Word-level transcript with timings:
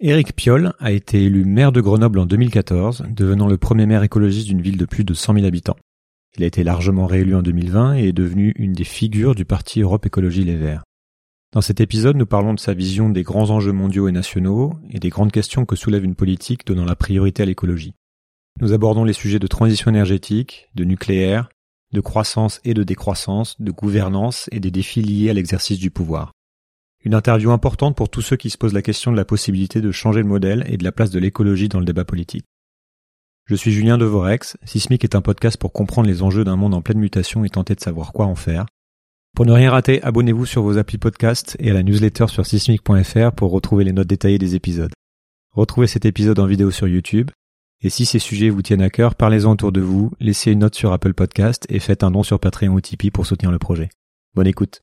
Éric 0.00 0.34
Piolle 0.34 0.72
a 0.80 0.90
été 0.90 1.22
élu 1.22 1.44
maire 1.44 1.70
de 1.70 1.80
Grenoble 1.80 2.18
en 2.18 2.26
2014, 2.26 3.04
devenant 3.10 3.46
le 3.46 3.56
premier 3.56 3.86
maire 3.86 4.02
écologiste 4.02 4.48
d'une 4.48 4.62
ville 4.62 4.76
de 4.76 4.84
plus 4.84 5.04
de 5.04 5.14
100 5.14 5.34
000 5.34 5.46
habitants. 5.46 5.76
Il 6.36 6.44
a 6.44 6.46
été 6.46 6.64
largement 6.64 7.06
réélu 7.06 7.36
en 7.36 7.42
2020 7.42 7.96
et 7.96 8.08
est 8.08 8.12
devenu 8.12 8.52
une 8.56 8.72
des 8.72 8.84
figures 8.84 9.34
du 9.34 9.44
parti 9.44 9.80
Europe 9.80 10.06
Écologie 10.06 10.44
Les 10.44 10.56
Verts. 10.56 10.82
Dans 11.52 11.60
cet 11.60 11.80
épisode, 11.80 12.16
nous 12.16 12.26
parlons 12.26 12.54
de 12.54 12.58
sa 12.58 12.72
vision 12.72 13.10
des 13.10 13.22
grands 13.22 13.50
enjeux 13.50 13.72
mondiaux 13.72 14.08
et 14.08 14.12
nationaux 14.12 14.72
et 14.90 14.98
des 14.98 15.10
grandes 15.10 15.30
questions 15.30 15.66
que 15.66 15.76
soulève 15.76 16.04
une 16.04 16.14
politique 16.14 16.66
donnant 16.66 16.86
la 16.86 16.96
priorité 16.96 17.42
à 17.42 17.46
l'écologie. 17.46 17.92
Nous 18.60 18.72
abordons 18.72 19.04
les 19.04 19.12
sujets 19.12 19.38
de 19.38 19.46
transition 19.46 19.90
énergétique, 19.90 20.68
de 20.74 20.84
nucléaire, 20.84 21.50
de 21.92 22.00
croissance 22.00 22.60
et 22.64 22.74
de 22.74 22.82
décroissance, 22.82 23.60
de 23.60 23.70
gouvernance 23.70 24.48
et 24.50 24.60
des 24.60 24.70
défis 24.70 25.02
liés 25.02 25.30
à 25.30 25.34
l'exercice 25.34 25.78
du 25.78 25.90
pouvoir. 25.90 26.32
Une 27.04 27.14
interview 27.14 27.50
importante 27.50 27.96
pour 27.96 28.08
tous 28.08 28.22
ceux 28.22 28.36
qui 28.36 28.48
se 28.48 28.56
posent 28.56 28.74
la 28.74 28.82
question 28.82 29.10
de 29.10 29.16
la 29.16 29.24
possibilité 29.24 29.80
de 29.80 29.90
changer 29.90 30.20
le 30.20 30.28
modèle 30.28 30.64
et 30.68 30.76
de 30.76 30.84
la 30.84 30.92
place 30.92 31.10
de 31.10 31.18
l'écologie 31.18 31.68
dans 31.68 31.80
le 31.80 31.84
débat 31.84 32.04
politique. 32.04 32.44
Je 33.46 33.56
suis 33.56 33.72
Julien 33.72 33.98
Devorex, 33.98 34.56
Sismic 34.64 35.02
est 35.02 35.16
un 35.16 35.20
podcast 35.20 35.56
pour 35.56 35.72
comprendre 35.72 36.08
les 36.08 36.22
enjeux 36.22 36.44
d'un 36.44 36.54
monde 36.54 36.74
en 36.74 36.80
pleine 36.80 36.98
mutation 36.98 37.44
et 37.44 37.50
tenter 37.50 37.74
de 37.74 37.80
savoir 37.80 38.12
quoi 38.12 38.26
en 38.26 38.36
faire. 38.36 38.66
Pour 39.34 39.46
ne 39.46 39.52
rien 39.52 39.72
rater, 39.72 40.00
abonnez-vous 40.02 40.46
sur 40.46 40.62
vos 40.62 40.78
applis 40.78 40.98
podcast 40.98 41.56
et 41.58 41.70
à 41.70 41.74
la 41.74 41.82
newsletter 41.82 42.28
sur 42.28 42.46
sismic.fr 42.46 43.32
pour 43.32 43.50
retrouver 43.50 43.82
les 43.82 43.92
notes 43.92 44.06
détaillées 44.06 44.38
des 44.38 44.54
épisodes. 44.54 44.92
Retrouvez 45.52 45.88
cet 45.88 46.04
épisode 46.04 46.38
en 46.38 46.46
vidéo 46.46 46.70
sur 46.70 46.86
YouTube. 46.86 47.30
Et 47.80 47.90
si 47.90 48.06
ces 48.06 48.20
sujets 48.20 48.48
vous 48.48 48.62
tiennent 48.62 48.82
à 48.82 48.90
cœur, 48.90 49.16
parlez-en 49.16 49.52
autour 49.52 49.72
de 49.72 49.80
vous, 49.80 50.12
laissez 50.20 50.52
une 50.52 50.60
note 50.60 50.76
sur 50.76 50.92
Apple 50.92 51.14
Podcast 51.14 51.66
et 51.68 51.80
faites 51.80 52.04
un 52.04 52.12
don 52.12 52.22
sur 52.22 52.38
Patreon 52.38 52.74
ou 52.74 52.80
Tipeee 52.80 53.10
pour 53.10 53.26
soutenir 53.26 53.50
le 53.50 53.58
projet. 53.58 53.88
Bonne 54.34 54.46
écoute. 54.46 54.82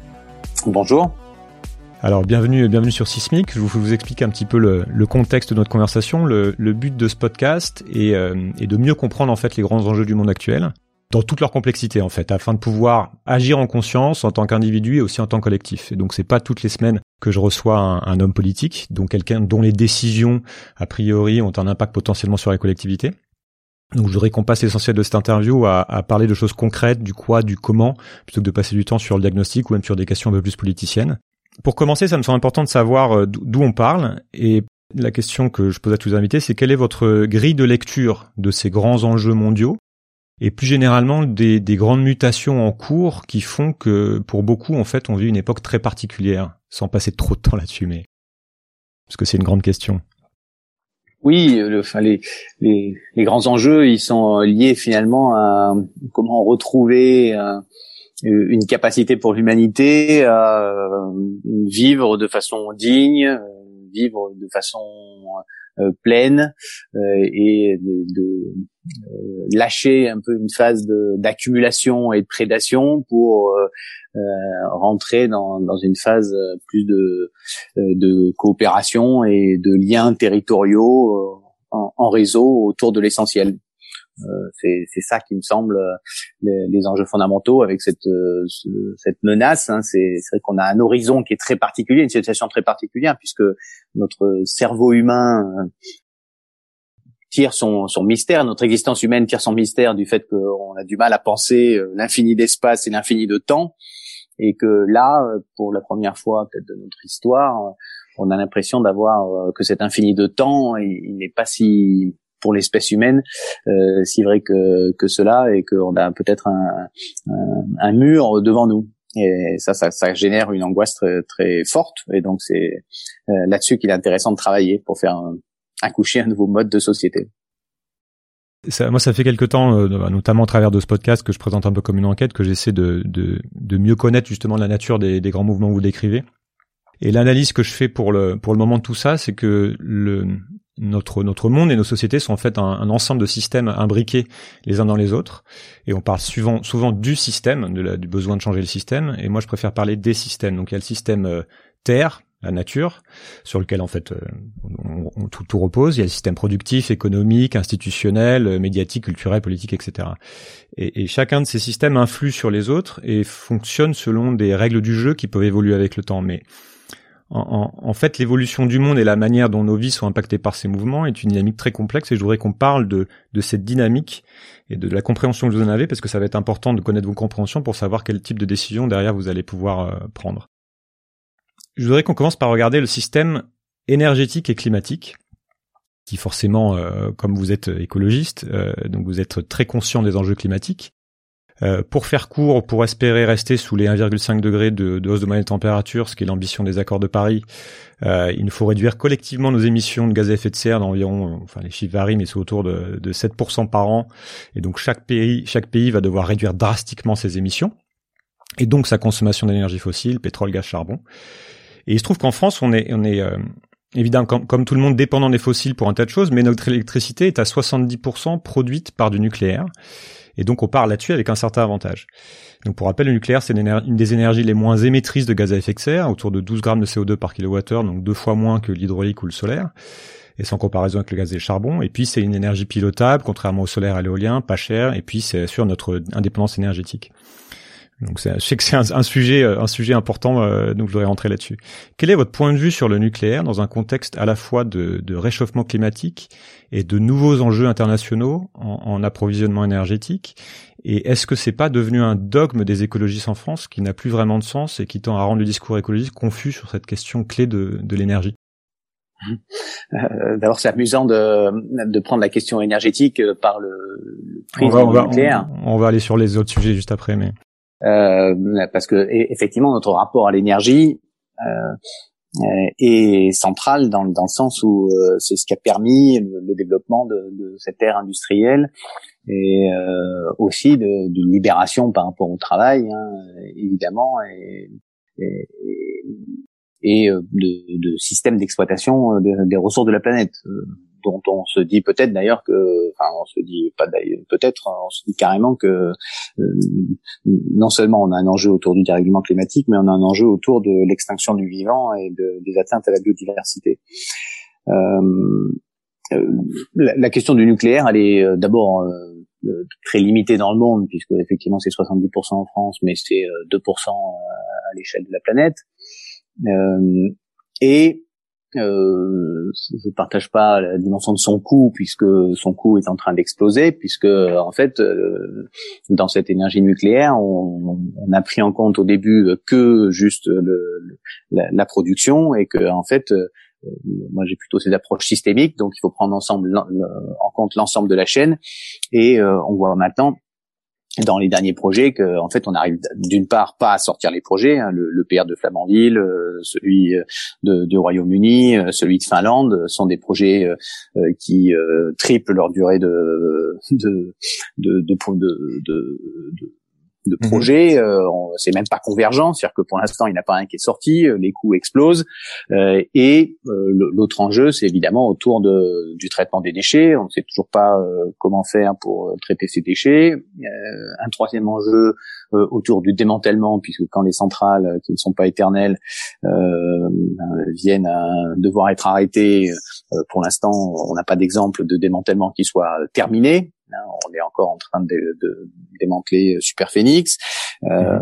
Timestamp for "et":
14.97-15.01, 15.91-15.95, 34.33-34.63, 40.39-40.51, 67.33-67.77, 72.13-72.21, 79.23-79.57, 102.87-102.89, 104.37-104.53, 115.55-115.63, 119.15-119.55, 122.13-122.21, 137.01-137.11, 141.71-141.75, 145.87-145.93, 149.19-149.29, 160.77-161.03, 161.03-161.07, 163.03-163.23, 168.99-169.05, 172.11-172.17, 174.69-174.75, 184.49-184.55, 204.55-204.61, 208.57-208.65, 211.87-211.93, 220.37-220.43, 230.37-230.43, 231.31-231.35, 231.81-231.89, 233.95-233.99, 234.93-235.01, 246.71-246.83, 250.83-251.09, 254.79-254.87, 279.27-279.69, 284.21-284.71, 285.17-285.49, 286.83-287.09, 301.93-302.09, 317.61-318.03, 332.35-332.45, 338.91-339.19, 362.93-363.37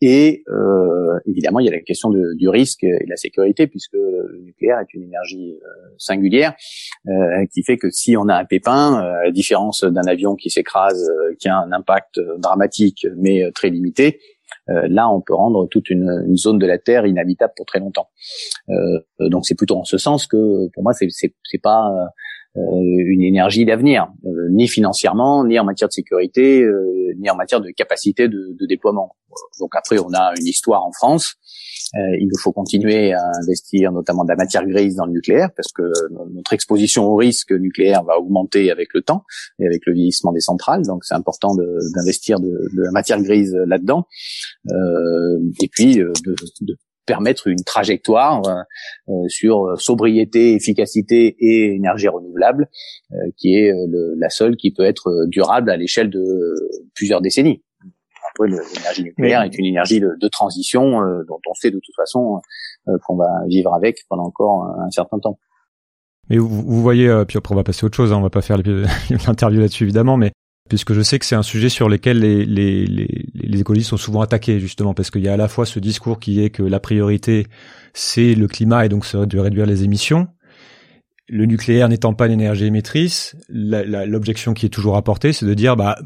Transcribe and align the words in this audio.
et 0.00 0.42
euh, 0.48 1.18
évidemment, 1.26 1.60
il 1.60 1.66
y 1.66 1.68
a 1.68 1.72
la 1.72 1.80
question 1.80 2.10
du 2.10 2.48
risque 2.48 2.84
et 2.84 3.04
de 3.04 3.10
la 3.10 3.16
sécurité, 3.16 3.66
puisque 3.66 3.94
le 3.94 4.40
nucléaire 4.42 4.78
est 4.80 4.94
une 4.94 5.02
énergie 5.02 5.58
euh, 5.62 5.94
singulière, 5.98 6.54
euh, 7.08 7.46
qui 7.52 7.62
fait 7.62 7.76
que 7.76 7.90
si 7.90 8.16
on 8.16 8.28
a 8.28 8.36
un 8.36 8.44
pépin, 8.44 8.94
euh, 8.94 9.20
à 9.20 9.24
la 9.24 9.30
différence 9.30 9.84
d'un 9.84 10.06
avion 10.06 10.34
qui 10.34 10.50
s'écrase, 10.50 11.10
qui 11.38 11.48
a 11.48 11.58
un 11.58 11.72
impact 11.72 12.20
dramatique 12.38 13.06
mais 13.16 13.50
très 13.52 13.70
limité, 13.70 14.20
là, 14.68 15.08
on 15.08 15.20
peut 15.20 15.34
rendre 15.34 15.68
toute 15.68 15.90
une, 15.90 16.24
une, 16.26 16.36
zone 16.36 16.58
de 16.58 16.66
la 16.66 16.78
Terre 16.78 17.06
inhabitable 17.06 17.52
pour 17.56 17.66
très 17.66 17.78
longtemps. 17.78 18.08
donc, 19.20 19.46
c'est 19.46 19.54
plutôt 19.54 19.76
en 19.76 19.84
ce 19.84 19.96
sens 19.96 20.26
que, 20.26 20.68
pour 20.72 20.82
moi, 20.82 20.92
c'est 20.92 21.62
pas 21.62 21.88
euh, 21.88 22.06
une 22.56 23.22
énergie 23.22 23.64
d'avenir, 23.64 24.08
euh, 24.24 24.48
ni 24.50 24.68
financièrement, 24.68 25.44
ni 25.44 25.58
en 25.58 25.64
matière 25.64 25.88
de 25.88 25.92
sécurité, 25.92 26.62
euh, 26.62 27.12
ni 27.18 27.28
en 27.30 27.36
matière 27.36 27.60
de 27.60 27.70
capacité 27.70 28.28
de, 28.28 28.56
de, 28.58 28.66
déploiement. 28.66 29.14
Donc 29.60 29.74
après, 29.76 29.98
on 29.98 30.12
a 30.14 30.32
une 30.38 30.46
histoire 30.46 30.84
en 30.84 30.92
France. 30.92 31.34
il 31.94 32.26
nous 32.26 32.38
faut 32.38 32.52
continuer 32.52 33.12
à 33.12 33.22
investir 33.42 33.92
notamment 33.92 34.24
de 34.24 34.30
la 34.30 34.36
matière 34.36 34.66
grise 34.66 34.96
dans 34.96 35.04
le 35.04 35.12
nucléaire 35.12 35.50
parce 35.54 35.72
que 35.72 35.82
notre 36.32 36.54
exposition 36.54 37.04
au 37.04 37.16
risque 37.16 37.52
nucléaire 37.52 38.02
va 38.04 38.18
augmenter 38.18 38.70
avec 38.70 38.88
le 38.94 39.02
temps 39.02 39.24
et 39.58 39.66
avec 39.66 39.82
le 39.86 39.92
vieillissement 39.92 40.32
des 40.32 40.40
centrales. 40.40 40.82
Donc 40.86 41.04
c'est 41.04 41.14
important 41.14 41.54
d'investir 41.94 42.40
de, 42.40 42.48
de, 42.48 42.82
la 42.82 42.92
matière 42.92 43.20
grise 43.20 43.54
là-dedans. 43.66 44.06
Euh, 44.70 45.38
et 45.62 45.68
puis 45.68 45.96
de, 45.96 46.76
permettre 47.06 47.46
une 47.46 47.62
trajectoire 47.64 48.46
euh, 48.46 48.62
euh, 49.08 49.28
sur 49.28 49.80
sobriété, 49.80 50.54
efficacité 50.54 51.36
et 51.38 51.74
énergie 51.74 52.08
renouvelable, 52.08 52.68
euh, 53.12 53.16
qui 53.36 53.54
est 53.54 53.72
la 54.18 54.28
seule 54.28 54.56
qui 54.56 54.72
peut 54.72 54.84
être 54.84 55.26
durable 55.28 55.70
à 55.70 55.76
l'échelle 55.76 56.10
de 56.10 56.54
plusieurs 56.94 57.20
décennies. 57.20 57.62
Après, 58.32 58.48
l'énergie 58.48 59.04
nucléaire 59.04 59.42
est 59.42 59.56
une 59.56 59.66
énergie 59.66 60.00
de, 60.00 60.28
transition 60.28 61.00
dont 61.26 61.40
on 61.48 61.54
sait 61.54 61.70
de 61.70 61.78
toute 61.82 61.94
façon 61.94 62.40
qu'on 63.04 63.16
va 63.16 63.28
vivre 63.46 63.72
avec 63.72 64.00
pendant 64.10 64.24
encore 64.24 64.64
un 64.64 64.90
certain 64.90 65.18
temps. 65.18 65.38
Mais 66.28 66.36
vous, 66.36 66.48
vous 66.48 66.82
voyez, 66.82 67.08
puis 67.26 67.38
après 67.38 67.54
on 67.54 67.56
va 67.56 67.64
passer 67.64 67.84
à 67.84 67.86
autre 67.86 67.96
chose, 67.96 68.12
hein, 68.12 68.16
on 68.16 68.22
va 68.22 68.30
pas 68.30 68.42
faire 68.42 68.58
l'interview 69.26 69.60
là-dessus 69.60 69.84
évidemment, 69.84 70.16
mais 70.16 70.32
puisque 70.68 70.92
je 70.92 71.00
sais 71.00 71.18
que 71.18 71.24
c'est 71.24 71.34
un 71.34 71.42
sujet 71.42 71.68
sur 71.68 71.88
lequel 71.88 72.18
les, 72.20 73.60
écologistes 73.60 73.90
sont 73.90 73.96
souvent 73.96 74.20
attaqués, 74.20 74.60
justement, 74.60 74.94
parce 74.94 75.10
qu'il 75.10 75.22
y 75.22 75.28
a 75.28 75.34
à 75.34 75.36
la 75.36 75.48
fois 75.48 75.66
ce 75.66 75.78
discours 75.78 76.18
qui 76.18 76.42
est 76.42 76.50
que 76.50 76.62
la 76.62 76.80
priorité, 76.80 77.46
c'est 77.94 78.34
le 78.34 78.48
climat 78.48 78.86
et 78.86 78.88
donc 78.88 79.06
c'est 79.06 79.26
de 79.26 79.38
réduire 79.38 79.66
les 79.66 79.84
émissions. 79.84 80.28
Le 81.28 81.44
nucléaire 81.46 81.88
n'étant 81.88 82.14
pas 82.14 82.28
l'énergie 82.28 82.66
émettrice, 82.66 83.36
l'objection 83.48 84.54
qui 84.54 84.66
est 84.66 84.70
toujours 84.70 84.96
apportée, 84.96 85.32
c'est 85.32 85.46
de 85.46 85.54
dire, 85.54 85.76
bah, 85.76 85.98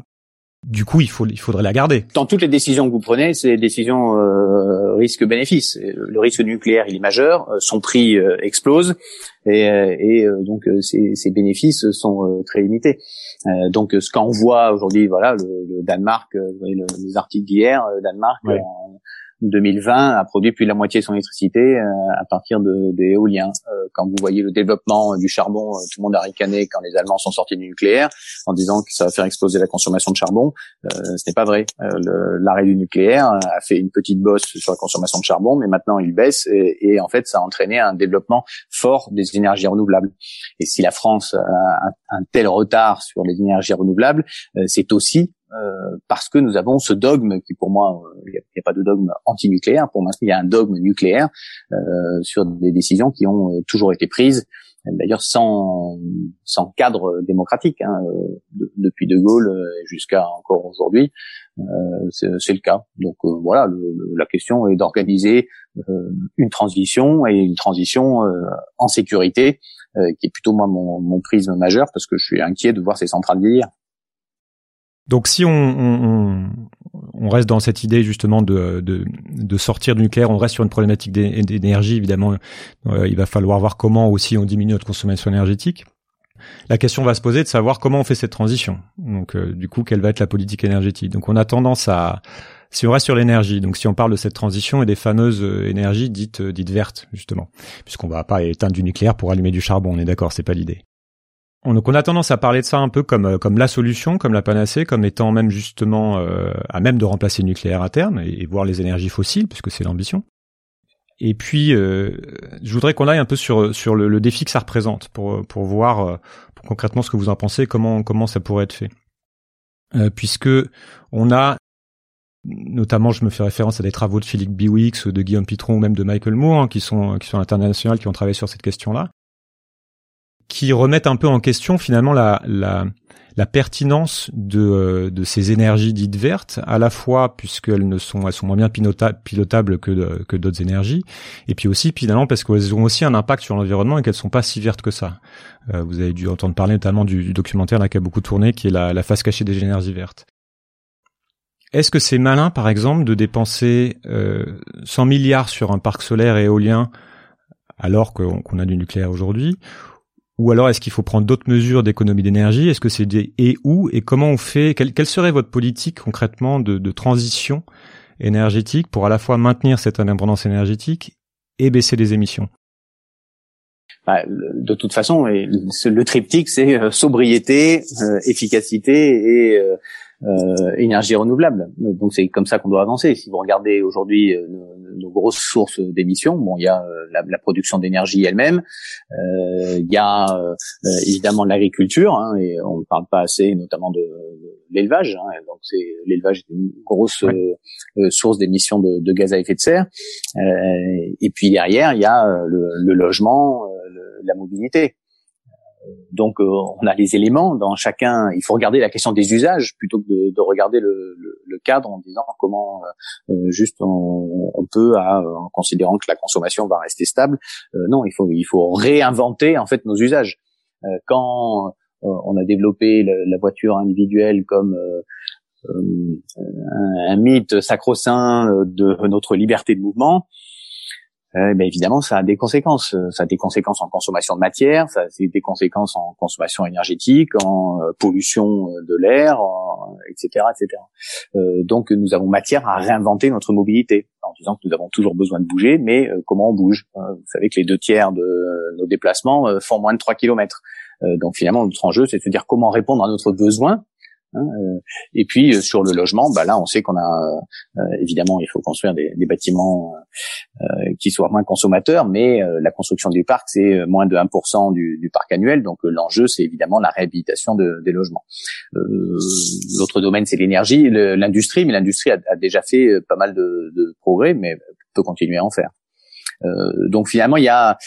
du 0.63 0.85
coup, 0.85 1.01
il, 1.01 1.09
faut, 1.09 1.25
il 1.25 1.39
faudrait 1.39 1.63
la 1.63 1.73
garder. 1.73 2.05
Dans 2.13 2.27
toutes 2.27 2.41
les 2.41 2.47
décisions 2.47 2.85
que 2.85 2.91
vous 2.91 2.99
prenez, 2.99 3.33
c'est 3.33 3.49
des 3.49 3.57
décisions 3.57 4.15
euh, 4.17 4.93
risque-bénéfice. 4.95 5.79
Le 5.81 6.19
risque 6.19 6.41
nucléaire, 6.41 6.85
il 6.87 6.95
est 6.95 6.99
majeur, 6.99 7.49
euh, 7.49 7.55
son 7.59 7.81
prix 7.81 8.15
euh, 8.15 8.37
explose, 8.43 8.95
et, 9.47 9.69
euh, 9.69 9.95
et 9.99 10.27
donc 10.45 10.65
ses, 10.81 11.15
ses, 11.15 11.31
bénéfices 11.31 11.89
sont 11.91 12.43
très 12.45 12.61
limités. 12.61 12.99
donc, 13.69 13.95
ce 13.99 14.11
qu'on 14.11 14.29
voit 14.29 14.71
aujourd'hui, 14.71 15.07
voilà, 15.07 15.33
le, 15.33 15.65
le 15.67 15.83
Danemark, 15.83 16.31
les 16.61 17.17
articles 17.17 17.45
d'hier, 17.45 17.83
Danemark 18.03 18.43
2020 19.41 20.17
a 20.17 20.25
produit 20.25 20.51
plus 20.51 20.65
de 20.65 20.69
la 20.69 20.75
moitié 20.75 20.99
de 20.99 21.05
son 21.05 21.13
électricité 21.13 21.59
euh, 21.59 21.83
à 22.19 22.25
partir 22.25 22.59
de, 22.59 22.91
des 22.93 23.11
éoliens. 23.11 23.51
Euh, 23.67 23.87
quand 23.93 24.05
vous 24.05 24.15
voyez 24.19 24.41
le 24.41 24.51
développement 24.51 25.17
du 25.17 25.27
charbon, 25.27 25.71
tout 25.91 25.99
le 25.99 26.03
monde 26.03 26.15
a 26.15 26.21
ricané 26.21 26.67
quand 26.67 26.79
les 26.81 26.95
Allemands 26.95 27.17
sont 27.17 27.31
sortis 27.31 27.57
du 27.57 27.67
nucléaire 27.67 28.09
en 28.45 28.53
disant 28.53 28.81
que 28.81 28.91
ça 28.91 29.05
va 29.05 29.11
faire 29.11 29.25
exploser 29.25 29.59
la 29.59 29.67
consommation 29.67 30.11
de 30.11 30.17
charbon. 30.17 30.53
ce 30.83 31.23
n'est 31.27 31.33
pas 31.33 31.45
vrai. 31.45 31.65
L'arrêt 31.79 32.63
du 32.63 32.75
nucléaire 32.75 33.31
a 33.31 33.61
fait 33.61 33.77
une 33.77 33.89
petite 33.89 34.19
bosse 34.19 34.43
sur 34.45 34.71
la 34.71 34.77
consommation 34.77 35.19
de 35.19 35.23
charbon, 35.23 35.55
mais 35.55 35.67
maintenant 35.67 35.99
il 35.99 36.13
baisse 36.13 36.47
et, 36.47 36.77
et, 36.81 36.99
en 36.99 37.07
fait 37.07 37.27
ça 37.27 37.39
a 37.39 37.41
entraîné 37.41 37.79
un 37.79 37.93
développement 37.93 38.43
fort 38.69 39.09
des 39.11 39.35
énergies 39.35 39.67
renouvelables. 39.67 40.11
Et 40.59 40.65
si 40.65 40.81
la 40.81 40.91
France 40.91 41.33
a 41.33 42.15
un 42.15 42.23
tel 42.31 42.47
retard 42.47 43.01
sur 43.01 43.23
les 43.23 43.39
énergies 43.39 43.73
renouvelables, 43.73 44.25
c'est 44.67 44.91
aussi 44.93 45.33
euh, 45.53 45.97
parce 46.07 46.29
que 46.29 46.37
nous 46.37 46.55
avons 46.55 46.79
ce 46.79 46.93
dogme 46.93 47.41
qui, 47.41 47.53
pour 47.53 47.69
moi, 47.69 48.01
euh, 48.05 48.21
il 48.27 48.31
n'y 48.31 48.37
a, 48.37 48.63
pas 48.63 48.73
de 48.73 48.83
dogme 48.83 49.11
anti-nucléaire. 49.25 49.89
Pour 49.91 50.01
moi, 50.01 50.11
il 50.21 50.29
y 50.29 50.31
a 50.31 50.39
un 50.39 50.45
dogme 50.45 50.77
nucléaire 50.79 51.29
euh, 51.73 51.77
sur 52.21 52.45
des 52.45 52.71
décisions 52.71 53.11
qui 53.11 53.27
ont 53.27 53.61
toujours 53.67 53.91
été 53.91 54.07
prises, 54.07 54.47
d'ailleurs 54.85 55.21
sans 55.21 55.99
sans 56.45 56.73
cadre 56.77 57.21
démocratique, 57.27 57.81
hein, 57.81 57.99
depuis 58.77 59.07
De 59.07 59.17
Gaulle 59.17 59.51
jusqu'à 59.85 60.25
encore 60.25 60.65
aujourd'hui. 60.65 61.11
c'est 62.09 62.53
le 62.53 62.61
cas. 62.61 62.85
Donc 62.97 63.17
voilà, 63.23 63.67
la 64.17 64.25
question 64.25 64.67
est 64.67 64.75
d'organiser 64.77 65.49
une 66.37 66.49
transition 66.49 67.27
et 67.27 67.35
une 67.35 67.55
transition 67.55 68.21
en 68.77 68.87
sécurité, 68.87 69.59
qui 70.19 70.27
est 70.27 70.33
plutôt 70.33 70.53
moi 70.53 70.65
mon, 70.65 70.99
mon 70.99 71.19
prisme 71.19 71.55
majeur 71.57 71.87
parce 71.93 72.07
que 72.07 72.17
je 72.17 72.25
suis 72.25 72.41
inquiet 72.41 72.73
de 72.73 72.81
voir 72.81 72.97
ces 72.97 73.07
centrales 73.07 73.39
vieillir. 73.39 73.67
Donc 75.11 75.27
si 75.27 75.43
on, 75.43 76.49
reste 77.29 77.47
dans 77.47 77.59
cette 77.59 77.83
idée 77.83 78.01
justement 78.01 78.41
de, 78.41 79.05
sortir 79.57 79.93
du 79.93 80.03
nucléaire, 80.03 80.31
on 80.31 80.37
reste 80.37 80.55
sur 80.55 80.63
une 80.63 80.69
problématique 80.69 81.11
d'énergie, 81.11 81.97
évidemment, 81.97 82.37
euh, 82.87 83.07
il 83.07 83.17
va 83.17 83.25
falloir 83.25 83.59
voir 83.59 83.75
comment 83.75 84.09
aussi 84.09 84.37
on 84.37 84.45
diminue 84.45 84.71
notre 84.71 84.87
consommation 84.87 85.29
énergétique. 85.29 85.85
La 86.69 86.77
question 86.77 87.03
va 87.03 87.13
se 87.13 87.19
poser 87.19 87.43
de 87.43 87.47
savoir 87.49 87.79
comment 87.79 87.99
on 87.99 88.03
fait 88.05 88.15
cette 88.15 88.31
transition. 88.31 88.79
Donc 88.97 89.35
euh, 89.35 89.53
du 89.53 89.67
coup, 89.67 89.83
quelle 89.83 89.99
va 89.99 90.09
être 90.09 90.19
la 90.21 90.27
politique 90.27 90.63
énergétique? 90.63 91.11
Donc 91.11 91.27
on 91.27 91.35
a 91.35 91.43
tendance 91.43 91.89
à, 91.89 92.21
si 92.69 92.87
on 92.87 92.91
reste 92.91 93.03
sur 93.03 93.15
l'énergie, 93.15 93.59
donc 93.59 93.75
si 93.75 93.89
on 93.89 93.93
parle 93.93 94.11
de 94.11 94.15
cette 94.15 94.33
transition 94.33 94.81
et 94.81 94.85
des 94.85 94.95
fameuses 94.95 95.43
euh, 95.43 95.67
énergies 95.67 96.09
dites 96.09 96.41
dites 96.41 96.69
vertes 96.69 97.09
justement, 97.11 97.49
puisqu'on 97.83 98.07
va 98.07 98.23
pas 98.23 98.43
éteindre 98.43 98.73
du 98.73 98.81
nucléaire 98.81 99.15
pour 99.15 99.29
allumer 99.31 99.51
du 99.51 99.59
charbon, 99.59 99.93
on 99.93 99.99
est 99.99 100.05
d'accord, 100.05 100.31
c'est 100.31 100.41
pas 100.41 100.53
l'idée. 100.53 100.85
On, 101.63 101.75
donc 101.75 101.87
on 101.87 101.93
a 101.93 102.01
tendance 102.01 102.31
à 102.31 102.37
parler 102.37 102.61
de 102.61 102.65
ça 102.65 102.79
un 102.79 102.89
peu 102.89 103.03
comme 103.03 103.25
euh, 103.25 103.37
la 103.55 103.67
solution, 103.67 104.17
comme 104.17 104.33
la 104.33 104.41
panacée, 104.41 104.85
comme 104.85 105.05
étant 105.05 105.31
même 105.31 105.51
justement 105.51 106.17
euh, 106.17 106.51
à 106.69 106.79
même 106.79 106.97
de 106.97 107.05
remplacer 107.05 107.43
le 107.43 107.47
nucléaire 107.47 107.83
à 107.83 107.89
terme 107.89 108.19
et, 108.19 108.45
voir 108.47 108.65
les 108.65 108.81
énergies 108.81 109.09
fossiles 109.09 109.47
puisque 109.47 109.69
c'est 109.69 109.83
l'ambition. 109.83 110.23
Et 111.19 111.35
puis 111.35 111.73
euh, 111.73 112.17
je 112.63 112.73
voudrais 112.73 112.95
qu'on 112.95 113.07
aille 113.07 113.19
un 113.19 113.25
peu 113.25 113.35
sur 113.35 113.61
le, 113.61 114.19
défi 114.19 114.43
que 114.43 114.51
ça 114.51 114.59
représente 114.59 115.09
pour 115.09 115.63
voir 115.63 116.19
concrètement 116.67 117.03
ce 117.03 117.11
que 117.11 117.17
vous 117.17 117.29
en 117.29 117.35
pensez, 117.35 117.67
comment 117.67 118.27
ça 118.27 118.39
pourrait 118.39 118.63
être 118.63 118.73
fait. 118.73 118.89
puisque 120.15 120.49
on 121.11 121.31
a 121.31 121.57
notamment 122.43 123.11
je 123.11 123.23
me 123.23 123.29
fais 123.29 123.43
référence 123.43 123.79
à 123.79 123.83
des 123.83 123.91
travaux 123.91 124.19
de 124.19 124.25
Philippe 124.25 124.49
Biwix, 124.49 125.07
de 125.07 125.21
Guillaume 125.21 125.45
Pitron 125.45 125.75
ou 125.75 125.79
même 125.79 125.95
de 125.95 126.03
Michael 126.03 126.33
Moore 126.33 126.63
hein, 126.63 126.67
qui 126.67 126.79
sont 126.79 127.19
qui 127.19 127.27
sont 127.27 127.37
internationaux 127.37 127.97
qui 127.97 128.07
ont 128.07 128.13
travaillé 128.13 128.33
sur 128.33 128.49
cette 128.49 128.63
question-là 128.63 129.11
qui 130.51 130.73
remettent 130.73 131.07
un 131.07 131.15
peu 131.15 131.27
en 131.27 131.39
question 131.39 131.77
finalement 131.77 132.11
la, 132.11 132.41
la, 132.45 132.85
la 133.37 133.45
pertinence 133.45 134.29
de, 134.33 134.59
euh, 134.59 135.09
de 135.09 135.23
ces 135.23 135.53
énergies 135.53 135.93
dites 135.93 136.17
vertes, 136.17 136.59
à 136.67 136.77
la 136.77 136.89
fois 136.89 137.37
puisqu'elles 137.37 137.87
ne 137.87 137.97
sont, 137.97 138.27
elles 138.27 138.33
sont 138.33 138.47
moins 138.47 138.57
bien 138.57 138.67
pilotables 138.67 139.79
que, 139.79 140.35
d'autres 140.35 140.61
énergies, 140.61 141.03
et 141.47 141.55
puis 141.55 141.69
aussi 141.69 141.93
finalement 141.97 142.27
parce 142.27 142.43
qu'elles 142.43 142.75
ont 142.75 142.83
aussi 142.83 143.05
un 143.05 143.13
impact 143.13 143.43
sur 143.43 143.55
l'environnement 143.55 143.97
et 143.97 144.01
qu'elles 144.01 144.13
sont 144.13 144.29
pas 144.29 144.41
si 144.41 144.59
vertes 144.59 144.81
que 144.81 144.91
ça. 144.91 145.21
Euh, 145.73 145.83
vous 145.83 146.01
avez 146.01 146.11
dû 146.11 146.27
entendre 146.27 146.53
parler 146.53 146.73
notamment 146.73 147.05
du, 147.05 147.31
documentaire 147.31 147.79
là 147.79 147.87
qui 147.87 147.95
a 147.95 148.01
beaucoup 148.01 148.21
tourné, 148.21 148.51
qui 148.51 148.67
est 148.67 148.71
la, 148.71 148.91
la 148.91 149.03
face 149.03 149.23
cachée 149.23 149.45
des 149.45 149.63
énergies 149.63 149.93
vertes. 149.93 150.25
Est-ce 151.71 151.91
que 151.91 151.99
c'est 151.99 152.17
malin, 152.17 152.49
par 152.49 152.67
exemple, 152.67 153.05
de 153.05 153.13
dépenser 153.13 153.99
euh, 154.05 154.59
100 154.83 155.05
milliards 155.05 155.47
sur 155.47 155.71
un 155.71 155.79
parc 155.79 156.01
solaire 156.01 156.35
et 156.35 156.43
éolien 156.43 156.91
alors 157.79 158.13
qu'on 158.13 158.59
a 158.59 158.65
du 158.65 158.75
nucléaire 158.75 159.09
aujourd'hui 159.09 159.57
ou 160.41 160.49
alors 160.49 160.69
est-ce 160.69 160.81
qu'il 160.81 160.91
faut 160.91 161.03
prendre 161.03 161.27
d'autres 161.27 161.47
mesures 161.47 161.83
d'économie 161.83 162.23
d'énergie? 162.23 162.67
Est-ce 162.67 162.79
que 162.79 162.89
c'est 162.89 163.05
des 163.05 163.31
et 163.37 163.57
où? 163.63 163.89
Et 163.93 164.01
comment 164.01 164.29
on 164.29 164.37
fait? 164.37 164.73
Quelle, 164.73 165.05
serait 165.05 165.31
votre 165.31 165.51
politique 165.51 165.99
concrètement 165.99 166.59
de, 166.59 166.91
transition 166.91 167.61
énergétique 168.19 168.87
pour 168.87 169.05
à 169.05 169.09
la 169.09 169.19
fois 169.19 169.37
maintenir 169.37 169.77
cette 169.77 169.99
indépendance 169.99 170.47
énergétique 170.47 171.15
et 171.59 171.69
baisser 171.69 171.95
les 171.95 172.13
émissions? 172.13 172.49
Bah, 174.07 174.23
de 174.27 174.73
toute 174.73 174.93
façon, 174.93 175.25
le 175.25 176.03
triptyque, 176.03 176.49
c'est 176.49 176.75
euh, 176.75 176.89
sobriété, 176.89 177.83
euh, 178.01 178.19
efficacité 178.25 179.51
et 179.53 179.61
euh, 180.23 180.75
énergie 180.77 181.15
renouvelable. 181.15 181.71
Donc 181.77 182.13
c'est 182.13 182.27
comme 182.27 182.45
ça 182.45 182.59
qu'on 182.59 182.69
doit 182.69 182.81
avancer. 182.81 183.15
Si 183.15 183.29
vous 183.29 183.37
regardez 183.37 183.81
aujourd'hui 183.81 184.35
euh, 184.35 184.47
nos, 184.97 185.09
grosses 185.09 185.39
sources 185.39 185.79
d'émissions, 185.79 186.37
bon, 186.37 186.57
il 186.57 186.63
y 186.63 186.67
a 186.67 186.83
euh, 186.83 187.07
la, 187.11 187.23
la 187.27 187.37
production 187.37 187.79
d'énergie 187.79 188.23
elle-même, 188.23 188.61
euh, 189.11 189.79
il 189.79 189.91
y 189.91 189.97
a 189.97 190.27
évidemment 191.07 191.43
l'agriculture, 191.43 192.13
hein, 192.15 192.35
et 192.37 192.55
on 192.61 192.79
ne 192.79 192.83
parle 192.85 193.05
pas 193.09 193.21
assez, 193.21 193.55
notamment 193.55 193.91
de, 193.91 194.01
l'élevage. 194.69 195.15
Hein, 195.15 195.39
donc 195.47 195.57
c'est 195.63 195.85
l'élevage 196.05 196.39
est 196.39 196.53
une 196.53 196.71
grosse 196.85 197.25
source 198.09 198.37
d'émissions 198.37 198.79
de, 198.79 198.99
de, 199.01 199.13
gaz 199.13 199.33
à 199.33 199.39
effet 199.39 199.55
de 199.55 199.59
serre. 199.59 199.85
et 200.35 201.29
puis 201.33 201.51
derrière, 201.51 201.93
il 201.93 202.01
y 202.01 202.05
a 202.05 202.25
le, 202.47 202.69
le 202.77 202.93
logement, 202.93 203.63
la 204.23 204.35
mobilité 204.35 204.95
donc 206.11 206.39
euh, 206.39 206.45
on 206.45 206.85
a 206.87 206.93
les 206.93 207.15
éléments 207.15 207.55
dans 207.55 207.75
chacun. 207.75 208.29
Il 208.35 208.41
faut 208.41 208.53
regarder 208.53 208.79
la 208.79 208.89
question 208.89 209.11
des 209.11 209.33
usages 209.33 209.75
plutôt 209.77 209.99
que 209.99 210.07
de, 210.07 210.31
de 210.31 210.41
regarder 210.41 210.79
le, 210.79 211.15
le, 211.17 211.41
le, 211.45 211.59
cadre 211.59 211.89
en 211.89 211.99
disant 211.99 212.23
comment 212.39 212.81
euh, 212.83 213.33
euh 213.33 213.51
juste 213.51 213.77
on, 213.79 214.51
on 214.53 214.65
peut, 214.71 214.95
en 214.97 215.49
considérant 215.51 215.97
que 215.97 216.05
la 216.07 216.15
consommation 216.15 216.67
va 216.67 216.79
rester 216.79 217.05
stable. 217.05 217.39
Euh, 217.73 217.79
non, 217.89 218.05
il 218.05 218.11
faut 218.11 218.29
il 218.31 218.43
faut 218.43 218.71
réinventer 218.71 219.57
en 219.57 219.65
fait 219.65 219.85
nos 219.85 219.95
usages. 219.95 220.37
quand 221.05 221.73
on 222.03 222.37
a 222.37 222.43
développé 222.43 223.03
la, 223.03 223.13
la 223.27 223.37
voiture 223.37 223.77
individuelle 223.77 224.43
comme 224.45 224.75
un, 225.69 227.11
un, 227.11 227.17
mythe 227.17 227.61
sacro-saint 227.61 228.65
de 228.65 229.07
notre 229.07 229.35
liberté 229.35 229.75
de 229.75 229.81
mouvement, 229.81 230.27
euh, 231.35 231.53
ben 231.53 231.65
évidemment, 231.65 232.01
ça 232.01 232.17
a 232.17 232.23
des 232.23 232.35
conséquences. 232.35 232.95
Ça 233.11 233.23
a 233.23 233.25
des 233.25 233.37
conséquences 233.37 233.81
en 233.81 233.87
consommation 233.87 234.35
de 234.35 234.39
matière, 234.39 234.89
ça 234.89 235.01
a 235.01 235.05
des 235.19 235.41
conséquences 235.41 235.95
en 235.95 236.13
consommation 236.19 236.65
énergétique, 236.65 237.29
en 237.41 237.81
euh, 237.81 237.91
pollution 237.99 238.67
euh, 238.69 238.81
de 238.87 238.95
l'air, 238.99 239.39
etc., 240.09 240.45
etc. 240.51 240.81
Euh, 241.35 241.63
donc, 241.63 241.91
nous 241.91 242.13
avons 242.13 242.27
matière 242.27 242.67
à 242.67 242.77
réinventer 242.77 243.29
notre 243.29 243.53
mobilité 243.53 244.09
en 244.23 244.33
disant 244.37 244.55
que 244.55 244.67
nous 244.67 244.73
avons 244.73 244.89
toujours 244.89 245.15
besoin 245.15 245.39
de 245.39 245.45
bouger, 245.45 245.77
mais 245.77 246.09
comment 246.25 246.49
on 246.49 246.53
bouge? 246.53 246.85
Vous 246.93 247.23
savez 247.25 247.49
que 247.49 247.59
les 247.59 247.65
deux 247.65 247.77
tiers 247.77 248.11
de 248.11 248.77
nos 248.77 248.85
déplacements 248.85 249.47
font 249.59 249.79
moins 249.79 249.93
de 249.93 249.97
3 249.97 250.13
kilomètres. 250.13 250.61
donc, 251.17 251.35
finalement, 251.35 251.63
notre 251.65 251.83
enjeu, 251.85 252.05
c'est 252.05 252.17
de 252.17 252.21
se 252.21 252.29
dire 252.29 252.45
comment 252.45 252.69
répondre 252.69 253.03
à 253.03 253.07
notre 253.07 253.31
besoin 253.31 253.83
Hein, 254.33 254.39
euh, 254.39 254.79
et 255.13 255.25
puis 255.25 255.53
euh, 255.53 255.61
sur 255.61 255.83
le 255.83 255.91
logement, 255.91 256.31
bah 256.31 256.45
là 256.45 256.57
on 256.57 256.65
sait 256.65 256.81
qu'on 256.81 256.95
a 256.95 257.41
euh, 257.77 257.81
évidemment 257.99 258.39
il 258.39 258.47
faut 258.51 258.61
construire 258.61 258.93
des, 258.93 259.13
des 259.17 259.25
bâtiments 259.25 259.93
qui 260.99 261.11
soient 261.11 261.29
moins 261.29 261.43
consommateurs, 261.43 262.07
mais 262.07 262.41
la 262.61 262.71
construction 262.71 263.09
du 263.09 263.23
parc 263.23 263.43
c'est 263.47 263.85
moins 263.87 264.05
de 264.05 264.15
1% 264.15 264.73
du, 264.73 264.97
du, 265.01 265.09
parc 265.09 265.31
annuel, 265.31 265.63
donc 265.63 265.79
l'enjeu 265.83 266.27
c'est 266.27 266.43
évidemment 266.43 266.79
la 266.79 266.89
réhabilitation 266.89 267.55
de, 267.55 267.81
des 267.83 267.91
logements. 267.91 268.23
L'autre 268.73 270.01
domaine 270.01 270.25
c'est 270.25 270.37
l'énergie, 270.37 270.89
l'industrie, 270.89 271.65
mais 271.65 271.73
l'industrie 271.73 272.11
a, 272.11 272.19
a, 272.29 272.35
déjà 272.35 272.61
fait 272.61 272.89
pas 273.07 273.15
mal 273.15 273.33
de, 273.33 273.71
de 273.75 273.95
progrès, 274.01 274.33
mais 274.33 274.55
peut 274.93 275.03
continuer 275.03 275.37
à 275.37 275.45
en 275.45 275.49
faire. 275.49 275.69
donc 276.89 277.07
finalement 277.07 277.37
il 277.37 277.45
y 277.45 277.49
a 277.49 277.77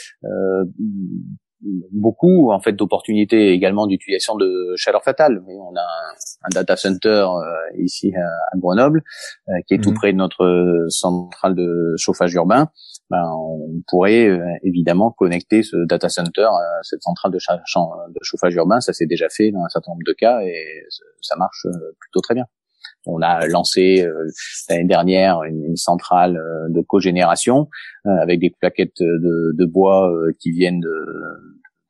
beaucoup 1.92 2.50
en 2.50 2.60
fait 2.60 2.72
d'opportunités 2.72 3.50
également 3.50 3.86
d'utilisation 3.86 4.36
de 4.36 4.74
chaleur 4.76 5.02
fatale. 5.02 5.42
On 5.48 5.74
a 5.76 5.80
un, 5.80 6.48
data 6.52 6.76
center 6.76 7.08
euh, 7.08 7.82
ici 7.82 8.12
à, 8.14 8.56
Grenoble 8.58 9.02
euh, 9.48 9.52
qui 9.66 9.74
est 9.74 9.82
tout 9.82 9.90
mhm. 9.90 9.96
près 9.96 10.12
de 10.12 10.18
notre 10.18 10.86
centrale 10.88 11.54
de 11.54 11.94
chauffage 11.96 12.34
urbain. 12.34 12.68
Ben, 13.10 13.22
on 13.36 13.82
pourrait 13.88 14.28
euh, 14.28 14.40
évidemment 14.62 15.10
connecter 15.10 15.62
ce 15.62 15.76
data 15.86 16.08
center 16.08 16.42
à 16.42 16.82
cette 16.82 17.02
centrale 17.02 17.32
de, 17.32 17.38
de 17.38 18.18
chauffage 18.22 18.54
urbain. 18.54 18.80
Ça 18.80 18.92
s'est 18.92 19.06
déjà 19.06 19.28
fait 19.28 19.50
dans 19.50 19.62
un 19.64 19.68
certain 19.68 19.92
nombre 19.92 20.04
de 20.06 20.12
cas 20.12 20.40
et 20.42 20.84
ça 21.20 21.36
marche 21.36 21.66
plutôt 22.00 22.20
très 22.20 22.34
bien. 22.34 22.46
On 23.06 23.20
a 23.20 23.46
lancé 23.46 24.06
l'année 24.68 24.84
dernière 24.84 25.42
une, 25.44 25.76
centrale 25.76 26.40
de 26.68 26.80
cogénération 26.80 27.68
avec 28.04 28.40
des 28.40 28.50
plaquettes 28.50 29.00
de, 29.00 29.64
bois 29.66 30.10
qui 30.40 30.52
viennent 30.52 30.82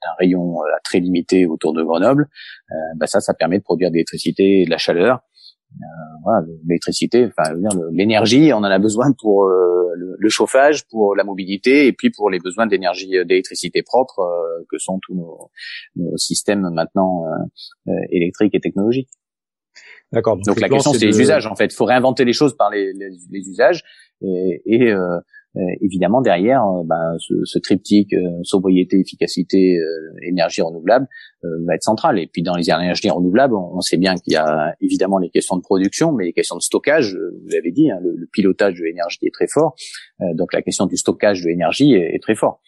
d'un 0.04 0.14
rayon 0.18 0.62
euh, 0.62 0.66
très 0.84 1.00
limité 1.00 1.46
autour 1.46 1.72
de 1.72 1.82
Grenoble, 1.82 2.28
euh, 2.70 2.74
bah 2.96 3.06
ça, 3.06 3.20
ça 3.20 3.34
permet 3.34 3.58
de 3.58 3.64
produire 3.64 3.90
de 3.90 3.94
l'électricité 3.94 4.60
et 4.60 4.64
de 4.64 4.70
la 4.70 4.78
chaleur. 4.78 5.20
Euh, 5.72 5.86
voilà, 6.22 6.46
l'électricité, 6.66 7.26
enfin, 7.26 7.54
l'énergie, 7.92 8.52
on 8.52 8.58
en 8.58 8.64
a 8.64 8.78
besoin 8.78 9.12
pour 9.20 9.46
le, 9.46 10.28
chauffage, 10.28 10.86
pour 10.88 11.16
la 11.16 11.24
mobilité, 11.24 11.86
et 11.86 11.92
puis 11.92 12.10
pour 12.10 12.30
les 12.30 12.38
besoins 12.38 12.66
d'énergie, 12.66 13.10
d'électricité 13.10 13.82
propre 13.82 14.22
que 14.70 14.78
sont 14.78 14.98
tous 15.02 15.14
nos 15.96 16.16
systèmes 16.16 16.70
maintenant 16.72 17.24
électriques 18.10 18.54
et 18.54 18.60
technologiques. 18.60 19.10
D'accord. 20.14 20.38
Donc, 20.46 20.60
la 20.60 20.68
question 20.68 20.92
c'est 20.92 21.06
les 21.06 21.20
usages 21.20 21.46
en 21.46 21.54
fait. 21.54 21.66
Il 21.66 21.74
faut 21.74 21.84
réinventer 21.84 22.24
les 22.24 22.32
choses 22.32 22.56
par 22.56 22.70
les, 22.70 22.92
les, 22.92 23.10
les 23.30 23.48
usages 23.48 23.82
et, 24.22 24.62
et 24.66 24.94
euh, 25.56 25.60
évidemment 25.80 26.20
derrière 26.20 26.64
euh, 26.66 26.82
ben, 26.84 27.16
ce, 27.18 27.34
ce, 27.44 27.60
triptyque 27.60 28.12
euh, 28.12 28.42
sobriété, 28.42 28.98
efficacité, 28.98 29.78
énergie 30.22 30.62
renouvelable 30.62 31.06
va 31.66 31.74
être 31.74 31.82
central. 31.82 32.18
Et 32.18 32.26
puis 32.26 32.42
dans 32.42 32.56
les 32.56 32.70
énergies 32.70 33.10
renouvelables, 33.10 33.54
on, 33.54 33.80
sait 33.80 33.96
bien 33.96 34.16
qu'il 34.16 34.32
y 34.32 34.36
a 34.36 34.74
évidemment 34.80 35.18
les 35.18 35.30
questions 35.30 35.56
de 35.56 35.62
production, 35.62 36.10
mais 36.10 36.24
les 36.24 36.32
questions 36.32 36.56
de 36.56 36.62
stockage. 36.62 37.14
Vous 37.14 37.48
l'avez 37.50 37.70
dit, 37.70 37.90
hein, 37.90 37.98
le, 38.02 38.26
pilotage 38.32 38.74
de 38.74 38.82
l'énergie 38.82 39.18
est 39.22 39.32
très 39.32 39.46
fort. 39.46 39.76
donc 40.34 40.52
la 40.52 40.62
question 40.62 40.86
du 40.86 40.96
stockage 40.96 41.42
de 41.42 41.48
l'énergie 41.48 41.92
est, 41.92 42.14
est, 42.14 42.22
très 42.22 42.34
fort. 42.34 42.60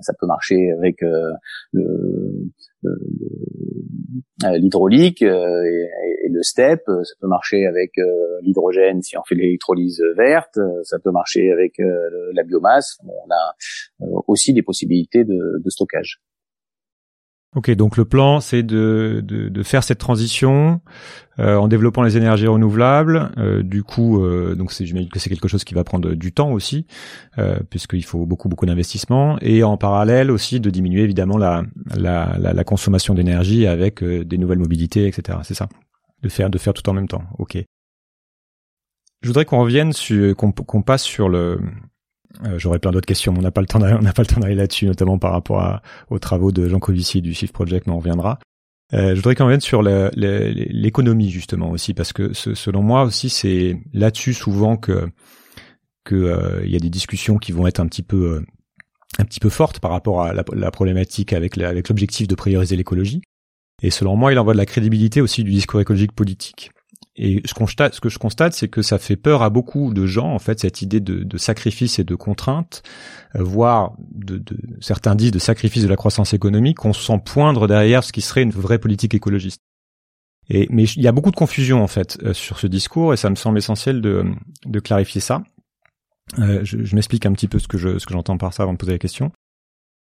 Ça 0.00 0.12
peut 0.18 0.26
marcher 0.26 0.70
avec 0.72 1.00
le, 1.72 2.50
l'hydraulique 4.50 5.22
euh, 5.22 5.64
et, 6.24 6.28
le 6.28 6.42
step. 6.42 6.80
Ça 6.86 7.14
peut 7.20 7.28
marcher 7.28 7.66
avec 7.66 7.98
euh, 7.98 8.40
l'hydrogène 8.42 9.02
si 9.02 9.16
on 9.16 9.22
fait 9.24 9.34
l'électrolyse 9.34 10.02
verte. 10.16 10.58
Ça 10.84 10.98
peut 10.98 11.10
marcher 11.10 11.50
avec 11.52 11.78
euh, 11.80 12.32
la 12.34 12.42
biomasse. 12.42 12.98
On 13.04 13.30
a 13.30 13.54
aussi 14.26 14.52
des 14.52 14.62
possibilités 14.62 15.24
de, 15.24 15.60
de 15.62 15.70
stockage. 15.70 16.20
Ok, 17.54 17.70
donc 17.72 17.98
le 17.98 18.06
plan, 18.06 18.40
c'est 18.40 18.62
de, 18.62 19.22
de, 19.22 19.50
de, 19.50 19.62
faire 19.62 19.84
cette 19.84 19.98
transition 19.98 20.80
euh, 21.38 21.56
en 21.56 21.68
développant 21.68 22.00
les 22.00 22.16
énergies 22.16 22.46
renouvelables. 22.46 23.30
Euh, 23.36 23.62
du 23.62 23.82
coup, 23.82 24.24
euh, 24.24 24.54
donc 24.54 24.72
c'est, 24.72 24.86
j'imagine 24.86 25.10
que 25.10 25.18
c'est 25.18 25.28
quelque 25.28 25.48
chose 25.48 25.62
qui 25.62 25.74
va 25.74 25.84
prendre 25.84 26.14
du 26.14 26.32
temps 26.32 26.50
aussi, 26.50 26.86
puisqu'il 27.68 28.04
faut 28.04 28.24
beaucoup 28.24 28.48
beaucoup 28.48 28.64
d'investissement, 28.64 29.38
et 29.42 29.64
en 29.64 29.76
parallèle 29.76 30.30
aussi 30.30 30.60
de 30.60 30.70
diminuer 30.70 31.02
évidemment 31.02 31.36
la 31.36 31.62
la, 31.94 32.38
la, 32.38 32.54
la 32.54 32.64
consommation 32.64 33.12
d'énergie 33.12 33.66
avec 33.66 34.02
des 34.02 34.38
nouvelles 34.38 34.58
mobilités, 34.58 35.06
etc. 35.06 35.40
C'est 35.42 35.54
ça, 35.54 35.68
de 36.22 36.30
faire 36.30 36.48
de 36.48 36.56
faire 36.56 36.72
tout 36.72 36.88
en 36.88 36.94
même 36.94 37.08
temps. 37.08 37.24
Ok. 37.38 37.58
Je 39.20 39.28
voudrais 39.28 39.44
qu'on 39.44 39.60
revienne 39.60 39.92
sur 39.92 40.34
qu'on, 40.36 40.52
qu'on 40.52 40.80
passe 40.80 41.02
sur 41.02 41.28
le 41.28 41.60
euh, 42.44 42.58
j'aurais 42.58 42.78
plein 42.78 42.90
d'autres 42.90 43.06
questions, 43.06 43.32
mais 43.32 43.38
on 43.40 43.42
n'a 43.42 43.50
pas 43.50 43.60
le 43.60 43.66
temps 43.66 43.78
d'aller 44.40 44.54
là-dessus, 44.54 44.86
notamment 44.86 45.18
par 45.18 45.32
rapport 45.32 45.60
à, 45.60 45.82
aux 46.10 46.18
travaux 46.18 46.52
de 46.52 46.68
Jean 46.68 46.78
Covici 46.78 47.22
du 47.22 47.34
Shift 47.34 47.52
Project, 47.52 47.86
mais 47.86 47.92
on 47.92 47.98
reviendra. 47.98 48.38
Euh, 48.94 49.10
je 49.10 49.14
voudrais 49.16 49.34
qu'on 49.34 49.44
revienne 49.44 49.60
sur 49.60 49.82
l'économie 49.82 51.30
justement 51.30 51.70
aussi, 51.70 51.94
parce 51.94 52.12
que 52.12 52.32
selon 52.32 52.82
moi 52.82 53.04
aussi, 53.04 53.30
c'est 53.30 53.80
là-dessus 53.92 54.34
souvent 54.34 54.76
que 54.76 55.08
que 56.04 56.16
euh, 56.16 56.66
y 56.66 56.74
a 56.74 56.80
des 56.80 56.90
discussions 56.90 57.38
qui 57.38 57.52
vont 57.52 57.66
être 57.66 57.78
un 57.78 57.86
petit 57.86 58.02
peu 58.02 58.16
euh, 58.16 58.46
un 59.18 59.24
petit 59.24 59.38
peu 59.38 59.50
fortes 59.50 59.78
par 59.78 59.92
rapport 59.92 60.22
à 60.22 60.32
la, 60.32 60.44
la 60.52 60.70
problématique 60.72 61.32
avec 61.32 61.56
avec 61.58 61.88
l'objectif 61.88 62.26
de 62.26 62.34
prioriser 62.34 62.76
l'écologie. 62.76 63.22
Et 63.82 63.90
selon 63.90 64.16
moi, 64.16 64.32
il 64.32 64.38
envoie 64.38 64.52
de 64.52 64.58
la 64.58 64.66
crédibilité 64.66 65.20
aussi 65.20 65.42
du 65.44 65.50
discours 65.50 65.80
écologique 65.80 66.12
politique. 66.12 66.70
Et 67.16 67.42
ce, 67.44 67.52
que 68.00 68.08
je 68.08 68.18
constate, 68.18 68.54
c'est 68.54 68.68
que 68.68 68.80
ça 68.80 68.98
fait 68.98 69.16
peur 69.16 69.42
à 69.42 69.50
beaucoup 69.50 69.92
de 69.92 70.06
gens, 70.06 70.32
en 70.32 70.38
fait, 70.38 70.60
cette 70.60 70.80
idée 70.80 71.00
de, 71.00 71.36
sacrifice 71.36 71.98
et 71.98 72.04
de 72.04 72.14
contrainte, 72.14 72.82
euh, 73.36 73.42
voire 73.42 73.92
de, 73.98 74.38
de, 74.38 74.56
certains 74.80 75.14
disent 75.14 75.30
de 75.30 75.38
sacrifice 75.38 75.82
de 75.82 75.88
la 75.88 75.96
croissance 75.96 76.32
économique, 76.32 76.78
qu'on 76.78 76.94
sent 76.94 77.20
poindre 77.24 77.68
derrière 77.68 78.02
ce 78.02 78.12
qui 78.12 78.22
serait 78.22 78.42
une 78.42 78.50
vraie 78.50 78.78
politique 78.78 79.12
écologiste. 79.12 79.60
Et, 80.48 80.66
mais 80.70 80.84
il 80.84 81.02
y 81.02 81.08
a 81.08 81.12
beaucoup 81.12 81.30
de 81.30 81.36
confusion 81.36 81.82
en 81.82 81.86
fait 81.86 82.18
euh, 82.24 82.32
sur 82.32 82.58
ce 82.58 82.66
discours 82.66 83.14
et 83.14 83.16
ça 83.16 83.30
me 83.30 83.36
semble 83.36 83.58
essentiel 83.58 84.00
de, 84.00 84.24
de 84.66 84.80
clarifier 84.80 85.20
ça. 85.20 85.42
Euh, 86.38 86.60
je, 86.64 86.82
je 86.82 86.94
m'explique 86.96 87.26
un 87.26 87.32
petit 87.32 87.46
peu 87.46 87.58
ce 87.58 87.68
que 87.68 87.78
je, 87.78 87.98
ce 87.98 88.06
que 88.06 88.12
j'entends 88.12 88.38
par 88.38 88.52
ça 88.52 88.64
avant 88.64 88.72
de 88.72 88.78
poser 88.78 88.92
la 88.92 88.98
question. 88.98 89.30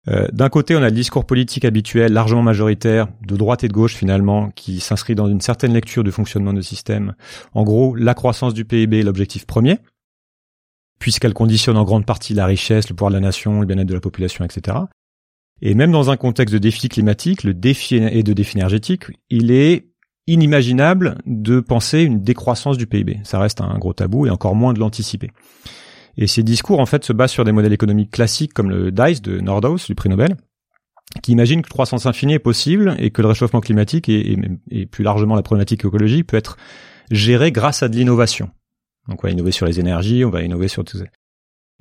Euh, 0.08 0.28
d'un 0.32 0.50
côté, 0.50 0.76
on 0.76 0.82
a 0.82 0.90
le 0.90 0.96
discours 0.96 1.26
politique 1.26 1.66
habituel, 1.66 2.14
largement 2.14 2.42
majoritaire, 2.42 3.08
de 3.26 3.36
droite 3.36 3.64
et 3.64 3.68
de 3.68 3.74
gauche 3.74 3.96
finalement, 3.96 4.50
qui 4.52 4.80
s'inscrit 4.80 5.16
dans 5.16 5.28
une 5.28 5.42
certaine 5.42 5.74
lecture 5.74 6.04
du 6.04 6.12
fonctionnement 6.12 6.54
de 6.54 6.62
système. 6.62 7.16
En 7.54 7.64
gros, 7.64 7.96
la 7.96 8.14
croissance 8.14 8.54
du 8.54 8.66
PIB 8.66 9.00
est 9.00 9.04
l'objectif 9.04 9.46
premier, 9.46 9.78
puisqu'elle 11.00 11.34
conditionne 11.34 11.78
en 11.78 11.84
grande 11.84 12.06
partie 12.06 12.34
la 12.34 12.46
richesse, 12.46 12.90
le 12.90 12.96
pouvoir 12.96 13.12
de 13.12 13.16
la 13.16 13.22
nation, 13.22 13.60
le 13.60 13.66
bien-être 13.66 13.88
de 13.88 13.94
la 13.94 14.00
population, 14.00 14.46
etc. 14.46 14.78
Et 15.62 15.76
même 15.76 15.92
dans 15.92 16.10
un 16.10 16.18
contexte 16.18 16.54
de 16.54 16.60
défi 16.60 16.88
climatique, 16.88 17.44
le 17.44 17.54
défi 17.54 17.96
et 17.96 18.24
de 18.24 18.34
défi 18.34 18.58
énergétique, 18.58 19.06
il 19.30 19.52
est 19.52 19.90
inimaginable 20.28 21.18
de 21.26 21.60
penser 21.60 22.04
une 22.04 22.22
décroissance 22.22 22.78
du 22.78 22.88
PIB. 22.88 23.20
Ça 23.24 23.40
reste 23.40 23.62
un 23.62 23.78
gros 23.78 23.94
tabou 23.94 24.28
et 24.28 24.30
encore 24.30 24.56
moins 24.56 24.74
de 24.74 24.80
l'anticiper. 24.80 25.32
Et 26.22 26.28
ces 26.28 26.44
discours, 26.44 26.82
en 26.82 26.86
fait, 26.86 27.06
se 27.06 27.14
basent 27.14 27.32
sur 27.32 27.46
des 27.46 27.54
modèles 27.54 27.72
économiques 27.72 28.12
classiques 28.12 28.54
comme 28.54 28.70
le 28.70 28.92
DICE 28.92 29.22
de 29.22 29.40
Nordhaus, 29.40 29.86
du 29.88 29.96
prix 29.96 30.10
Nobel, 30.10 30.36
qui 31.24 31.32
imagine 31.32 31.62
que 31.62 31.68
le 31.68 31.72
croissance 31.72 32.06
infinie 32.06 32.34
est 32.34 32.40
possible 32.40 32.94
et 33.00 33.10
que 33.10 33.22
le 33.22 33.30
réchauffement 33.30 33.62
climatique 33.62 34.10
et, 34.10 34.86
plus 34.92 35.04
largement 35.06 35.36
la 35.36 35.44
problématique 35.44 35.86
écologique 35.86 36.28
peut 36.28 36.36
être 36.36 36.58
géré 37.10 37.54
grâce 37.54 37.84
à 37.84 37.88
de 37.88 37.96
l'innovation. 37.96 38.50
Donc 39.08 39.24
on 39.24 39.28
va 39.28 39.32
innover 39.32 39.54
sur 39.54 39.66
les 39.66 39.80
énergies, 39.80 40.26
on 40.26 40.30
va 40.30 40.44
innover 40.44 40.68
sur 40.68 40.84
tout 40.84 40.98
ça. 40.98 41.06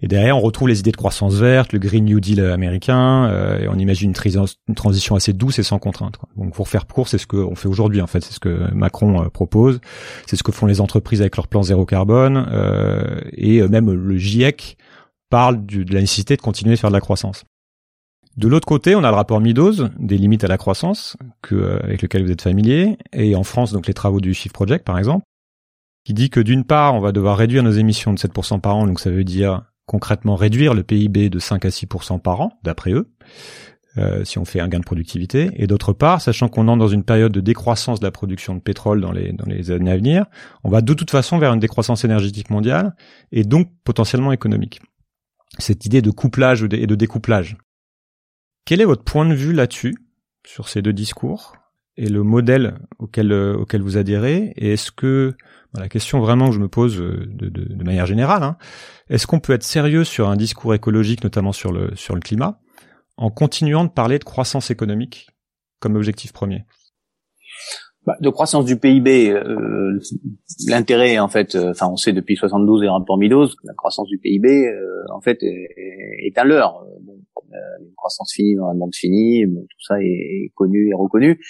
Et 0.00 0.06
derrière, 0.06 0.36
on 0.36 0.40
retrouve 0.40 0.68
les 0.68 0.78
idées 0.78 0.92
de 0.92 0.96
croissance 0.96 1.34
verte, 1.34 1.72
le 1.72 1.80
Green 1.80 2.04
New 2.04 2.20
Deal 2.20 2.40
américain, 2.40 3.26
euh, 3.26 3.58
et 3.58 3.68
on 3.68 3.74
imagine 3.74 4.12
une, 4.12 4.74
transition 4.74 5.16
assez 5.16 5.32
douce 5.32 5.58
et 5.58 5.64
sans 5.64 5.80
contrainte. 5.80 6.18
Donc, 6.36 6.54
pour 6.54 6.68
faire 6.68 6.86
court, 6.86 7.08
c'est 7.08 7.18
ce 7.18 7.26
qu'on 7.26 7.56
fait 7.56 7.66
aujourd'hui. 7.66 8.00
En 8.00 8.06
fait, 8.06 8.20
c'est 8.20 8.32
ce 8.32 8.38
que 8.38 8.72
Macron 8.72 9.24
euh, 9.24 9.28
propose, 9.28 9.80
c'est 10.26 10.36
ce 10.36 10.44
que 10.44 10.52
font 10.52 10.66
les 10.66 10.80
entreprises 10.80 11.20
avec 11.20 11.36
leur 11.36 11.48
plan 11.48 11.64
zéro 11.64 11.84
carbone, 11.84 12.46
euh, 12.52 13.20
et 13.32 13.60
même 13.62 13.90
le 13.90 14.16
GIEC 14.16 14.78
parle 15.30 15.66
de 15.66 15.92
la 15.92 16.00
nécessité 16.00 16.36
de 16.36 16.42
continuer 16.42 16.74
à 16.74 16.76
faire 16.76 16.90
de 16.90 16.94
la 16.94 17.00
croissance. 17.00 17.44
De 18.36 18.46
l'autre 18.46 18.68
côté, 18.68 18.94
on 18.94 19.02
a 19.02 19.10
le 19.10 19.16
rapport 19.16 19.40
Meadows, 19.40 19.88
des 19.98 20.16
limites 20.16 20.44
à 20.44 20.48
la 20.48 20.58
croissance, 20.58 21.16
que, 21.42 21.80
avec 21.82 22.02
lequel 22.02 22.24
vous 22.24 22.30
êtes 22.30 22.42
familier, 22.42 22.96
et 23.12 23.34
en 23.34 23.42
France, 23.42 23.72
donc 23.72 23.88
les 23.88 23.94
travaux 23.94 24.20
du 24.20 24.32
Shift 24.32 24.54
Project, 24.54 24.84
par 24.84 24.96
exemple, 24.96 25.24
qui 26.04 26.14
dit 26.14 26.30
que 26.30 26.38
d'une 26.38 26.62
part, 26.62 26.94
on 26.94 27.00
va 27.00 27.10
devoir 27.10 27.36
réduire 27.36 27.64
nos 27.64 27.72
émissions 27.72 28.14
de 28.14 28.18
7% 28.18 28.60
par 28.60 28.76
an, 28.76 28.86
donc 28.86 29.00
ça 29.00 29.10
veut 29.10 29.24
dire 29.24 29.64
concrètement 29.88 30.36
réduire 30.36 30.74
le 30.74 30.84
PIB 30.84 31.30
de 31.30 31.38
5 31.38 31.64
à 31.64 31.70
6% 31.70 32.20
par 32.20 32.42
an, 32.42 32.52
d'après 32.62 32.92
eux, 32.92 33.10
euh, 33.96 34.22
si 34.22 34.38
on 34.38 34.44
fait 34.44 34.60
un 34.60 34.68
gain 34.68 34.78
de 34.78 34.84
productivité. 34.84 35.50
Et 35.56 35.66
d'autre 35.66 35.94
part, 35.94 36.20
sachant 36.20 36.48
qu'on 36.48 36.68
entre 36.68 36.78
dans 36.78 36.88
une 36.88 37.02
période 37.02 37.32
de 37.32 37.40
décroissance 37.40 37.98
de 37.98 38.04
la 38.04 38.10
production 38.10 38.54
de 38.54 38.60
pétrole 38.60 39.00
dans 39.00 39.12
les, 39.12 39.70
années 39.70 39.90
à 39.90 39.96
venir, 39.96 40.26
on 40.62 40.68
va 40.68 40.82
de 40.82 40.92
toute 40.92 41.10
façon 41.10 41.38
vers 41.38 41.52
une 41.54 41.58
décroissance 41.58 42.04
énergétique 42.04 42.50
mondiale 42.50 42.94
et 43.32 43.44
donc 43.44 43.70
potentiellement 43.82 44.30
économique. 44.30 44.80
Cette 45.58 45.86
idée 45.86 46.02
de 46.02 46.10
couplage 46.10 46.62
et 46.62 46.86
de 46.86 46.94
découplage. 46.94 47.56
Quel 48.66 48.82
est 48.82 48.84
votre 48.84 49.04
point 49.04 49.26
de 49.26 49.34
vue 49.34 49.54
là-dessus, 49.54 49.96
sur 50.46 50.68
ces 50.68 50.82
deux 50.82 50.92
discours, 50.92 51.54
et 51.96 52.10
le 52.10 52.22
modèle 52.22 52.78
auquel, 52.98 53.32
euh, 53.32 53.56
auquel 53.56 53.80
vous 53.80 53.96
adhérez? 53.96 54.52
Et 54.56 54.74
est-ce 54.74 54.92
que 54.92 55.34
la 55.78 55.88
question 55.88 56.20
vraiment 56.20 56.48
que 56.48 56.54
je 56.54 56.60
me 56.60 56.68
pose 56.68 57.00
euh, 57.00 57.26
de, 57.26 57.82
manière 57.82 58.06
générale, 58.06 58.42
hein, 58.42 58.56
est-ce 59.08 59.26
qu'on 59.26 59.40
peut 59.40 59.52
être 59.52 59.62
sérieux 59.62 60.04
sur 60.04 60.28
un 60.28 60.36
discours 60.36 60.74
écologique, 60.74 61.24
notamment 61.24 61.52
sur 61.52 61.72
le, 61.72 61.90
le 61.90 62.20
climat, 62.20 62.60
en 63.16 63.30
continuant 63.30 63.84
de 63.84 63.90
parler 63.90 64.18
de 64.18 64.24
croissance 64.24 64.70
économique 64.70 65.28
comme 65.80 65.96
objectif 65.96 66.32
premier? 66.32 66.64
Bah, 68.06 68.16
de 68.20 68.30
croissance 68.30 68.64
du 68.64 68.78
PIB, 68.78 69.30
euh, 69.30 69.98
l'intérêt 70.66 71.18
en 71.18 71.28
fait, 71.28 71.54
euh, 71.54 71.72
on 71.82 71.96
sait 71.96 72.12
depuis 72.12 72.36
72 72.36 72.82
et 72.84 72.88
rapport 72.88 73.18
Meadows, 73.18 73.48
la 73.64 73.74
croissance 73.74 74.08
du 74.08 74.18
PIB 74.18 74.70
en 75.12 75.20
fait 75.20 75.42
est, 75.42 76.26
est 76.26 76.38
un 76.38 76.44
leurre. 76.44 76.84
Une 77.80 77.94
croissance 77.96 78.32
finie 78.34 78.56
dans 78.56 78.66
un 78.66 78.74
monde 78.74 78.94
fini, 78.94 79.44
tout 79.46 79.80
ça 79.86 80.00
est, 80.02 80.52
connu 80.54 80.90
et 80.90 80.94
reconnu 80.94 81.40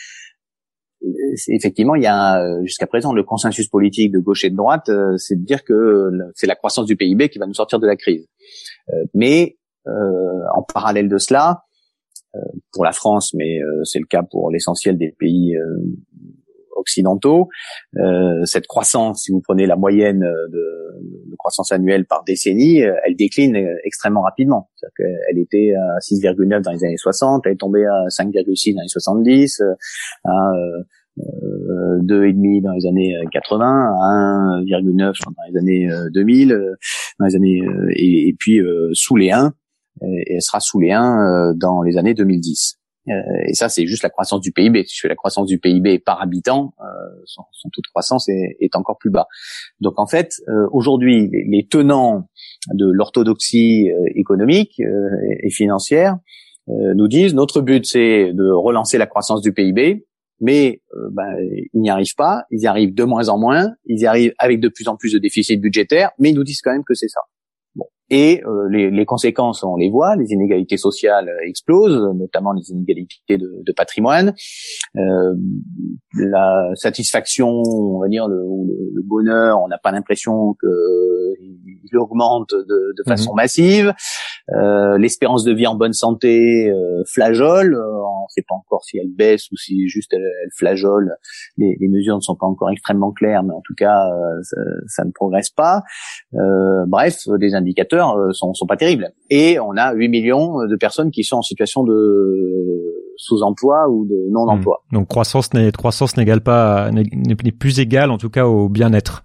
effectivement, 1.49 1.95
il 1.95 2.03
y 2.03 2.07
a 2.07 2.41
euh, 2.41 2.63
jusqu'à 2.65 2.87
présent 2.87 3.13
le 3.13 3.23
consensus 3.23 3.69
politique 3.69 4.13
de 4.13 4.19
gauche 4.19 4.45
et 4.45 4.51
de 4.51 4.57
droite, 4.57 4.89
euh, 4.89 5.17
c'est 5.17 5.37
de 5.37 5.45
dire 5.45 5.65
que 5.65 6.11
c'est 6.35 6.47
la 6.47 6.57
croissance 6.57 6.87
du 6.87 6.97
PIB 6.97 7.29
qui 7.29 7.39
va 7.39 7.47
nous 7.47 7.55
sortir 7.55 7.79
de 7.79 7.87
la 7.87 7.97
crise. 7.97 8.27
Euh, 8.91 9.05
mais 9.15 9.57
en 9.87 10.63
parallèle 10.63 11.09
de 11.09 11.17
cela, 11.17 11.63
pour 12.75 12.85
la 12.85 12.93
France, 12.93 13.33
mais 13.33 13.59
c'est 13.85 13.99
le 13.99 14.05
cas 14.05 14.23
pour 14.23 14.51
l'essentiel 14.51 14.99
des 14.99 15.15
pays 15.19 15.57
occidentaux, 16.79 17.49
cette 18.45 18.67
croissance, 18.67 19.25
si 19.25 19.33
vous 19.33 19.41
prenez 19.41 19.67
la 19.67 19.77
moyenne 19.77 20.21
de, 20.21 21.29
de 21.31 21.37
croissance 21.37 21.73
annuelle 21.73 22.07
par 22.07 22.25
décennie, 22.25 22.79
elle 22.79 23.17
décline 23.17 23.57
extrêmement 23.85 24.23
rapidement. 24.23 24.71
Elle 24.99 25.39
était 25.39 25.75
à 25.75 25.99
6,9 25.99 26.63
dans 26.63 26.73
les 26.73 26.85
années 26.85 26.97
60, 26.97 27.43
elle 27.47 27.53
est 27.53 27.57
tombée 27.57 27.85
à 27.87 28.07
5,6 28.09 28.75
dans 28.75 28.83
les 28.83 28.89
70, 28.89 29.63
à 30.25 30.31
euh, 31.19 32.01
2,5 32.03 32.63
dans 32.63 32.73
les 32.73 32.87
années 32.87 33.15
80, 33.33 33.67
à 33.67 34.61
1,9 34.63 34.97
dans 34.97 35.33
les 35.51 35.59
années 35.59 35.89
2000, 36.13 36.53
euh, 36.53 36.75
dans 37.19 37.27
les 37.27 37.37
années 37.37 37.61
et, 37.97 38.29
et 38.29 38.37
puis 38.39 38.61
sous 38.93 39.17
les 39.17 39.31
1 39.31 39.53
et 40.03 40.35
elle 40.35 40.43
sera 40.43 40.61
sous 40.61 40.79
les 40.79 40.93
1 40.93 41.55
dans 41.57 41.83
les 41.83 41.97
années 41.97 42.15
2010. 42.15 42.79
Et 43.07 43.55
ça, 43.55 43.69
c'est 43.69 43.87
juste 43.87 44.03
la 44.03 44.11
croissance 44.11 44.41
du 44.41 44.53
PIB. 44.53 44.85
Si 44.87 45.07
la 45.07 45.15
croissance 45.15 45.47
du 45.47 45.59
PIB 45.59 45.99
par 45.99 46.21
habitant, 46.21 46.75
son, 47.25 47.43
taux 47.73 47.81
de 47.81 47.89
croissance 47.89 48.29
est, 48.29 48.57
est, 48.61 48.77
encore 48.77 48.99
plus 48.99 49.11
bas. 49.11 49.27
Donc 49.81 49.99
en 49.99 50.07
fait, 50.07 50.35
aujourd'hui, 50.73 51.29
les, 51.33 51.45
les, 51.49 51.67
tenants 51.67 52.29
de 52.75 52.87
l'orthodoxie 52.91 53.89
économique 54.15 54.79
et 54.81 55.51
financière 55.51 56.19
nous 56.67 57.09
disent 57.09 57.35
notre 57.35 57.63
but, 57.63 57.87
c'est 57.87 58.33
de 58.35 58.51
relancer 58.51 58.99
la 58.99 59.07
croissance 59.07 59.41
du 59.41 59.55
PIB 59.55 60.05
mais 60.41 60.83
euh, 60.95 61.09
ben, 61.13 61.37
ils 61.73 61.81
n'y 61.81 61.91
arrivent 61.91 62.15
pas, 62.17 62.45
ils 62.51 62.61
y 62.61 62.67
arrivent 62.67 62.95
de 62.95 63.05
moins 63.05 63.29
en 63.29 63.39
moins, 63.39 63.75
ils 63.87 64.01
y 64.01 64.07
arrivent 64.07 64.35
avec 64.39 64.61
de 64.61 64.69
plus 64.69 64.89
en 64.89 64.97
plus 64.97 65.13
de 65.13 65.19
déficits 65.19 65.57
budgétaires, 65.57 66.11
mais 66.19 66.31
ils 66.31 66.35
nous 66.35 66.45
disent 66.45 66.61
quand 66.61 66.73
même 66.73 66.85
que 66.85 66.95
c'est 66.95 67.09
ça. 67.09 67.21
Et 68.11 68.43
euh, 68.45 68.69
les, 68.71 68.91
les, 68.91 69.05
conséquences, 69.05 69.63
on 69.63 69.77
les 69.77 69.91
voit, 69.91 70.17
les 70.17 70.33
inégalités 70.33 70.79
sociales 70.79 71.31
explosent, 71.47 72.15
notamment 72.17 72.53
les 72.53 72.71
inégalités 72.71 73.37
de, 73.37 73.63
de 73.65 73.73
patrimoine, 73.73 74.35
euh, 74.97 75.35
la 76.15 76.71
satisfaction, 76.75 77.49
on 77.49 78.01
va 78.01 78.09
dire 78.09 78.27
le, 78.29 78.37
le 78.95 79.03
bonheur, 79.03 79.61
on 79.61 79.69
n'a 79.69 79.79
pas 79.79 79.93
l'impression 79.93 80.55
que 80.61 80.69
il 81.91 81.97
augmente 81.97 82.51
de, 82.51 82.95
de 82.97 83.03
façon 83.07 83.33
mhm. 83.33 83.37
massive. 83.37 83.95
Euh, 84.55 84.97
l'espérance 84.99 85.45
de 85.45 85.53
vie 85.53 85.67
en 85.67 85.75
bonne 85.75 85.93
santé 85.93 86.71
euh, 86.71 87.03
flageole. 87.07 87.75
Euh, 87.75 87.81
on 87.81 88.23
ne 88.23 88.31
sait 88.31 88.45
pas 88.47 88.55
encore 88.55 88.85
si 88.85 88.99
elle 88.99 89.11
baisse 89.11 89.51
ou 89.53 89.57
si 89.57 89.89
juste 89.89 90.13
elle, 90.13 90.23
elle 90.43 90.51
flageole. 90.57 91.17
Les, 91.57 91.77
les, 91.81 91.89
mesures 91.89 92.17
ne 92.17 92.21
sont 92.21 92.37
pas 92.37 92.47
encore 92.47 92.71
extrêmement 92.71 93.13
claires, 93.13 93.43
mais 93.43 93.55
en 93.55 93.61
tout 93.63 93.75
cas, 93.75 94.07
ça, 94.43 94.57
ça, 94.87 95.05
ne 95.05 95.11
progresse 95.11 95.51
pas. 95.51 95.83
bref, 96.87 97.21
les 97.39 97.55
indicateurs 97.55 97.98
sont, 98.33 98.55
sont 98.55 98.67
pas 98.67 98.77
terribles. 98.77 99.13
Et 99.31 99.59
on 99.59 99.77
a 99.77 99.93
8 99.93 100.09
millions 100.09 100.67
de 100.67 100.77
personnes 100.77 101.11
qui 101.11 101.25
sont 101.25 101.37
en 101.37 101.43
situation 101.43 101.85
de 101.85 102.99
sous-emploi 103.17 103.89
ou 103.91 104.07
de 104.07 104.31
non-emploi. 104.31 104.83
Hmm. 104.91 104.97
Donc 104.97 105.09
croissance 105.09 105.53
n'est 105.53 105.73
croissance 105.73 106.17
n'égale 106.17 106.41
pas 106.41 106.91
n'est 106.91 107.53
plus 107.53 107.81
égale 107.81 108.11
en 108.11 108.19
tout 108.19 108.31
cas 108.31 108.47
au 108.47 108.69
bien-être. 108.69 109.25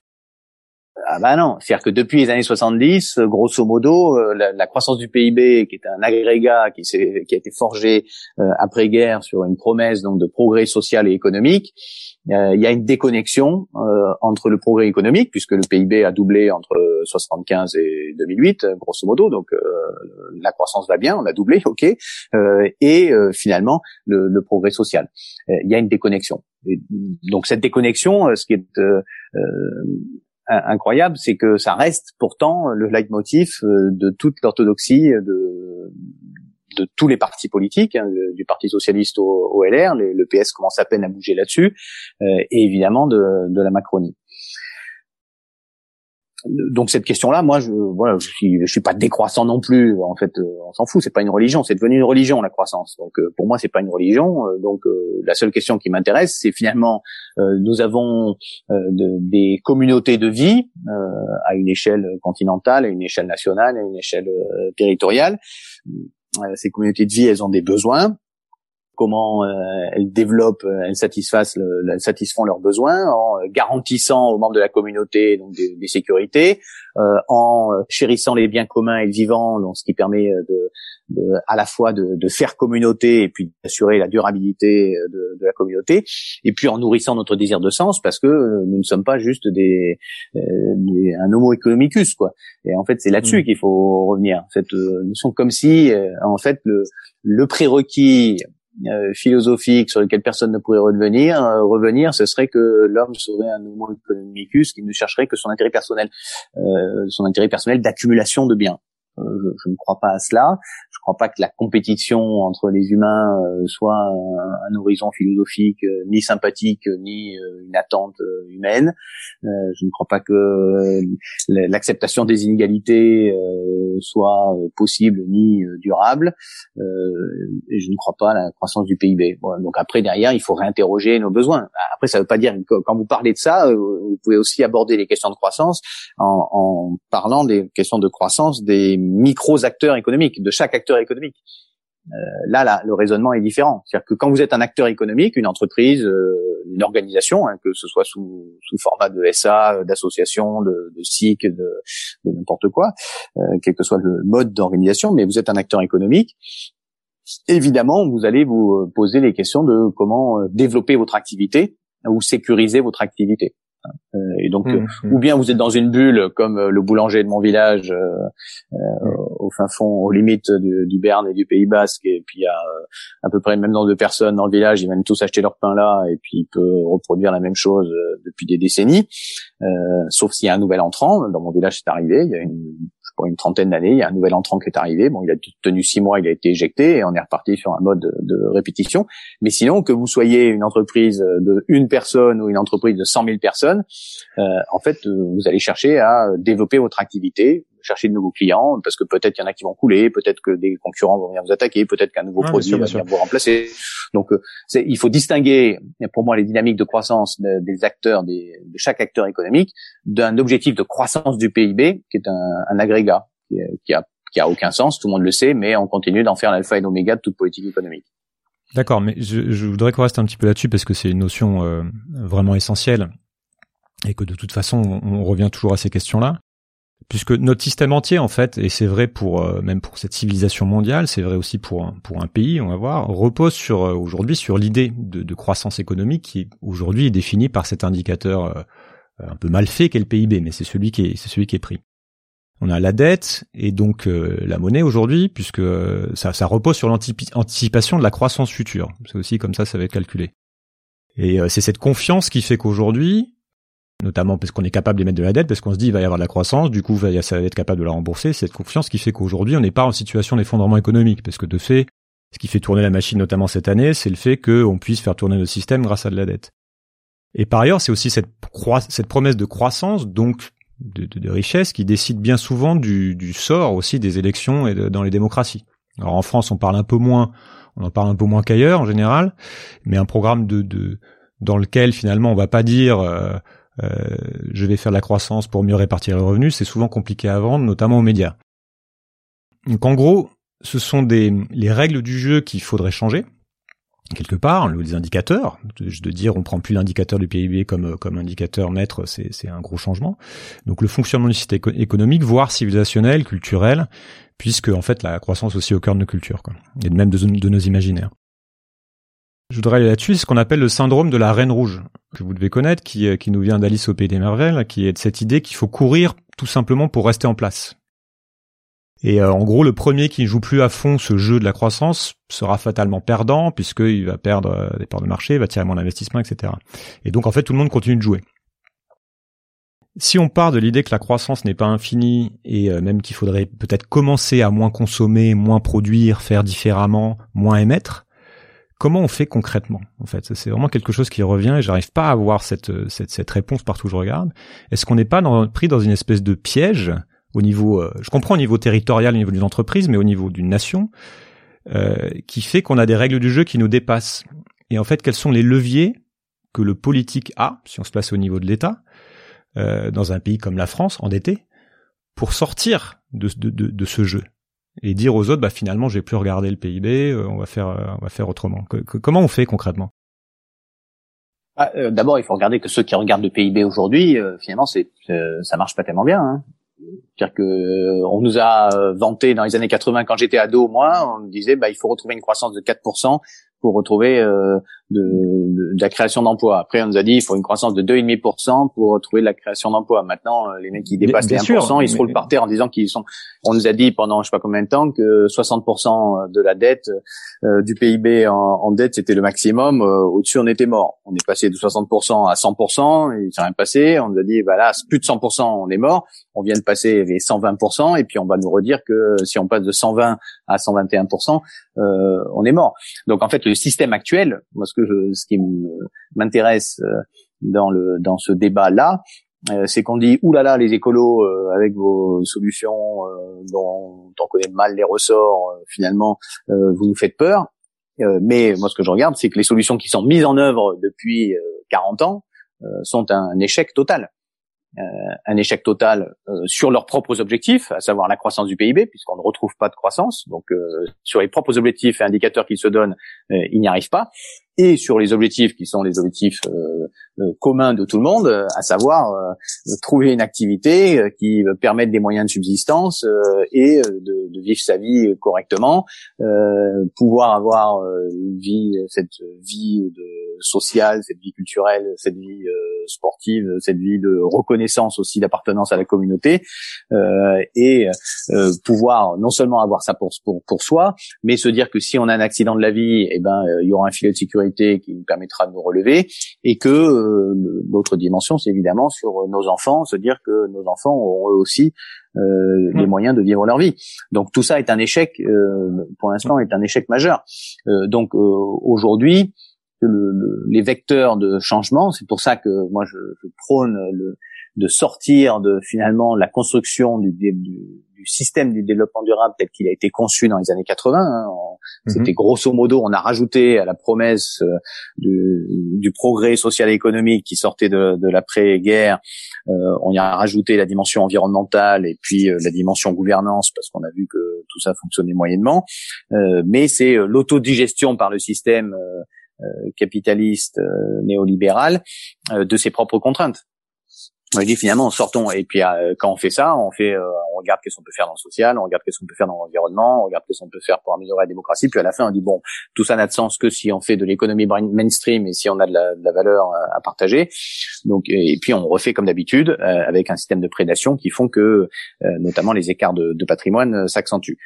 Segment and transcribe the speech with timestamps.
[1.16, 5.10] Ah bah non, c'est-à-dire que depuis les années 70, grosso modo, euh, la, croissance du
[5.10, 8.06] PIB, qui est un agrégat qui, qui a été forgé
[8.40, 11.72] euh, après-guerre sur une promesse donc de progrès social et économique,
[12.32, 13.68] euh, il y a une déconnexion
[14.22, 16.74] entre le progrès économique, puisque le PIB a doublé entre
[17.04, 19.50] 75 et 2008, grosso modo, donc
[20.42, 21.86] la croissance va bien, on a doublé, ok,
[22.82, 25.10] et finalement le, le, progrès social.
[25.48, 26.44] Il y a une déconnexion.
[27.30, 28.80] Donc cette déconnexion, ce qui est
[30.48, 35.92] incroyable, c'est que ça reste pourtant le leitmotiv euh, de toute l'orthodoxie de,
[36.78, 40.86] de tous les partis politiques, hein, du Parti socialiste au, LR, le PS commence à
[40.86, 41.76] peine à bouger là-dessus,
[42.22, 43.18] euh, et évidemment de,
[43.50, 44.16] de la Macronie
[46.46, 49.98] donc cette question-là, moi, je, voilà, je suis, je suis pas décroissant non plus.
[50.02, 51.02] En fait, euh, on s'en fout.
[51.02, 51.64] C'est pas une religion.
[51.64, 52.96] C'est devenu une religion la croissance.
[52.98, 54.48] Donc euh, pour moi, c'est pas une religion.
[54.48, 54.82] Euh, donc
[55.26, 57.02] la seule question qui m'intéresse, c'est finalement,
[57.38, 58.36] nous avons
[58.70, 60.70] des communautés de vie
[61.48, 64.28] à une échelle continentale, à une échelle nationale, à une échelle
[64.76, 65.40] territoriale.
[66.56, 68.18] ces communautés de vie, elles ont des besoins
[69.04, 69.50] comment euh,
[69.92, 71.58] elles développent, euh, elles satisfassent,
[71.92, 76.62] elles satisfont leurs besoins en garantissant aux membres de la communauté donc des, des sécurités,
[76.96, 80.72] euh, en chérissant les biens communs et le vivant, donc ce qui permet de,
[81.10, 85.46] de à la fois de, de, faire communauté et puis d'assurer la durabilité de, de,
[85.46, 86.06] la communauté,
[86.46, 89.50] et puis en nourrissant notre désir de sens parce que nous ne sommes pas juste
[89.50, 89.98] des,
[90.34, 92.32] des un homo economicus quoi.
[92.64, 93.44] Et en fait c'est là-dessus mmh.
[93.44, 94.44] qu'il faut revenir.
[94.52, 95.92] Cette notion comme si
[96.24, 96.84] en fait le
[97.24, 98.38] le prérequis
[98.88, 103.50] euh, philosophique sur lequel personne ne pourrait revenir, euh, revenir, ce serait que l'homme serait
[103.50, 106.10] un homo economicus qui ne chercherait que son intérêt personnel,
[106.58, 108.80] euh, son intérêt personnel d'accumulation de biens.
[109.20, 110.58] Euh, je, je, ne crois pas à cela.
[110.92, 115.84] Je ne crois pas que la compétition entre les humains euh, soit un, horizon philosophique
[115.84, 118.16] euh, ni sympathique ni une attente
[118.50, 118.94] humaine.
[119.44, 121.02] je ne crois pas que
[121.48, 123.36] l'acceptation des inégalités
[124.00, 126.34] soit possible ni durable.
[126.78, 129.40] et je ne crois pas à la croissance du PIB.
[129.42, 131.70] donc après derrière, il faut réinterroger nos besoins.
[131.96, 134.64] Après, ça ne veut pas dire que quand vous parlez de ça, vous pouvez aussi
[134.64, 135.82] aborder les questions de croissance
[136.18, 141.36] en, en parlant des questions de croissance des micros acteurs économiques, de chaque acteur économique.
[142.12, 142.16] Euh,
[142.48, 143.84] là, là, le raisonnement est différent.
[143.86, 146.36] C'est-à-dire que quand vous êtes un acteur économique, une entreprise, euh,
[146.74, 151.44] une organisation, hein, que ce soit sous, sous format de SA, d'association, de, de SIC,
[151.44, 151.50] de,
[152.26, 152.92] de n'importe quoi,
[153.38, 156.36] euh, quel que soit le mode d'organisation, mais vous êtes un acteur économique,
[157.48, 163.02] évidemment, vous allez vous poser les questions de comment développer votre activité ou sécuriser votre
[163.02, 163.56] activité.
[164.16, 165.14] Euh, et donc, mmh, mmh.
[165.14, 168.28] ou bien vous êtes dans une bulle comme euh, le boulanger de mon village, euh,
[168.72, 169.10] mmh.
[169.40, 172.44] au fin fond, aux limites du, du, Berne et du Pays Basque, et puis il
[172.44, 172.58] y a
[173.24, 175.42] à peu près le même nombre de personnes dans le village, ils viennent tous acheter
[175.42, 177.90] leur pain là, et puis il peut reproduire la même chose
[178.26, 179.08] depuis des décennies,
[180.10, 181.28] sauf s'il y a un nouvel entrant.
[181.30, 182.76] Dans mon village, c'est arrivé, il y a une
[183.16, 185.10] pour une trentaine d'années, il y a un nouvel entrant qui est arrivé.
[185.10, 187.74] Bon, il a tenu six mois, il a été éjecté et on est reparti sur
[187.74, 189.06] un mode de, répétition.
[189.42, 193.26] Mais sinon, que vous soyez une entreprise de une personne ou une entreprise de 100
[193.26, 193.84] 000 personnes,
[194.38, 198.80] euh, en fait, euh, vous allez chercher à développer votre activité, chercher de nouveaux clients,
[198.84, 201.28] parce que peut-être il y en a qui vont couler, peut-être que des concurrents vont
[201.28, 203.70] venir vous attaquer, peut-être qu'un nouveau produit va venir vous remplacer.
[204.14, 204.42] Donc, euh,
[204.74, 205.80] il faut distinguer,
[206.14, 209.74] pour moi, les dynamiques de croissance des acteurs, des, de chaque acteur économique,
[210.06, 214.40] d'un objectif de croissance du PIB, qui est un, un agrégat, qui, qui, a, qui
[214.40, 216.82] a aucun sens, tout le monde le sait, mais on continue d'en faire l'alpha et
[216.82, 218.06] l'oméga de toute politique économique.
[218.76, 221.20] D'accord, mais je, je voudrais qu'on reste un petit peu là-dessus parce que c'est une
[221.20, 223.10] notion euh, vraiment essentielle
[224.08, 226.40] et que de toute façon on revient toujours à ces questions-là
[227.10, 231.08] puisque notre système entier en fait, et c'est vrai pour même pour cette civilisation mondiale,
[231.08, 234.58] c'est vrai aussi pour un, pour un pays, on va voir, repose sur aujourd'hui sur
[234.58, 238.66] l'idée de, croissance économique qui aujourd'hui est définie par cet indicateur
[239.20, 241.56] un peu mal fait qu'est le PIB, mais c'est celui qui est c'est celui qui
[241.56, 241.80] est pris.
[242.62, 245.62] On a la dette et donc la monnaie aujourd'hui, puisque
[246.14, 248.90] ça, ça repose sur l'anticipation de la croissance future.
[249.06, 250.32] C'est aussi comme ça ça va être calculé.
[251.16, 253.36] Et c'est cette confiance qui fait qu'aujourd'hui,
[254.04, 256.02] notamment parce qu'on est capable d'émettre de la dette, parce qu'on se dit il va
[256.02, 258.52] y avoir de la croissance, du coup ça va être capable de la rembourser, cette
[258.52, 261.88] confiance qui fait qu'aujourd'hui on n'est pas en situation d'effondrement économique, parce que de fait,
[262.32, 265.16] ce qui fait tourner la machine notamment cette année, c'est le fait qu'on puisse faire
[265.16, 266.52] tourner le système grâce à de la dette.
[267.36, 268.30] Et par ailleurs, c'est aussi cette,
[268.90, 273.74] cette promesse de croissance, donc de, de, richesse, qui décide bien souvent du, du sort
[273.74, 275.66] aussi des élections et dans les démocraties.
[276.00, 277.32] Alors en France, on parle un peu moins,
[277.76, 279.34] on en parle un peu moins qu'ailleurs en général,
[279.86, 281.00] mais un programme de, de
[281.42, 283.38] dans lequel finalement on va pas dire euh,
[283.82, 284.18] euh,
[284.52, 287.66] je vais faire la croissance pour mieux répartir les revenus, c'est souvent compliqué à vendre,
[287.66, 288.36] notamment aux médias.
[289.68, 290.30] Donc en gros,
[290.62, 293.26] ce sont les règles du jeu qu'il faudrait changer
[294.14, 298.72] quelque part, les indicateurs, de, dire on prend plus l'indicateur du PIB comme comme indicateur
[298.72, 300.18] maître, c'est un gros changement.
[300.66, 303.88] Donc le fonctionnement du système économique, voire civilisationnel, culturel,
[304.38, 307.50] puisque en fait la croissance aussi au cœur de nos cultures, quoi, et même de
[307.50, 308.12] nos imaginaires.
[309.54, 311.84] Je voudrais aller là-dessus, ce qu'on appelle le syndrome de la reine rouge,
[312.16, 314.88] que vous devez connaître, qui, euh, qui nous vient d'Alice au Pays des Merveilles, qui
[314.88, 317.76] est de cette idée qu'il faut courir tout simplement pour rester en place.
[319.04, 321.46] Et euh, en gros, le premier qui ne joue plus à fond ce jeu de
[321.46, 325.66] la croissance sera fatalement perdant, puisqu'il va perdre euh, des parts de marché, va tirer
[325.66, 326.54] moins d'investissement, etc.
[327.06, 328.22] Et donc en fait, tout le monde continue de jouer.
[330.00, 333.46] Si on part de l'idée que la croissance n'est pas infinie et même qu'il faudrait
[333.46, 338.08] peut-être commencer à moins consommer, moins produire, faire différemment, moins émettre,
[338.84, 340.34] comment on fait concrètement en fait?
[340.36, 342.70] C'est vraiment quelque chose qui revient et j'arrive pas à avoir cette,
[343.30, 344.34] réponse partout où je regarde.
[344.72, 346.92] Est-ce qu'on n'est pas pris dans une espèce de piège
[347.34, 350.30] au niveau euh, je comprends au niveau territorial au niveau d'une entreprise mais au niveau
[350.30, 350.92] d'une nation
[351.74, 354.26] euh, qui fait qu'on a des règles du jeu qui nous dépassent?
[354.70, 355.96] Et en fait quels sont les leviers
[356.52, 358.82] que le politique a si on se place au niveau de l'État
[359.56, 361.46] euh, dans un pays comme la France endetté
[362.16, 364.24] pour sortir de ce jeu?
[364.82, 367.46] Et dire aux autres bah finalement je vais plus regarder le PIB, euh, on va
[367.46, 368.66] faire euh, on va faire autrement.
[369.02, 369.92] comment on fait concrètement?
[371.56, 374.90] Ah, euh, D'abord, il faut regarder que ceux qui regardent le PIB aujourd'hui, finalement, c'est
[375.44, 376.20] ça marche pas tellement bien.
[376.20, 376.44] Hein.
[377.16, 381.20] C'est-à-dire que on nous a vanté dans les années 80 quand j'étais ado, moi, on
[381.20, 383.20] nous disait bah il faut retrouver une croissance de 4%
[383.62, 384.26] pour retrouver
[384.94, 386.60] de, de, la création d'emplois.
[386.60, 389.34] Après, on nous a dit il faut une croissance de 2,5% pour retrouver de la
[389.34, 390.04] création d'emplois.
[390.04, 392.70] Maintenant, euh, les mecs qui dépassent les 1%, ils se roulent par terre en disant
[392.70, 393.04] qu'ils sont.
[393.44, 396.56] On nous a dit pendant je sais pas combien de temps que 60% de la
[396.56, 396.90] dette
[397.44, 399.82] euh, du PIB en, en dette c'était le maximum.
[399.82, 401.00] Euh, au-dessus, on était mort.
[401.06, 403.18] On est passé de 60% à 100%.
[403.18, 404.00] Et il s'est rien passé.
[404.00, 406.06] On nous a dit bah là plus de 100%, on est mort.
[406.36, 409.48] On vient de passer les 120% et puis on va nous redire que si on
[409.48, 411.42] passe de 120 à 121%,
[411.78, 412.74] euh, on est mort.
[413.08, 414.74] Donc en fait, le système actuel, moi ce
[415.14, 415.40] ce qui
[416.16, 417.02] m'intéresse euh,
[417.42, 419.02] dans le dans ce débat là,
[419.52, 423.02] euh, c'est qu'on dit oulala les écolos avec vos solutions
[423.52, 426.18] dont on connaît mal les ressorts, finalement
[426.48, 427.48] vous nous faites peur.
[428.00, 430.78] mais moi ce que je regarde, c'est que les solutions qui sont mises en œuvre
[430.82, 431.34] depuis
[431.70, 432.26] 40 ans
[432.84, 434.10] sont un échec total.
[434.80, 434.82] Euh,
[435.28, 439.16] un échec total euh, sur leurs propres objectifs, à savoir la croissance du PIB, puisqu'on
[439.16, 440.28] ne retrouve pas de croissance.
[440.28, 440.58] Donc euh,
[441.04, 442.96] sur les propres objectifs et indicateurs qu'ils se donnent,
[443.30, 444.10] ils n'y arrivent pas
[444.58, 446.40] et sur les objectifs qui sont les objectifs
[447.20, 449.34] euh, euh, communs de tout le monde, à savoir euh,
[449.82, 453.06] trouver une activité qui permette des moyens de subsistance
[453.52, 455.86] et de, de, vivre sa vie correctement,
[456.98, 460.04] pouvoir avoir une vie, cette vie de
[460.42, 462.44] sociale, cette vie culturelle, cette vie
[462.88, 466.42] sportive, cette vie de reconnaissance aussi d'appartenance à la communauté,
[467.56, 467.88] et
[468.66, 472.10] pouvoir non seulement avoir ça pour, pour, pour soi, mais se dire que si on
[472.10, 474.82] a un accident de la vie, eh ben il y aura un filet de sécurité
[474.82, 476.08] qui nous permettra de nous relever
[476.44, 477.03] et que euh,
[477.70, 481.74] l'autre dimension c'est évidemment sur nos enfants se dire que nos enfants auront eux aussi
[482.16, 483.76] euh, les moyens de vivre leur vie.
[484.12, 487.24] Donc tout ça est un échec euh, pour l'instant est un échec majeur.
[487.88, 489.34] Donc aujourd'hui
[489.82, 494.18] les vecteurs de changement c'est pour ça que moi je, je prône le,
[494.56, 497.34] de sortir de finalement la construction du, du
[498.04, 500.98] du système du développement durable tel qu'il a été conçu dans les années 80.
[501.00, 501.28] Hein.
[501.86, 501.94] Mhm.
[501.94, 504.58] C'était grosso modo, on a rajouté à la promesse euh,
[504.98, 505.48] du,
[505.80, 509.00] du, progrès social et économique qui sortait de, de l'après-guerre,
[509.48, 513.70] euh, on y a rajouté la dimension environnementale et puis euh, la dimension gouvernance parce
[513.70, 514.18] qu'on a vu que
[514.50, 515.64] tout ça fonctionnait moyennement.
[516.46, 518.76] mais c'est l'autodigestion par le système
[519.78, 520.60] capitaliste
[521.04, 521.82] néolibéral
[522.32, 523.46] de ses propres contraintes.
[524.38, 525.32] On dit finalement sortons.
[525.32, 527.92] Et puis euh, quand on fait ça on fait euh, on regarde qu'est-ce qu'on peut
[527.96, 530.40] faire dans le social on regarde qu'est-ce qu'on peut faire dans l'environnement on regarde qu'est-ce
[530.40, 531.70] qu'on peut faire pour améliorer la démocratie.
[531.70, 532.42] Puis à la fin on dit bon
[532.76, 535.60] tout ça n'a de sens que si on fait de l'économie mainstream et si on
[535.60, 537.30] a de la, valeur euh, à partager.
[537.86, 541.70] Donc et puis on refait comme d'habitude avec un système de prédation qui font que
[542.20, 544.38] notamment les écarts de, patrimoine s'accentuent.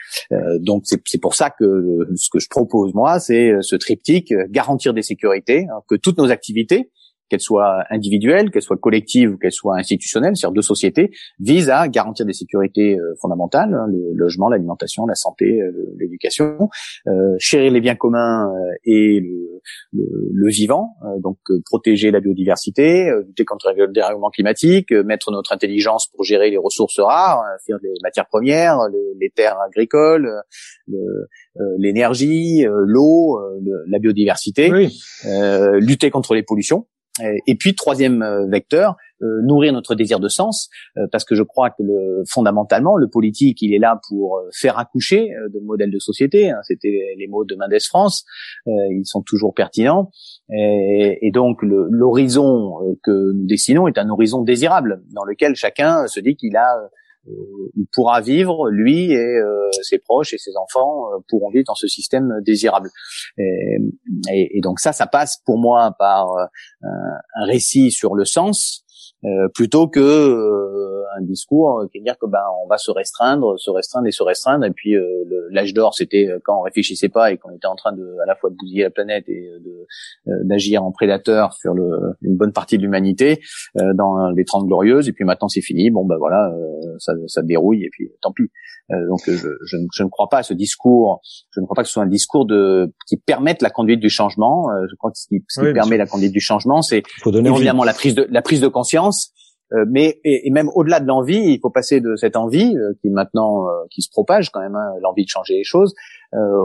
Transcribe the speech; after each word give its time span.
Donc 0.59 0.83
c'est 0.85 1.21
pour 1.21 1.35
ça 1.35 1.49
que 1.49 2.07
ce 2.15 2.29
que 2.29 2.39
je 2.39 2.47
propose 2.47 2.93
moi 2.93 3.19
c'est 3.19 3.53
ce 3.61 3.75
triptyque 3.75 4.33
garantir 4.49 4.93
des 4.93 5.01
sécurités 5.01 5.67
hein, 5.69 5.81
que 5.89 5.95
toutes 5.95 6.17
nos 6.17 6.31
activités 6.31 6.91
qu'elles 7.29 7.41
soient 7.41 7.83
individuelles, 7.89 8.51
qu'elles 8.51 8.61
soient 8.61 8.77
collectives 8.77 9.31
ou 9.31 9.37
qu'elles 9.37 9.51
soient 9.51 9.77
institutionnelles, 9.77 10.35
c'est-à-dire 10.35 10.55
deux 10.55 10.61
sociétés, 10.61 11.11
visent 11.39 11.69
à 11.69 11.87
garantir 11.87 12.25
des 12.25 12.33
sécurités 12.33 12.97
euh, 12.97 13.13
fondamentales, 13.21 13.73
hein, 13.73 13.87
le 13.91 14.13
logement, 14.13 14.49
l'alimentation, 14.49 15.05
la 15.05 15.15
santé, 15.15 15.61
euh, 15.61 15.71
l'éducation, 15.99 16.69
euh, 17.07 17.35
chérir 17.39 17.71
les 17.71 17.81
biens 17.81 17.95
communs 17.95 18.51
et 18.85 19.19
le, 19.19 19.61
le, 19.91 20.05
le 20.33 20.49
vivant, 20.49 20.95
donc 21.21 21.37
protéger 21.65 22.11
la 22.11 22.19
biodiversité, 22.19 23.11
lutter 23.25 23.45
contre 23.45 23.73
le 23.75 23.87
dérèglement 23.87 24.29
climatique, 24.29 24.91
mettre 24.91 25.31
notre 25.31 25.51
intelligence 25.51 26.07
pour 26.07 26.23
gérer 26.23 26.49
les 26.49 26.57
ressources 26.57 26.99
rares, 26.99 27.43
faire 27.65 27.79
des 27.79 27.93
matières 28.03 28.27
premières, 28.27 28.79
les, 28.91 29.13
les 29.19 29.29
terres 29.29 29.57
agricoles, 29.59 30.29
l'énergie, 31.77 32.65
l'eau, 32.67 33.39
la 33.87 33.99
biodiversité, 33.99 34.71
oui. 34.71 34.99
lutter 35.79 36.09
contre 36.09 36.33
les 36.33 36.43
pollutions 36.43 36.85
et 37.19 37.55
puis 37.55 37.75
troisième 37.75 38.21
euh, 38.21 38.45
vecteur, 38.47 38.95
euh, 39.21 39.41
nourrir 39.43 39.73
notre 39.73 39.95
désir 39.95 40.19
de 40.19 40.27
sens, 40.27 40.69
euh, 40.97 41.07
parce 41.11 41.25
que 41.25 41.35
je 41.35 41.43
crois 41.43 41.69
que 41.69 41.81
le, 41.81 42.23
fondamentalement, 42.29 42.97
le 42.97 43.07
politique, 43.07 43.61
il 43.61 43.73
est 43.73 43.79
là 43.79 43.99
pour 44.07 44.41
faire 44.53 44.77
accoucher 44.77 45.29
de 45.53 45.59
modèles 45.59 45.91
de 45.91 45.99
société. 45.99 46.51
Hein, 46.51 46.59
C'était 46.63 47.15
les 47.17 47.27
mots 47.27 47.45
de 47.45 47.55
Mendes 47.55 47.81
France, 47.87 48.25
ils 48.65 49.05
sont 49.05 49.21
toujours 49.21 49.53
pertinents. 49.53 50.11
Et, 50.51 51.17
et 51.21 51.31
donc 51.31 51.59
l'horizon 51.61 52.73
que 53.03 53.33
nous 53.33 53.45
dessinons 53.45 53.87
est 53.87 53.97
un 53.97 54.09
horizon 54.09 54.43
désirable, 54.43 55.03
dans 55.13 55.23
lequel 55.23 55.55
chacun 55.55 56.07
se 56.07 56.19
dit 56.19 56.35
qu'il 56.35 56.55
a 56.55 56.89
il 57.75 57.85
pourra 57.93 58.21
vivre, 58.21 58.69
lui 58.69 59.11
et 59.11 59.17
euh, 59.17 59.69
ses 59.81 59.99
proches 59.99 60.33
et 60.33 60.37
ses 60.37 60.55
enfants 60.57 61.13
euh, 61.13 61.19
pourront 61.29 61.49
vivre 61.49 61.65
dans 61.67 61.75
ce 61.75 61.87
système 61.87 62.29
désirable. 62.45 62.89
Et, 63.37 63.77
et, 64.29 64.61
donc 64.61 64.79
ça, 64.79 64.93
ça 64.93 65.07
passe 65.07 65.41
pour 65.45 65.57
moi 65.57 65.93
par 65.97 66.31
euh, 66.33 66.45
un 67.35 67.45
récit 67.45 67.91
sur 67.91 68.15
le 68.15 68.25
sens 68.25 68.83
euh, 69.27 69.47
plutôt 69.53 69.87
que 69.87 69.99
euh, 69.99 71.03
un 71.17 71.21
discours 71.21 71.83
qui 71.91 71.97
est 71.97 72.01
dire 72.01 72.17
que 72.19 72.27
ben 72.27 72.43
on 72.63 72.67
va 72.67 72.77
se 72.77 72.91
restreindre, 72.91 73.59
se 73.59 73.71
restreindre 73.71 74.07
et 74.07 74.11
se 74.11 74.23
restreindre. 74.23 74.65
Et 74.65 74.71
puis 74.71 74.95
euh, 74.95 75.03
l'âge 75.51 75.73
d'or 75.73 75.95
c'était 75.95 76.29
quand 76.43 76.59
on 76.59 76.61
réfléchissait 76.61 77.09
pas 77.09 77.31
et 77.31 77.37
qu'on 77.37 77.51
était 77.51 77.67
en 77.67 77.75
train 77.75 77.93
de 77.93 78.17
à 78.23 78.25
la 78.27 78.35
fois 78.35 78.49
de 78.49 78.55
bousiller 78.55 78.83
la 78.83 78.89
planète 78.89 79.27
et 79.27 79.49
de 79.65 80.43
d'agir 80.47 80.83
en 80.83 80.91
prédateur 80.91 81.53
sur 81.53 81.73
le, 81.73 82.13
une 82.21 82.37
bonne 82.37 82.51
partie 82.51 82.77
de 82.77 82.83
l'humanité 82.83 83.41
dans 83.95 84.29
les 84.29 84.45
trente 84.45 84.67
glorieuses. 84.67 85.09
Et 85.09 85.13
puis 85.13 85.25
maintenant 85.25 85.47
c'est 85.47 85.61
fini. 85.61 85.89
Bon 85.89 86.05
ben 86.05 86.17
voilà 86.17 86.53
ça, 86.99 87.13
ça 87.27 87.41
dérouille 87.41 87.83
et 87.83 87.89
puis 87.91 88.09
tant 88.21 88.31
pis. 88.31 88.49
Donc 88.89 89.19
je, 89.25 89.31
je, 89.33 89.77
je, 89.91 90.03
ne 90.03 90.09
crois 90.09 90.29
pas 90.29 90.39
à 90.39 90.43
ce 90.43 90.53
discours. 90.53 91.21
Je 91.51 91.59
ne 91.59 91.65
crois 91.65 91.75
pas 91.75 91.81
que 91.81 91.87
ce 91.87 91.93
soit 91.93 92.03
un 92.03 92.07
discours 92.07 92.45
de 92.45 92.93
qui 93.07 93.17
permette 93.17 93.61
la 93.61 93.69
conduite 93.69 93.99
du 93.99 94.09
changement. 94.09 94.67
Je 94.89 94.95
crois 94.95 95.11
que 95.11 95.17
ce 95.17 95.27
qui, 95.27 95.43
ce 95.47 95.61
qui 95.61 95.73
permet 95.73 95.97
la 95.97 96.05
conduite 96.05 96.31
du 96.31 96.39
changement 96.39 96.81
c'est 96.81 97.03
évidemment 97.25 97.83
la 97.83 97.93
prise 97.93 98.15
de 98.15 98.27
la 98.29 98.41
prise 98.41 98.61
de 98.61 98.67
conscience 98.67 99.16
euh, 99.73 99.85
mais 99.89 100.19
et, 100.23 100.49
même 100.49 100.69
au-delà 100.75 100.99
de 100.99 101.07
l'envie, 101.07 101.53
il 101.53 101.59
faut 101.61 101.69
passer 101.69 101.99
de 101.99 102.15
cette 102.15 102.37
envie 102.37 102.75
euh, 102.77 102.93
qui 103.01 103.09
maintenant 103.09 103.67
euh, 103.67 103.71
qui 103.91 104.01
se 104.01 104.09
propage 104.09 104.49
quand 104.49 104.61
même, 104.61 104.75
hein, 104.75 104.93
l'envie 105.01 105.25
de 105.25 105.29
changer 105.29 105.55
les 105.55 105.63
choses, 105.63 105.93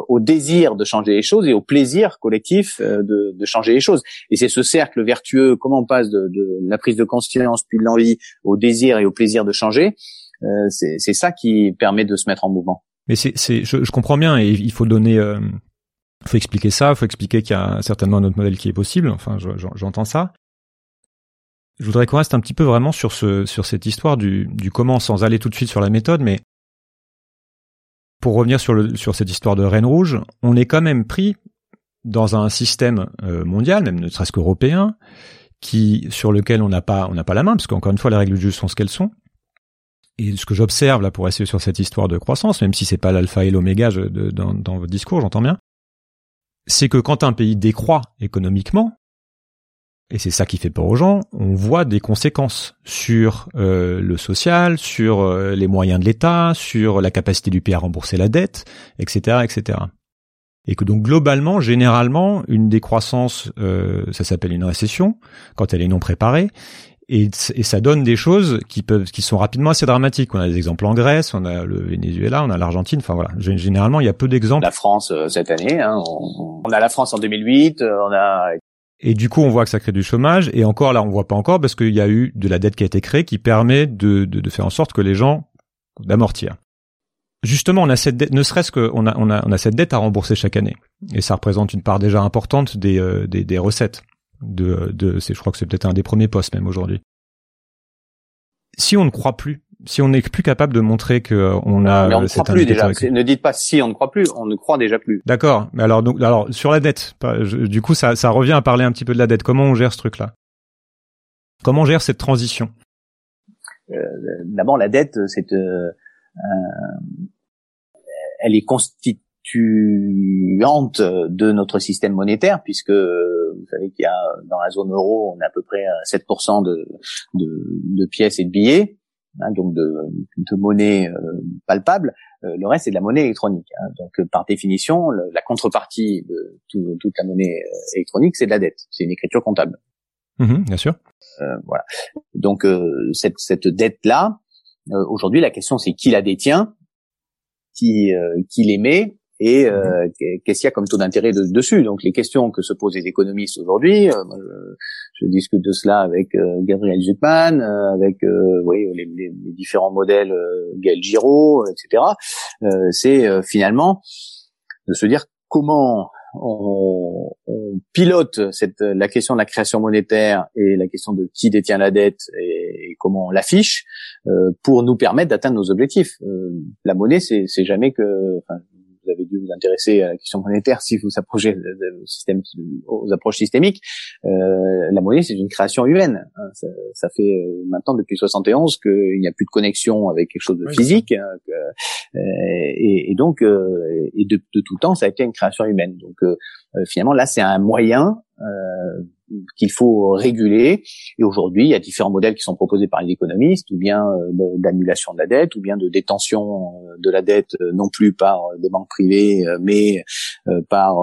au 0.09 0.19
désir 0.19 0.75
de 0.75 0.85
changer 0.85 1.13
les 1.13 1.23
choses 1.23 1.47
et 1.47 1.53
au 1.53 1.61
plaisir 1.61 2.19
collectif 2.19 2.81
de, 2.81 3.45
changer 3.45 3.73
les 3.73 3.81
choses. 3.81 4.03
Et 4.31 4.37
c'est 4.37 4.49
ce 4.49 4.65
cercle 4.65 5.05
vertueux. 5.05 5.55
Comment 5.55 5.81
on 5.81 5.87
passe 5.87 6.11
de, 6.11 6.29
la 6.67 6.79
prise 6.79 6.97
de 6.97 7.05
conscience 7.05 7.63
puis 7.69 7.79
de 7.79 7.85
l'envie 7.85 8.19
au 8.43 8.57
désir 8.57 8.99
et 8.99 9.05
au 9.05 9.13
plaisir 9.13 9.45
de 9.45 9.53
changer 9.53 9.95
C'est 10.69 11.15
ça 11.15 11.31
qui 11.31 11.73
permet 11.79 12.05
de 12.05 12.17
se 12.17 12.29
mettre 12.29 12.45
en 12.45 12.51
mouvement. 12.51 12.83
Mais 13.07 13.15
c'est, 13.15 13.35
je, 13.37 13.91
comprends 13.93 14.19
bien 14.19 14.37
et 14.37 14.49
il 14.49 14.73
faut 14.73 14.87
donner. 14.87 15.15
Il 15.15 16.29
faut 16.29 16.37
expliquer 16.37 16.71
ça, 16.71 16.95
faut 16.97 17.05
expliquer 17.05 17.43
qu'il 17.43 17.55
y 17.55 17.59
a 17.59 17.81
certainement 17.83 18.17
un 18.17 18.25
autre 18.25 18.37
modèle 18.37 18.59
qui 18.59 18.69
est 18.69 18.73
possible. 18.73 19.11
Enfin, 19.11 19.39
j'entends 19.77 20.05
ça. 20.05 20.33
Je 21.83 21.87
voudrais 21.87 22.07
qu'on 22.07 22.19
reste 22.19 22.33
un 22.33 22.39
petit 22.39 22.55
peu 22.55 22.63
vraiment 22.63 22.93
sur 22.93 23.11
ce, 23.11 23.45
sur 23.45 23.67
cette 23.67 23.87
histoire 23.87 24.17
du, 24.17 24.49
du 24.53 24.71
comment, 24.71 25.01
sans 25.01 25.25
aller 25.25 25.41
tout 25.41 25.49
de 25.49 25.55
suite 25.57 25.69
sur 25.69 25.81
la 25.81 25.91
méthode, 25.91 26.21
mais 26.21 26.39
pour 28.21 28.35
revenir 28.35 28.61
sur 28.61 28.73
le, 28.73 28.95
sur 28.95 29.17
cette 29.17 29.29
histoire 29.29 29.57
de 29.57 29.65
Reine 29.65 29.85
Rouge, 29.85 30.21
on 30.45 30.55
est 30.55 30.67
quand 30.67 30.81
même 30.81 31.05
pris 31.05 31.35
dans 32.05 32.37
un 32.37 32.49
système 32.51 33.11
euh, 33.25 33.45
mondial, 33.45 33.83
même 33.83 33.99
ne 33.99 34.07
serait-ce 34.07 34.31
qu'européen, 34.31 34.95
qui, 35.61 36.07
sur 36.11 36.31
lequel 36.31 36.63
on 36.63 36.69
n'a 36.69 36.83
pas, 36.83 37.09
on 37.11 37.15
n'a 37.15 37.25
pas 37.25 37.35
la 37.35 37.43
main, 37.43 37.57
parce 37.57 37.67
qu'encore 37.67 37.91
une 37.91 37.99
fois, 37.99 38.13
les 38.13 38.17
règles 38.17 38.37
du 38.37 38.41
jeu 38.41 38.53
sont 38.53 38.69
ce 38.69 38.77
qu'elles 38.77 38.89
sont. 38.89 39.11
Et 40.19 40.37
ce 40.37 40.47
que 40.47 40.55
j'observe 40.55 41.03
là 41.03 41.11
pour 41.11 41.27
essayer 41.27 41.47
sur 41.47 41.61
cette 41.61 41.81
histoire 41.81 42.07
de 42.07 42.17
croissance, 42.17 42.63
même 42.63 42.75
si 42.75 42.85
c'est 42.85 42.97
pas 42.97 43.11
l'alpha 43.11 43.45
et 43.45 43.51
l'oméga 43.51 43.91
dans, 43.91 44.55
dans 44.55 44.79
votre 44.79 44.93
discours, 44.93 45.21
j'entends 45.21 45.43
bien, 45.43 45.59
c'est 46.69 46.89
que 46.89 46.99
quand 46.99 47.25
un 47.25 47.33
pays 47.33 47.57
décroît 47.57 48.03
économiquement, 48.21 48.97
et 50.13 50.19
c'est 50.19 50.31
ça 50.31 50.45
qui 50.45 50.59
fait 50.59 50.69
peur 50.69 50.85
aux 50.85 50.95
gens, 50.95 51.21
on 51.33 51.55
voit 51.55 51.87
des 51.87 51.99
conséquences 51.99 52.75
sur 52.85 53.49
euh, 53.57 53.99
le 54.03 54.19
social, 54.19 54.77
sur 54.77 55.21
euh, 55.21 55.55
les 55.55 55.67
moyens 55.67 55.99
de 55.99 56.05
l'État, 56.05 56.53
sur 56.55 57.01
la 57.01 57.11
capacité 57.11 57.51
du 57.51 57.63
pays 57.63 57.75
à 57.75 57.79
rembourser 57.79 58.19
la 58.19 58.29
dette, 58.29 58.67
etc., 58.99 59.39
etc. 59.43 59.79
Et 60.69 60.75
que 60.75 60.85
donc 60.85 61.01
globalement, 61.03 61.63
généralement, 61.63 62.43
une 62.47 62.69
décroissance, 62.69 63.51
euh, 63.59 64.05
ça 64.13 64.23
s'appelle 64.23 64.53
une 64.53 64.65
récession 64.65 65.17
quand 65.57 65.73
elle 65.73 65.81
est 65.81 65.89
non 65.89 65.99
préparée, 65.99 66.51
et, 67.09 67.31
ça 67.33 67.81
donne 67.81 68.05
des 68.05 68.17
choses 68.17 68.61
qui 68.69 68.83
peuvent, 68.83 69.05
qui 69.05 69.23
sont 69.23 69.39
rapidement 69.39 69.71
assez 69.71 69.87
dramatiques. 69.87 70.35
On 70.35 70.39
a 70.39 70.47
des 70.47 70.57
exemples 70.57 70.87
en 70.87 70.95
Grèce, 70.95 71.33
on 71.35 71.45
a 71.47 71.65
le 71.65 71.81
Venezuela, 71.81 72.45
on 72.45 72.51
a 72.51 72.59
l'Argentine. 72.59 73.01
Enfin 73.01 73.15
voilà, 73.15 73.31
généralement 73.39 74.01
il 74.01 74.07
y 74.07 74.11
a 74.11 74.15
peu 74.15 74.29
d'exemples. 74.29 74.65
La 74.65 74.71
France 74.71 75.13
cette 75.29 75.51
année, 75.51 75.81
hein, 75.81 75.97
on, 76.07 76.63
on, 76.65 76.71
a 76.71 76.81
la 76.81 76.89
France 76.89 77.13
en 77.13 77.19
2008, 77.19 77.83
on 77.83 78.13
a 78.13 78.53
et 79.03 79.15
du 79.15 79.29
coup, 79.29 79.43
on 79.43 79.51
voit 79.51 79.65
que 79.65 79.71
ça 79.71 79.81
crée 79.81 79.93
du 79.93 80.05
chômage. 80.05 80.49
Et 80.55 80.65
encore 80.65 80.93
là, 80.93 81.03
on 81.03 81.09
voit 81.09 81.27
pas 81.27 81.35
encore 81.35 81.61
parce 81.61 81.75
qu'il 81.75 81.93
y 81.93 82.01
a 82.01 82.09
eu 82.09 82.33
de 82.37 82.49
la 82.49 82.61
dette 82.61 82.77
qui 82.77 82.85
a 82.85 82.87
été 82.87 83.01
créée 83.01 83.25
qui 83.25 83.39
permet 83.39 83.89
de, 83.89 84.25
de, 84.25 84.41
de 84.41 84.51
faire 84.51 84.65
en 84.65 84.71
sorte 84.71 84.93
que 84.93 85.01
les 85.01 85.17
gens 85.17 85.51
d'amortir. 86.01 86.57
Justement, 87.43 87.83
on 87.83 87.89
a 87.89 87.97
cette 87.97 88.17
dette, 88.17 88.33
ne 88.33 88.45
serait-ce 88.45 88.71
qu'on 88.71 89.07
a, 89.07 89.19
on 89.19 89.29
a, 89.29 89.45
on 89.45 89.51
a 89.51 89.59
cette 89.59 89.75
dette 89.75 89.93
à 89.93 89.99
rembourser 89.99 90.37
chaque 90.37 90.57
année. 90.57 90.77
Et 91.13 91.21
ça 91.21 91.35
représente 91.35 91.73
une 91.73 91.83
part 91.83 91.99
déjà 91.99 92.23
importante 92.23 92.77
des, 92.77 93.01
euh, 93.01 93.27
des, 93.27 93.43
des, 93.45 93.59
recettes. 93.59 94.05
De, 94.41 94.93
de, 94.95 95.19
je 95.19 95.39
crois 95.39 95.51
que 95.53 95.59
c'est 95.59 95.67
peut-être 95.67 95.87
un 95.87 95.93
des 95.93 96.05
premiers 96.05 96.29
postes 96.29 96.55
même 96.55 96.69
aujourd'hui. 96.69 97.01
Si 98.79 98.97
on 98.97 99.05
ne 99.05 99.11
croit 99.11 99.37
plus 99.37 99.63
si 99.87 100.03
on 100.03 100.09
n'est 100.09 100.23
plus 100.23 100.43
capable 100.43 100.73
de 100.73 100.81
montrer 100.81 101.21
que 101.21 101.35
euh, 101.35 101.55
on 101.65 101.87
a 101.87 102.09
mais 102.09 102.15
on 102.15 102.23
ne 102.23 102.29
croit 102.29 102.45
plus 102.45 102.67
déjà. 102.67 102.89
ne 102.89 103.23
dites 103.23 103.43
pas 103.43 103.53
si 103.53 103.83
on 103.83 103.89
ne 103.89 103.95
croit 103.95 104.11
plus. 104.11 104.31
On 104.37 104.47
ne 104.47 104.57
croit 104.57 104.79
déjà 104.79 104.99
plus. 104.99 105.23
D'accord. 105.27 105.69
Mais 105.73 105.83
alors 105.83 106.03
donc 106.03 106.21
alors 106.21 106.53
sur 106.53 106.71
la 106.71 106.81
dette 106.81 107.15
du 107.53 107.83
coup 107.83 107.95
ça 107.95 108.17
ça 108.17 108.31
revient 108.31 108.53
à 108.53 108.63
parler 108.63 108.85
un 108.85 108.93
petit 108.93 109.05
peu 109.05 109.13
de 109.15 109.19
la 109.19 109.27
dette. 109.27 109.43
Comment 109.43 109.65
on 109.65 109.75
gère 109.75 109.93
ce 109.93 109.99
truc 109.99 110.19
là 110.19 110.35
comment 111.63 111.83
on 111.83 111.85
gère 111.87 112.03
cette 112.03 112.19
transition? 112.19 112.71
Euh, 113.91 113.95
d'abord 114.47 114.79
la 114.79 114.89
dette 114.89 115.19
c'est 115.27 115.53
euh, 115.53 115.91
elle 118.41 118.55
est 118.55 118.65
constituante 118.65 119.21
de 121.01 121.53
notre 121.53 121.79
système 121.79 122.13
monétaire 122.13 122.63
puisque 122.63 122.91
vous 122.91 123.67
savez 123.71 123.91
qu'il 123.91 124.05
y 124.05 124.07
a 124.07 124.17
dans 124.49 124.61
la 124.61 124.71
zone 124.71 124.91
euro 124.93 125.37
on 125.37 125.41
a 125.41 125.47
à 125.47 125.51
peu 125.51 125.63
près 125.63 125.85
7% 126.11 126.65
de, 126.65 126.89
de, 127.35 127.47
de 127.97 128.07
pièces 128.07 128.39
et 128.39 128.45
de 128.45 128.51
billets 128.51 128.99
Hein, 129.41 129.51
donc 129.53 129.73
de, 129.75 129.95
de 130.37 130.57
monnaie 130.57 131.09
euh, 131.09 131.41
palpable. 131.67 132.15
Euh, 132.45 132.55
le 132.59 132.69
reste 132.69 132.85
c'est 132.85 132.91
de 132.91 132.95
la 132.95 133.01
monnaie 133.01 133.23
électronique. 133.23 133.69
Hein. 133.81 133.89
Donc 133.99 134.11
euh, 134.19 134.27
par 134.31 134.45
définition, 134.45 135.11
la 135.11 135.41
contrepartie 135.41 136.27
de 136.29 136.61
toute 136.69 137.13
la 137.17 137.25
monnaie 137.25 137.63
électronique, 137.95 138.37
c'est 138.37 138.45
de 138.45 138.51
la 138.51 138.59
dette. 138.59 138.79
C'est 138.91 139.05
une 139.05 139.11
écriture 139.11 139.43
comptable. 139.43 139.79
Mmh 140.39 140.65
bien 140.65 140.77
sûr. 140.77 140.95
voilà. 141.65 141.85
Donc 142.35 142.67
cette, 143.13 143.39
cette 143.39 143.69
dette 143.69 144.05
là, 144.05 144.41
aujourd'hui 144.91 145.41
la 145.41 145.51
question 145.51 145.79
c'est 145.79 145.95
qui 145.95 146.11
la 146.11 146.21
détient, 146.21 146.75
qui 147.75 148.13
qui 148.51 148.65
l'émet 148.65 149.17
et 149.45 149.69
euh, 149.69 150.07
qu'est-ce 150.45 150.61
qu'il 150.61 150.67
y 150.67 150.69
a 150.69 150.71
comme 150.71 150.87
taux 150.87 150.99
d'intérêt 150.99 151.33
dessus? 151.33 151.83
Donc 151.83 152.05
les 152.05 152.13
questions 152.13 152.53
que 152.53 152.63
se 152.63 152.73
posent 152.73 152.95
les 152.95 153.09
économistes 153.09 153.59
aujourd'hui, 153.59 154.09
euh, 154.09 154.15
je, 155.15 155.27
discute 155.27 155.65
de 155.65 155.73
cela 155.73 155.99
avec 156.03 156.33
euh, 156.37 156.61
Gabriel 156.63 157.01
Zuckman, 157.01 157.61
avec 157.93 158.19
oui, 158.65 158.87
les, 158.95 159.05
les, 159.05 159.33
différents 159.55 159.91
modèles 159.91 160.33
Gaël 160.77 161.03
Giraud, 161.03 161.65
etc. 161.67 162.05
C'est 162.91 163.43
finalement 163.43 164.01
de 164.87 164.95
se 164.95 165.07
dire 165.07 165.27
comment 165.49 166.11
on, 166.35 167.33
on, 167.49 167.81
pilote 167.93 168.53
cette, 168.53 168.81
la 168.81 169.09
question 169.09 169.35
de 169.35 169.39
la 169.39 169.45
création 169.45 169.81
monétaire 169.81 170.47
et 170.55 170.77
la 170.77 170.87
question 170.87 171.15
de 171.15 171.29
qui 171.35 171.51
détient 171.51 171.79
la 171.79 171.91
dette 171.91 172.21
et, 172.41 172.95
comment 173.01 173.27
on 173.27 173.31
l'affiche 173.31 173.85
pour 174.63 174.85
nous 174.85 174.95
permettre 174.95 175.31
d'atteindre 175.31 175.57
nos 175.57 175.71
objectifs. 175.73 176.13
la 176.85 176.95
monnaie, 176.95 177.19
c'est 177.19 177.65
jamais 177.65 177.93
que, 177.93 178.39
enfin, 178.39 178.61
vous 179.05 179.11
avez 179.11 179.25
dû 179.25 179.39
vous 179.39 179.53
intéresser 179.55 180.03
à 180.03 180.09
la 180.09 180.17
question 180.17 180.41
monétaire 180.41 180.81
si 180.81 180.99
vous 180.99 181.09
approchez 181.17 181.57
au 181.57 182.07
système, 182.07 182.43
aux 182.87 183.13
approches 183.13 183.37
systémiques. 183.37 183.81
Euh, 184.25 184.29
la 184.93 185.01
monnaie, 185.01 185.23
c'est 185.23 185.35
une 185.35 185.49
création 185.49 185.87
humaine. 185.87 186.29
Hein. 186.37 186.51
Ça, 186.55 186.67
ça, 186.95 187.09
fait 187.17 187.23
euh, 187.23 187.65
maintenant 187.69 187.95
depuis 187.95 188.17
71 188.17 188.79
qu'il 188.79 189.21
n'y 189.21 189.29
a 189.29 189.33
plus 189.33 189.45
de 189.45 189.51
connexion 189.51 190.09
avec 190.09 190.31
quelque 190.31 190.43
chose 190.43 190.59
de 190.59 190.69
physique, 190.71 191.13
hein, 191.13 191.25
que, 191.47 191.53
euh, 191.53 192.21
et, 192.77 193.11
et, 193.11 193.15
donc 193.15 193.43
euh, 193.43 194.11
et 194.15 194.25
de, 194.25 194.41
de, 194.55 194.61
tout 194.65 194.79
temps, 194.79 194.95
ça 194.95 195.07
a 195.07 195.09
été 195.09 195.23
une 195.23 195.33
création 195.33 195.65
humaine. 195.65 195.97
Donc 195.99 196.23
euh, 196.23 196.37
finalement, 196.87 197.13
là, 197.13 197.27
c'est 197.27 197.41
un 197.41 197.59
moyen 197.59 198.23
qu'il 199.57 199.71
faut 199.71 200.11
réguler. 200.11 200.83
Et 201.19 201.25
aujourd'hui, 201.25 201.65
il 201.65 201.71
y 201.71 201.75
a 201.75 201.79
différents 201.79 202.11
modèles 202.11 202.35
qui 202.35 202.43
sont 202.43 202.55
proposés 202.55 202.89
par 202.89 203.03
les 203.03 203.13
économistes, 203.13 203.71
ou 203.71 203.77
bien 203.77 204.05
euh, 204.05 204.55
d'annulation 204.59 205.13
de 205.15 205.19
la 205.19 205.27
dette, 205.27 205.55
ou 205.57 205.61
bien 205.61 205.77
de 205.77 205.89
détention 205.89 206.43
euh, 206.43 206.97
de 206.99 207.11
la 207.11 207.23
dette, 207.23 207.55
euh, 207.61 207.73
non 207.73 207.89
plus 207.91 208.13
par 208.13 208.43
des 208.59 208.69
banques 208.69 208.89
privées, 208.89 209.45
mais 209.61 210.05
par 210.69 210.95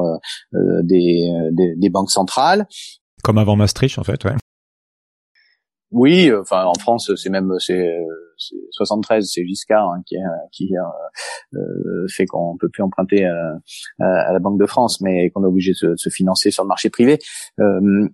des, 0.53 1.29
des, 1.51 1.75
des 1.75 1.89
banques 1.89 2.11
centrales. 2.11 2.67
Comme 3.23 3.37
avant 3.37 3.55
Maastricht, 3.55 3.97
en 3.99 4.03
fait, 4.03 4.23
ouais. 4.25 4.35
Oui, 5.91 6.31
enfin 6.33 6.65
en 6.65 6.79
France, 6.79 7.11
c'est 7.15 7.29
même 7.29 7.53
c'est 7.59 7.91
73, 8.71 9.29
c'est 9.31 9.45
Giscard 9.45 9.89
hein, 9.89 10.01
qui, 10.05 10.15
qui 10.51 10.71
euh, 11.53 12.05
fait 12.09 12.25
qu'on 12.25 12.57
peut 12.57 12.69
plus 12.69 12.83
emprunter 12.83 13.25
à, 13.25 13.59
à, 13.99 14.33
la 14.33 14.39
Banque 14.39 14.59
de 14.59 14.65
France, 14.65 15.01
mais 15.01 15.29
qu'on 15.29 15.43
est 15.43 15.47
obligé 15.47 15.71
de 15.71 15.77
se, 15.77 15.95
se, 15.95 16.09
financer 16.09 16.51
sur 16.51 16.63
le 16.63 16.67
marché 16.67 16.89
privé. 16.89 17.19
Euh, 17.59 18.07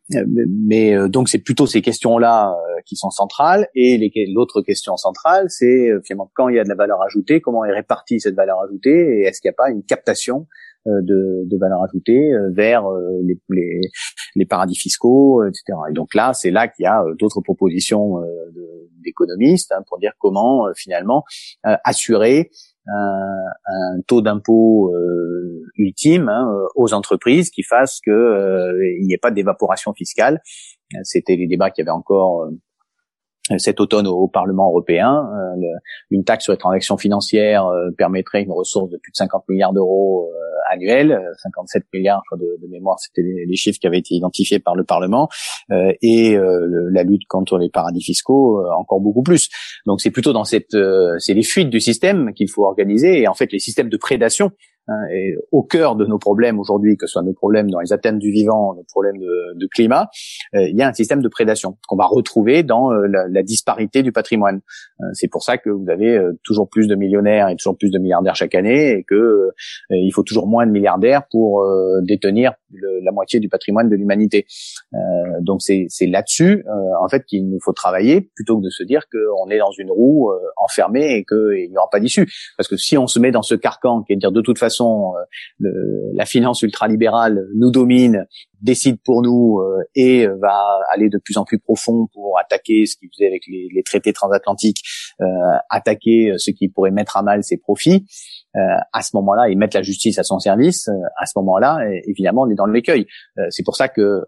mais 0.66 0.94
euh, 0.94 1.08
donc 1.08 1.30
c'est 1.30 1.40
plutôt 1.40 1.68
ces 1.68 1.82
questions-là 1.82 2.52
euh, 2.52 2.82
qui 2.86 2.96
sont 2.96 3.10
centrales. 3.10 3.68
Et 3.76 4.00
l'autre 4.34 4.62
question 4.62 4.98
centrale, 4.98 5.46
c'est 5.50 5.90
finalement 6.06 6.32
quand 6.34 6.50
il 6.50 6.56
y 6.56 6.60
a 6.60 6.64
de 6.64 6.70
la 6.70 6.76
valeur 6.76 7.02
ajoutée, 7.02 7.42
comment 7.42 7.66
est 7.66 7.74
répartie 7.74 8.20
cette 8.20 8.36
valeur 8.36 8.60
ajoutée 8.62 9.20
et 9.20 9.22
est-ce 9.24 9.42
qu'il 9.42 9.50
n'y 9.50 9.54
a 9.54 9.58
pas 9.58 9.70
une 9.70 9.84
captation 9.84 10.36
euh, 10.38 10.44
de, 10.86 11.44
de 11.46 11.58
valeur 11.58 11.84
ajoutée 11.84 12.34
euh, 12.34 12.50
vers 12.52 12.86
euh, 12.86 13.22
les, 13.24 13.40
les, 13.50 13.82
les, 14.36 14.46
paradis 14.46 14.76
fiscaux, 14.76 15.44
etc. 15.44 15.78
Et 15.90 15.94
donc 15.94 16.14
là, 16.14 16.34
c'est 16.34 16.52
là 16.52 16.68
qu'il 16.68 16.84
y 16.84 16.88
a 16.88 17.04
d'autres 17.18 17.42
propositions 17.42 18.22
d'économistes 19.04 19.72
hein, 19.72 19.84
pour 19.88 20.00
dire 20.00 20.14
comment 20.20 20.68
finalement 20.76 21.24
assurer 21.64 22.50
un, 22.88 23.46
un, 23.66 24.02
taux 24.08 24.22
d'impôt 24.22 24.94
ultime 25.78 26.30
hein, 26.30 26.48
aux 26.76 26.94
entreprises 26.94 27.50
qui 27.50 27.64
fasse 27.64 28.00
que 28.06 28.78
il 29.00 29.06
n'y 29.08 29.14
ait 29.14 29.20
pas 29.20 29.32
d'évaporation 29.32 29.94
fiscale. 29.94 30.42
C'était 31.04 31.36
les 31.36 31.48
débats 31.48 31.72
qu'il 31.72 31.84
y 31.84 31.88
avait 31.88 31.96
encore 31.96 32.50
cet 33.58 33.80
automne 33.80 34.08
au, 34.08 34.28
Parlement 34.28 34.70
européen. 34.70 35.30
Euh, 35.34 35.68
une 36.10 36.24
taxe 36.24 36.46
sur 36.46 36.54
les 36.54 36.58
transactions 36.58 36.98
financières 36.98 37.68
euh, 37.68 37.92
permettrait 37.98 38.44
une 38.44 38.52
ressource 38.52 38.90
de 38.90 38.98
plus 38.98 39.12
de 39.12 39.18
50 39.18 39.48
milliards 39.50 39.74
d'euros 39.74 40.30
euh, 40.70 40.74
annuels, 40.74 41.20
57 41.44 41.84
milliards 41.94 42.22
je 42.26 42.36
crois, 42.36 42.38
de, 42.38 42.68
mémoire, 42.68 43.00
c'était 43.00 43.22
les, 43.22 43.56
chiffres 43.56 43.80
qui 43.80 43.88
avaient 43.88 44.00
été 44.00 44.16
identifiés 44.16 44.60
par 44.60 44.76
le 44.76 44.84
Parlement, 44.84 45.30
et 46.02 46.38
la 46.38 47.04
lutte 47.04 47.26
contre 47.28 47.58
les 47.58 47.70
paradis 47.70 48.04
fiscaux 48.04 48.62
encore 48.78 49.00
beaucoup 49.00 49.24
plus. 49.24 49.50
Donc 49.86 50.02
c'est 50.02 50.12
plutôt 50.12 50.34
dans 50.34 50.44
cette, 50.44 50.76
c'est 51.20 51.34
les 51.34 51.44
fuites 51.44 51.70
du 51.70 51.80
système 51.80 52.34
qu'il 52.34 52.50
faut 52.50 52.66
organiser, 52.66 53.22
et 53.22 53.28
en 53.28 53.34
fait 53.34 53.52
les 53.52 53.60
systèmes 53.60 53.90
de 53.90 53.98
prédation 53.98 54.52
Hein, 54.88 55.08
et 55.12 55.36
au 55.52 55.64
cœur 55.64 55.96
de 55.96 56.06
nos 56.06 56.20
problèmes 56.20 56.60
aujourd'hui, 56.60 56.96
que 56.96 57.08
ce 57.08 57.14
soit 57.14 57.24
nos 57.24 57.34
problèmes 57.34 57.72
dans 57.72 57.80
les 57.80 57.92
atteintes 57.92 58.20
du 58.20 58.32
vivant, 58.32 58.76
nos 58.76 58.84
problèmes 58.84 59.18
de, 59.18 59.68
climat, 59.74 60.10
euh, 60.54 60.68
il 60.70 60.78
y 60.78 60.84
a 60.84 60.88
un 60.88 60.94
système 60.94 61.24
de 61.24 61.28
prédation 61.28 61.78
qu'on 61.88 61.96
va 61.96 62.06
retrouver 62.06 62.62
dans 62.62 62.92
euh, 62.92 63.08
la, 63.08 63.28
la, 63.28 63.42
disparité 63.42 64.04
du 64.04 64.12
patrimoine. 64.12 64.62
Euh, 65.02 65.06
c'est 65.14 65.28
pour 65.28 65.42
ça 65.42 65.58
que 65.58 65.72
vous 65.72 65.90
avez 65.90 66.20
toujours 66.44 66.70
plus 66.70 66.88
de 66.88 66.94
millionnaires 66.94 67.50
et 67.50 67.56
toujours 67.56 67.78
plus 67.78 67.90
de 67.90 67.98
milliardaires 67.98 68.36
chaque 68.36 68.54
année, 68.54 68.92
et 68.92 69.04
que 69.04 69.50
il 69.90 70.12
faut 70.12 70.24
toujours 70.24 70.48
moins 70.48 70.66
de 70.66 70.72
milliardaires 70.72 71.24
pour 71.32 71.66
détenir 72.04 72.54
la 72.72 73.12
moitié 73.12 73.40
du 73.40 73.50
patrimoine 73.50 73.90
de 73.90 73.96
l'humanité. 73.96 74.46
donc 75.42 75.62
c'est 75.62 76.08
là-dessus, 76.08 76.66
en 77.02 77.08
fait, 77.08 77.24
qu'il 77.26 77.50
nous 77.50 77.60
faut 77.64 77.74
travailler 77.74 78.30
plutôt 78.36 78.58
que 78.60 78.64
de 78.64 78.70
se 78.70 78.84
dire 78.84 79.04
qu'on 79.12 79.50
est 79.50 79.60
dans 79.60 79.72
une 79.78 79.92
roue 79.92 80.32
enfermée 80.58 81.18
et 81.18 81.26
qu'il 81.26 81.70
n'y 81.70 81.78
aura 81.78 81.90
pas 81.90 82.00
d'issue. 82.00 82.28
Parce 82.58 82.68
que 82.68 82.78
si 82.78 82.98
on 82.98 83.08
se 83.08 83.20
met 83.20 83.32
dans 83.32 83.42
ce 83.42 83.56
carcan 83.56 84.04
qui 84.04 84.14
est 84.14 84.16
de 84.16 84.22
dire 84.22 84.32
de 84.32 84.42
toute 84.42 84.60
façon 84.60 84.75
euh, 84.82 85.68
la 86.14 86.26
finance 86.26 86.62
ultralibérale 86.62 87.48
nous 87.56 87.72
domine, 87.72 88.26
décide 88.62 88.98
pour 89.04 89.22
nous 89.22 89.60
euh, 89.60 89.84
et 89.96 90.28
va 90.28 90.80
aller 90.92 91.10
de 91.10 91.18
plus 91.18 91.38
en 91.38 91.46
plus 91.46 91.60
profond 91.60 92.08
pour 92.14 92.40
attaquer 92.40 92.86
ce 92.86 92.96
qu'il 92.98 93.10
faisait 93.10 93.28
avec 93.28 93.44
les, 93.48 93.84
traités 93.84 94.14
transatlantiques, 94.14 94.82
euh, 95.22 95.26
attaquer 95.70 96.34
ce 96.38 96.52
qui 96.52 96.70
pourrait 96.70 96.92
mettre 96.92 97.18
à 97.18 97.24
mal 97.24 97.44
ses 97.44 97.58
profits. 97.58 98.06
à 98.94 99.02
ce 99.02 99.10
moment-là, 99.16 99.50
et 99.50 99.56
mettre 99.56 99.76
la 99.76 99.84
justice 99.84 100.18
à 100.18 100.24
son 100.24 100.40
service. 100.40 100.90
à 101.18 101.26
ce 101.26 101.34
moment-là, 101.40 101.80
évidemment, 102.08 102.44
on 102.44 102.50
est 102.50 102.56
dans 102.56 102.66
l'écueil. 102.66 103.06
c'est 103.50 103.64
pour 103.64 103.76
ça 103.76 103.90
que 103.90 104.24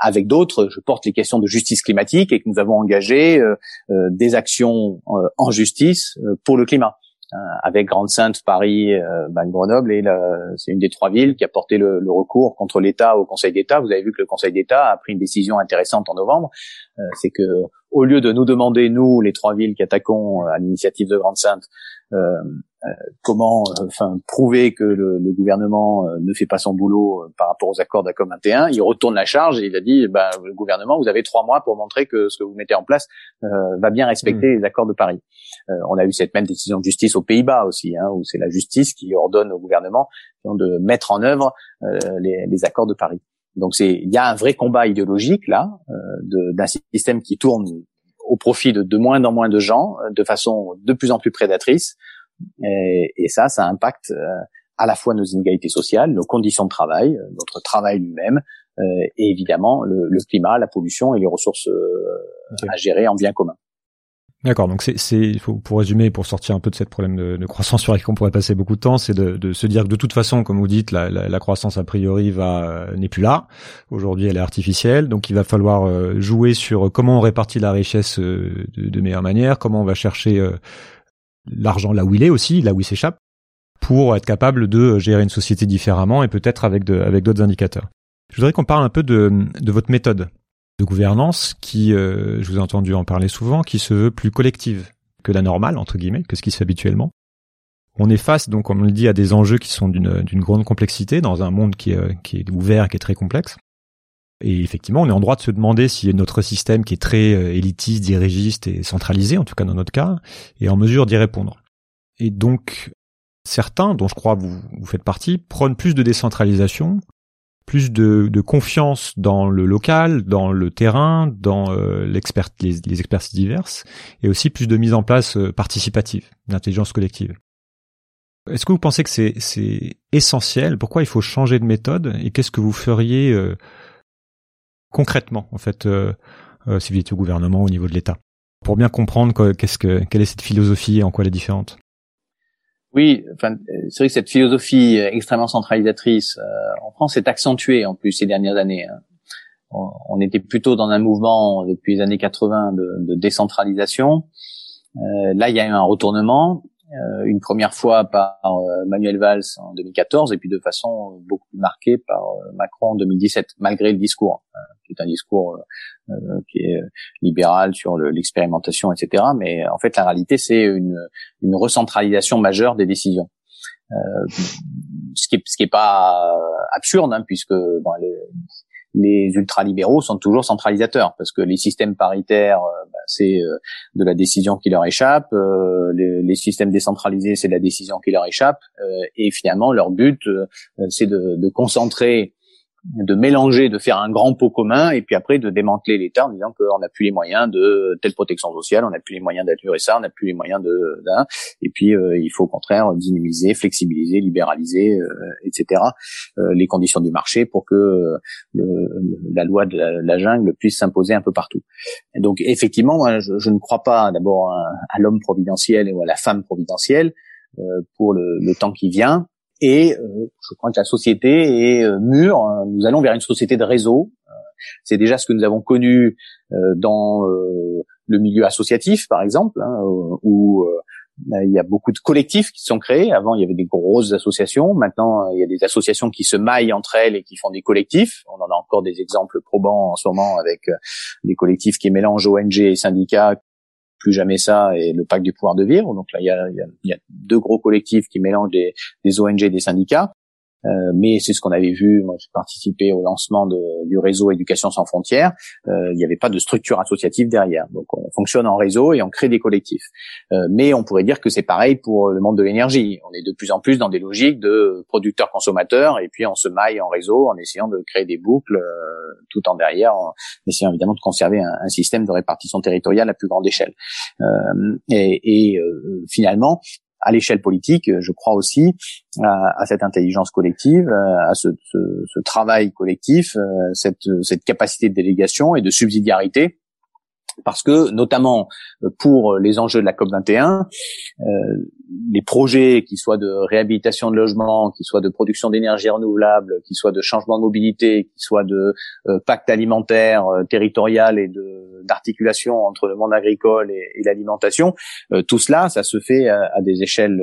avec 0.00 0.28
d'autres, 0.28 0.68
je 0.70 0.78
porte 0.78 1.06
les 1.06 1.12
questions 1.12 1.40
de 1.40 1.46
justice 1.48 1.82
climatique 1.82 2.32
et 2.32 2.38
que 2.40 2.48
nous 2.48 2.60
avons 2.60 2.78
engagé 2.78 3.42
des 3.88 4.34
actions 4.36 5.02
en 5.36 5.50
justice 5.50 6.18
pour 6.44 6.56
le 6.56 6.64
climat. 6.64 6.94
Euh, 7.32 7.36
avec 7.62 7.86
Grande-Sainte, 7.86 8.42
Paris, 8.44 8.92
euh, 8.92 9.28
ben, 9.30 9.48
Grenoble, 9.48 9.92
et 9.92 10.02
c'est 10.56 10.72
une 10.72 10.80
des 10.80 10.90
trois 10.90 11.10
villes 11.10 11.36
qui 11.36 11.44
a 11.44 11.48
porté 11.48 11.78
le, 11.78 12.00
le 12.00 12.10
recours 12.10 12.56
contre 12.56 12.80
l'État 12.80 13.16
au 13.16 13.24
Conseil 13.24 13.52
d'État. 13.52 13.78
Vous 13.78 13.92
avez 13.92 14.02
vu 14.02 14.10
que 14.10 14.20
le 14.20 14.26
Conseil 14.26 14.52
d'État 14.52 14.90
a 14.90 14.96
pris 14.96 15.12
une 15.12 15.20
décision 15.20 15.60
intéressante 15.60 16.08
en 16.08 16.14
novembre, 16.14 16.50
euh, 16.98 17.02
c'est 17.20 17.30
que 17.30 17.42
au 17.92 18.04
lieu 18.04 18.20
de 18.20 18.32
nous 18.32 18.44
demander 18.44 18.88
nous, 18.88 19.20
les 19.20 19.32
trois 19.32 19.54
villes 19.54 19.74
qui 19.74 19.82
attaquons 19.82 20.44
à 20.46 20.58
l'initiative 20.58 21.08
de 21.08 21.18
Grande-Sainte, 21.18 21.62
euh, 21.62 21.99
comment 23.22 23.62
euh, 23.78 23.86
enfin 23.86 24.18
prouver 24.26 24.72
que 24.74 24.84
le, 24.84 25.18
le, 25.18 25.32
gouvernement 25.32 26.08
euh, 26.08 26.16
ne 26.20 26.32
fait 26.32 26.46
pas 26.46 26.58
son 26.58 26.74
boulot 26.74 27.30
par 27.36 27.48
rapport 27.48 27.68
aux 27.68 27.80
accords 27.80 28.02
d'ACOM 28.02 28.30
21, 28.30 28.68
il 28.70 28.80
retourne 28.80 29.14
la 29.14 29.24
charge 29.24 29.60
et 29.60 29.66
il 29.66 29.76
a 29.76 29.80
dit 29.80 30.08
bah, 30.08 30.30
le 30.42 30.54
gouvernement 30.54 30.98
vous 30.98 31.08
avez 31.08 31.22
trois 31.22 31.44
mois 31.44 31.60
pour 31.62 31.76
montrer 31.76 32.06
que 32.06 32.28
ce 32.28 32.38
que 32.38 32.44
vous 32.44 32.54
mettez 32.54 32.74
en 32.74 32.82
place 32.82 33.06
va 33.42 33.90
bien 33.90 34.06
respecter 34.06 34.46
hmm. 34.46 34.58
les 34.58 34.64
accords 34.64 34.86
de 34.86 34.92
Paris. 34.92 35.20
on 35.68 35.98
a 35.98 36.04
eu 36.04 36.12
cette 36.12 36.34
même 36.34 36.46
décision 36.46 36.78
de 36.78 36.84
justice 36.84 37.16
aux 37.16 37.22
Pays-Bas 37.22 37.64
aussi, 37.64 37.96
hein, 37.96 38.08
où 38.12 38.22
c'est 38.24 38.38
la 38.38 38.48
justice 38.48 38.94
qui 38.94 39.14
ordonne 39.14 39.52
au 39.52 39.58
gouvernement 39.58 40.08
de 40.44 40.78
mettre 40.78 41.12
en 41.12 41.22
œuvre 41.22 41.52
les, 42.20 42.46
les, 42.48 42.64
accords 42.64 42.86
de 42.86 42.94
Paris. 42.94 43.20
Donc 43.56 43.74
c'est 43.74 43.92
il 43.92 44.12
y 44.12 44.16
a 44.16 44.30
un 44.30 44.34
vrai 44.34 44.54
combat 44.54 44.86
idéologique 44.86 45.46
là 45.48 45.70
d'un 46.22 46.66
système 46.66 47.22
qui 47.22 47.36
tourne 47.36 47.66
au 48.30 48.36
profit 48.36 48.72
de, 48.72 48.82
de 48.82 48.96
moins 48.96 49.22
en 49.24 49.32
moins 49.32 49.48
de 49.48 49.58
gens, 49.58 49.96
de 50.12 50.22
façon 50.22 50.76
de 50.78 50.92
plus 50.92 51.10
en 51.10 51.18
plus 51.18 51.32
prédatrice. 51.32 51.96
Et, 52.62 53.12
et 53.16 53.28
ça, 53.28 53.48
ça 53.48 53.66
impacte 53.66 54.12
euh, 54.12 54.38
à 54.78 54.86
la 54.86 54.94
fois 54.94 55.14
nos 55.14 55.24
inégalités 55.24 55.68
sociales, 55.68 56.12
nos 56.12 56.22
conditions 56.22 56.64
de 56.64 56.68
travail, 56.68 57.16
euh, 57.16 57.28
notre 57.32 57.60
travail 57.60 57.98
lui-même, 57.98 58.40
euh, 58.78 58.82
et 59.16 59.30
évidemment 59.30 59.82
le, 59.82 60.08
le, 60.08 60.18
climat, 60.28 60.58
la 60.58 60.68
pollution 60.68 61.14
et 61.14 61.20
les 61.20 61.26
ressources 61.26 61.68
à 62.68 62.76
gérer 62.76 63.08
en 63.08 63.16
bien 63.16 63.32
commun. 63.32 63.56
D'accord, 64.42 64.68
donc 64.68 64.80
c'est, 64.82 65.36
pour 65.64 65.78
résumer, 65.78 66.10
pour 66.10 66.24
sortir 66.24 66.54
un 66.54 66.60
peu 66.60 66.70
de 66.70 66.74
cette 66.74 66.88
problème 66.88 67.14
de, 67.14 67.36
de 67.36 67.46
croissance 67.46 67.82
sur 67.82 67.92
laquelle 67.92 68.06
on 68.08 68.14
pourrait 68.14 68.30
passer 68.30 68.54
beaucoup 68.54 68.74
de 68.74 68.80
temps, 68.80 68.96
c'est 68.96 69.12
de, 69.12 69.36
de, 69.36 69.52
se 69.52 69.66
dire 69.66 69.82
que 69.82 69.88
de 69.88 69.96
toute 69.96 70.14
façon, 70.14 70.44
comme 70.44 70.58
vous 70.58 70.66
dites, 70.66 70.92
la, 70.92 71.10
la, 71.10 71.28
la 71.28 71.38
croissance 71.38 71.76
a 71.76 71.84
priori 71.84 72.30
va 72.30 72.86
n'est 72.96 73.10
plus 73.10 73.20
là. 73.20 73.48
Aujourd'hui, 73.90 74.28
elle 74.28 74.38
est 74.38 74.40
artificielle, 74.40 75.08
donc 75.08 75.28
il 75.28 75.34
va 75.34 75.44
falloir 75.44 76.18
jouer 76.20 76.54
sur 76.54 76.90
comment 76.90 77.18
on 77.18 77.20
répartit 77.20 77.58
la 77.58 77.70
richesse 77.70 78.18
de, 78.18 78.66
de 78.76 79.00
meilleure 79.02 79.20
manière, 79.20 79.58
comment 79.58 79.82
on 79.82 79.84
va 79.84 79.92
chercher 79.92 80.42
l'argent 81.46 81.92
là 81.92 82.06
où 82.06 82.14
il 82.14 82.22
est 82.22 82.30
aussi, 82.30 82.62
là 82.62 82.72
où 82.72 82.80
il 82.80 82.84
s'échappe, 82.84 83.18
pour 83.80 84.16
être 84.16 84.24
capable 84.24 84.68
de 84.68 84.98
gérer 84.98 85.22
une 85.22 85.28
société 85.28 85.66
différemment 85.66 86.22
et 86.22 86.28
peut-être 86.28 86.64
avec 86.64 86.84
de, 86.84 86.98
avec 87.00 87.24
d'autres 87.24 87.42
indicateurs. 87.42 87.88
Je 88.30 88.36
voudrais 88.36 88.52
qu'on 88.52 88.64
parle 88.64 88.84
un 88.84 88.88
peu 88.88 89.02
de, 89.02 89.30
de 89.60 89.72
votre 89.72 89.90
méthode 89.90 90.28
de 90.80 90.84
gouvernance 90.84 91.54
qui, 91.60 91.92
euh, 91.92 92.42
je 92.42 92.50
vous 92.50 92.56
ai 92.56 92.60
entendu 92.60 92.94
en 92.94 93.04
parler 93.04 93.28
souvent, 93.28 93.62
qui 93.62 93.78
se 93.78 93.92
veut 93.92 94.10
plus 94.10 94.30
collective 94.30 94.90
que 95.22 95.30
la 95.30 95.42
normale, 95.42 95.76
entre 95.76 95.98
guillemets, 95.98 96.22
que 96.22 96.36
ce 96.36 96.42
qui 96.42 96.50
se 96.50 96.56
fait 96.56 96.64
habituellement. 96.64 97.10
On 97.98 98.08
est 98.08 98.16
face, 98.16 98.48
donc, 98.48 98.64
comme 98.64 98.80
on 98.80 98.84
le 98.84 98.90
dit, 98.90 99.06
à 99.06 99.12
des 99.12 99.34
enjeux 99.34 99.58
qui 99.58 99.70
sont 99.70 99.88
d'une, 99.88 100.24
grande 100.34 100.64
complexité 100.64 101.20
dans 101.20 101.42
un 101.42 101.50
monde 101.50 101.76
qui 101.76 101.92
est, 101.92 102.22
qui 102.22 102.38
est 102.38 102.50
ouvert, 102.50 102.88
qui 102.88 102.96
est 102.96 103.00
très 103.00 103.14
complexe. 103.14 103.56
Et 104.42 104.62
effectivement, 104.62 105.02
on 105.02 105.08
est 105.08 105.12
en 105.12 105.20
droit 105.20 105.36
de 105.36 105.42
se 105.42 105.50
demander 105.50 105.86
si 105.88 106.12
notre 106.14 106.40
système, 106.40 106.82
qui 106.82 106.94
est 106.94 107.02
très 107.02 107.34
euh, 107.34 107.52
élitiste, 107.52 108.02
dirigiste 108.02 108.66
et 108.66 108.82
centralisé, 108.82 109.36
en 109.36 109.44
tout 109.44 109.54
cas 109.54 109.64
dans 109.64 109.74
notre 109.74 109.92
cas, 109.92 110.16
est 110.62 110.68
en 110.68 110.78
mesure 110.78 111.04
d'y 111.04 111.18
répondre. 111.18 111.58
Et 112.18 112.30
donc, 112.30 112.90
certains, 113.46 113.94
dont 113.94 114.08
je 114.08 114.14
crois 114.14 114.34
vous, 114.34 114.62
vous 114.78 114.86
faites 114.86 115.04
partie, 115.04 115.36
prônent 115.36 115.76
plus 115.76 115.94
de 115.94 116.02
décentralisation, 116.02 117.00
plus 117.66 117.92
de, 117.92 118.40
confiance 118.40 119.12
dans 119.16 119.48
le 119.48 119.64
local, 119.64 120.22
dans 120.22 120.52
le 120.52 120.70
terrain, 120.70 121.32
dans 121.38 121.70
euh, 121.72 122.04
les, 122.04 122.20
les, 122.20 123.00
expertises 123.00 123.34
diverses, 123.34 123.84
et 124.22 124.28
aussi 124.28 124.50
plus 124.50 124.66
de 124.66 124.76
mise 124.76 124.94
en 124.94 125.02
place 125.02 125.36
euh, 125.36 125.52
participative, 125.52 126.28
d'intelligence 126.48 126.92
collective. 126.92 127.34
Est-ce 128.50 128.64
que 128.64 128.72
vous 128.72 128.78
pensez 128.78 129.04
que 129.04 129.10
c'est 129.10 129.96
essentiel? 130.12 130.78
Pourquoi 130.78 131.02
il 131.02 131.06
faut 131.06 131.20
changer 131.20 131.58
de 131.58 131.64
méthode? 131.64 132.16
Et 132.22 132.30
qu'est-ce 132.30 132.50
que 132.50 132.60
vous 132.60 132.72
feriez 132.72 133.32
concrètement, 134.90 135.48
en 135.52 135.58
fait, 135.58 135.86
euh, 135.86 136.12
euh, 136.68 136.78
si 136.78 136.92
vous 136.92 136.98
étiez 136.98 137.14
au 137.14 137.16
gouvernement 137.16 137.62
au 137.62 137.70
niveau 137.70 137.86
de 137.86 137.94
l'État? 137.94 138.18
Pour 138.64 138.76
bien 138.76 138.88
comprendre 138.88 139.52
qu'est-ce 139.52 139.78
que, 139.78 140.04
quelle 140.04 140.20
est 140.20 140.26
cette 140.26 140.42
philosophie 140.42 140.98
et 140.98 141.02
en 141.02 141.10
quoi 141.10 141.24
elle 141.24 141.28
est 141.28 141.32
différente. 141.32 141.78
Oui, 142.92 143.24
enfin, 143.34 143.56
c'est 143.88 144.02
vrai 144.02 144.08
que 144.08 144.12
cette 144.12 144.30
philosophie 144.30 144.98
extrêmement 144.98 145.46
centralisatrice 145.46 146.38
euh, 146.38 146.86
en 146.86 146.90
France 146.90 147.16
est 147.16 147.28
accentuée 147.28 147.86
en 147.86 147.94
plus 147.94 148.12
ces 148.12 148.26
dernières 148.26 148.56
années. 148.56 148.86
Hein. 148.86 149.00
On, 149.70 150.20
était 150.20 150.40
plutôt 150.40 150.74
dans 150.74 150.88
un 150.88 150.98
mouvement 150.98 151.64
depuis 151.64 151.94
les 151.94 152.00
années 152.00 152.18
80 152.18 152.72
de, 152.72 153.06
de 153.06 153.14
décentralisation. 153.14 154.24
Euh, 154.96 155.32
là, 155.36 155.48
il 155.48 155.54
y 155.54 155.60
a 155.60 155.66
eu 155.66 155.70
un 155.70 155.82
retournement 155.82 156.64
euh, 156.92 157.24
une 157.24 157.38
première 157.38 157.72
fois 157.72 158.04
par 158.04 158.40
euh, 158.44 158.84
Manuel 158.88 159.16
Valls 159.16 159.44
en 159.58 159.74
2014 159.74 160.32
et 160.32 160.38
puis 160.38 160.48
de 160.48 160.58
façon 160.58 161.22
beaucoup 161.28 161.46
plus 161.50 161.60
marquée 161.60 161.98
par 161.98 162.20
euh, 162.20 162.52
Macron 162.54 162.92
en 162.92 162.94
2017, 162.96 163.54
malgré 163.60 163.92
le 163.92 163.98
discours, 163.98 164.42
hein, 164.54 164.74
qui 164.84 164.94
est 164.94 165.00
un 165.00 165.06
discours 165.06 165.56
qui 166.50 166.58
est 166.58 166.80
libéral 167.22 167.74
sur 167.74 167.96
l'expérimentation, 167.98 168.92
etc. 168.92 169.24
Mais 169.36 169.66
en 169.68 169.78
fait, 169.78 169.96
la 169.96 170.04
réalité, 170.04 170.38
c'est 170.38 170.62
une, 170.62 170.96
une 171.42 171.54
recentralisation 171.54 172.38
majeure 172.38 172.76
des 172.76 172.86
décisions. 172.86 173.30
Euh, 173.92 173.96
ce 175.14 175.28
qui 175.28 175.36
est, 175.36 175.42
ce 175.44 175.56
qui 175.56 175.64
est 175.64 175.70
pas 175.70 176.38
absurde, 176.72 177.12
hein, 177.12 177.24
puisque 177.26 177.52
bon, 177.52 177.92
les, 178.00 178.14
les 178.94 179.30
ultralibéraux 179.34 180.00
sont 180.00 180.18
toujours 180.18 180.44
centralisateurs 180.44 181.14
parce 181.16 181.32
que 181.32 181.42
les 181.42 181.56
systèmes 181.56 181.96
paritaires, 181.96 182.58
euh, 182.58 182.84
bah, 182.92 182.98
c'est 183.06 183.40
euh, 183.40 183.58
de 183.94 184.04
la 184.04 184.14
décision 184.14 184.56
qui 184.56 184.70
leur 184.70 184.84
échappe, 184.84 185.32
euh, 185.32 185.92
les, 185.94 186.22
les, 186.22 186.34
systèmes 186.34 186.70
décentralisés, 186.70 187.36
c'est 187.36 187.48
de 187.48 187.52
la 187.52 187.60
décision 187.60 187.98
qui 187.98 188.10
leur 188.10 188.26
échappe, 188.26 188.58
et 189.16 189.30
finalement 189.30 189.72
leur 189.72 189.90
but, 189.90 190.20
c'est 190.88 191.06
de, 191.06 191.36
de 191.36 191.48
concentrer 191.48 192.34
de 192.84 193.14
mélanger, 193.14 193.68
de 193.68 193.78
faire 193.78 193.98
un 193.98 194.10
grand 194.10 194.34
pot 194.34 194.50
commun, 194.50 194.90
et 194.90 195.02
puis 195.02 195.14
après 195.14 195.38
de 195.38 195.50
démanteler 195.50 195.98
l'État 195.98 196.26
en 196.26 196.32
disant 196.32 196.54
qu'on 196.56 196.78
n'a 196.78 196.88
plus 196.88 197.04
les 197.04 197.10
moyens 197.10 197.50
de 197.50 197.98
telle 198.00 198.14
protection 198.14 198.52
sociale, 198.52 198.84
on 198.84 198.90
n'a 198.90 199.00
plus 199.00 199.14
les 199.14 199.20
moyens 199.20 199.46
d'assurer 199.46 199.78
ça, 199.78 199.98
on 199.98 200.00
n'a 200.00 200.08
plus 200.08 200.28
les 200.28 200.32
moyens 200.32 200.62
de, 200.62 201.02
et 201.62 201.70
puis 201.70 201.94
euh, 201.94 202.18
il 202.18 202.30
faut 202.30 202.44
au 202.44 202.48
contraire 202.48 202.92
dynamiser, 202.94 203.54
flexibiliser, 203.54 204.20
libéraliser, 204.20 204.98
euh, 204.98 205.06
etc. 205.44 205.82
Euh, 206.38 206.54
les 206.54 206.66
conditions 206.66 207.00
du 207.00 207.10
marché 207.10 207.44
pour 207.44 207.64
que 207.64 208.16
la 208.54 209.44
loi 209.44 209.66
de 209.66 209.76
la, 209.76 210.18
jungle 210.18 210.54
puisse 210.58 210.78
s'imposer 210.78 211.14
un 211.14 211.22
peu 211.22 211.32
partout. 211.32 211.62
donc 212.16 212.40
effectivement, 212.40 212.96
moi, 212.96 213.20
je, 213.20 213.50
ne 213.50 213.58
crois 213.58 213.82
pas 213.82 214.10
d'abord 214.12 214.52
à, 214.52 214.98
l'homme 214.98 215.20
providentiel 215.20 215.92
ou 215.92 216.02
à 216.02 216.06
la 216.06 216.16
femme 216.16 216.44
providentielle 216.44 217.12
pour 217.96 218.12
le, 218.12 218.38
le 218.40 218.54
temps 218.54 218.72
qui 218.72 218.90
vient. 218.90 219.26
Et 219.60 219.94
euh, 219.94 220.30
je 220.48 220.54
crois 220.54 220.70
que 220.70 220.80
la 220.80 220.84
société 220.84 221.78
est 221.78 221.84
euh, 221.84 221.98
mûre. 222.00 222.42
Nous 222.66 222.86
allons 222.86 223.00
vers 223.00 223.14
une 223.14 223.20
société 223.20 223.56
de 223.56 223.64
réseau. 223.64 224.10
Euh, 224.28 224.32
c'est 224.84 224.96
déjà 224.96 225.18
ce 225.18 225.26
que 225.26 225.32
nous 225.32 225.44
avons 225.44 225.60
connu 225.60 226.16
dans 226.76 227.22
le 228.06 228.18
milieu 228.18 228.44
associatif, 228.44 229.06
par 229.08 229.22
exemple, 229.22 229.60
hein, 229.62 229.78
où 230.22 230.66
il 231.42 231.52
y 231.52 231.58
a 231.58 231.62
beaucoup 231.62 231.92
de 231.92 231.98
collectifs 231.98 232.50
qui 232.50 232.62
sont 232.64 232.78
créés. 232.78 233.12
Avant, 233.12 233.34
il 233.34 233.40
y 233.40 233.44
avait 233.44 233.54
des 233.54 233.64
grosses 233.64 234.12
associations. 234.12 234.74
Maintenant, 234.74 235.30
il 235.30 235.38
y 235.38 235.44
a 235.44 235.46
des 235.46 235.62
associations 235.62 236.10
qui 236.10 236.24
se 236.24 236.36
maillent 236.36 236.72
entre 236.72 236.96
elles 236.96 237.14
et 237.14 237.22
qui 237.22 237.36
font 237.36 237.50
des 237.50 237.62
collectifs. 237.62 238.24
On 238.26 238.42
en 238.42 238.48
a 238.48 238.54
encore 238.54 238.82
des 238.82 239.00
exemples 239.00 239.40
probants 239.42 239.92
en 239.92 239.96
ce 239.96 240.08
moment 240.08 240.38
avec 240.38 240.62
des 241.24 241.34
collectifs 241.36 241.78
qui 241.78 241.90
mélangent 241.90 242.26
ONG 242.26 242.58
et 242.58 242.74
syndicats 242.74 243.40
plus 244.00 244.12
jamais 244.12 244.38
ça 244.38 244.76
et 244.76 244.92
le 244.92 245.04
pacte 245.04 245.22
du 245.22 245.32
pouvoir 245.32 245.54
de 245.54 245.64
vivre. 245.64 245.94
Donc 245.94 246.08
là, 246.12 246.20
il 246.20 246.26
y 246.26 246.92
a, 246.92 246.96
deux 247.08 247.38
gros 247.38 247.58
collectifs 247.58 248.08
qui 248.08 248.18
mélangent 248.18 248.50
des, 248.50 248.74
des 249.04 249.20
ONG 249.20 249.42
et 249.42 249.50
des 249.50 249.60
syndicats. 249.60 250.12
Euh, 250.64 250.92
mais 250.94 251.18
c'est 251.20 251.32
ce 251.32 251.40
qu'on 251.40 251.50
avait 251.50 251.72
vu. 251.72 252.02
Moi, 252.04 252.16
j'ai 252.18 252.28
participé 252.32 252.92
au 252.92 253.02
lancement 253.02 253.46
de, 253.46 253.88
du 253.88 253.98
réseau 253.98 254.30
Éducation 254.30 254.70
sans 254.70 254.84
frontières. 254.84 255.32
Euh, 255.68 255.92
il 255.92 255.96
n'y 255.96 256.04
avait 256.04 256.16
pas 256.16 256.28
de 256.28 256.38
structure 256.38 256.80
associative 256.80 257.28
derrière. 257.28 257.66
Donc, 257.70 257.86
on 257.92 258.10
fonctionne 258.14 258.46
en 258.46 258.56
réseau 258.56 258.92
et 258.92 259.02
on 259.02 259.10
crée 259.10 259.28
des 259.28 259.38
collectifs. 259.38 259.84
Euh, 260.32 260.36
mais 260.50 260.74
on 260.74 260.84
pourrait 260.84 261.04
dire 261.04 261.20
que 261.20 261.30
c'est 261.30 261.42
pareil 261.42 261.76
pour 261.76 262.10
le 262.10 262.20
monde 262.20 262.36
de 262.36 262.42
l'énergie. 262.42 263.00
On 263.08 263.12
est 263.12 263.24
de 263.24 263.34
plus 263.36 263.50
en 263.50 263.60
plus 263.60 263.78
dans 263.78 263.88
des 263.88 263.98
logiques 263.98 264.38
de 264.38 264.84
producteurs-consommateurs 264.88 265.98
et 266.00 266.08
puis 266.08 266.26
on 266.26 266.34
se 266.34 266.48
maille 266.48 266.80
en 266.80 266.88
réseau 266.88 267.28
en 267.28 267.36
essayant 267.36 267.68
de 267.68 267.82
créer 267.86 268.04
des 268.04 268.18
boucles 268.18 268.60
tout 269.30 269.42
en 269.48 269.54
derrière, 269.54 269.94
en 269.94 270.12
essayant 270.46 270.70
évidemment 270.70 270.94
de 270.94 271.00
conserver 271.00 271.40
un, 271.40 271.52
un, 271.62 271.68
système 271.68 272.04
de 272.04 272.12
répartition 272.12 272.60
territoriale 272.60 273.08
à 273.08 273.14
plus 273.14 273.28
grande 273.28 273.46
échelle. 273.46 273.72
et, 274.90 275.20
et 275.22 275.60
finalement, 276.08 276.60
à 277.00 277.12
l'échelle 277.12 277.40
politique, 277.40 277.90
je 278.00 278.12
crois 278.12 278.34
aussi 278.34 278.74
à, 279.22 279.64
cette 279.66 279.82
intelligence 279.82 280.30
collective, 280.30 280.88
à 280.88 281.34
ce, 281.34 281.48
travail 282.24 282.72
collectif, 282.72 283.36
euh, 283.36 283.40
cette, 283.72 284.02
cette 284.22 284.44
capacité 284.44 284.88
de 284.88 284.94
délégation 284.94 285.56
et 285.56 285.62
de 285.62 285.70
subsidiarité 285.70 286.59
parce 287.44 287.62
que 287.62 287.90
notamment 287.90 288.48
euh, 288.82 288.90
pour 288.98 289.38
les 289.38 289.58
enjeux 289.58 289.80
de 289.80 289.84
la 289.84 289.92
COP 289.92 290.10
21, 290.10 290.66
euh, 291.20 291.24
les 292.12 292.22
projets 292.22 292.84
qui 292.86 292.96
soient 292.96 293.16
de 293.16 293.30
réhabilitation 293.48 294.10
de 294.10 294.16
logements, 294.16 294.70
qui 294.70 294.84
soient 294.84 295.00
de 295.00 295.08
production 295.08 295.50
d'énergie 295.50 295.90
renouvelable, 295.90 296.60
qui 296.66 296.74
soient 296.74 296.92
de 296.92 297.00
changement 297.00 297.38
de 297.38 297.42
mobilité, 297.42 298.04
qui 298.04 298.18
soient 298.18 298.44
de 298.44 298.74
euh, 299.08 299.18
pacte 299.26 299.50
alimentaire 299.50 300.24
territorial 300.48 301.18
et 301.18 301.28
de 301.28 301.58
d'articulation 301.84 302.56
entre 302.66 302.86
le 302.88 302.94
monde 302.94 303.14
agricole 303.14 303.70
et, 303.70 304.02
l'alimentation, 304.04 304.74
tout 305.26 305.38
cela, 305.38 305.70
ça 305.70 305.82
se 305.82 305.98
fait 305.98 306.28
à, 306.28 306.60
des 306.60 306.82
échelles 306.82 307.18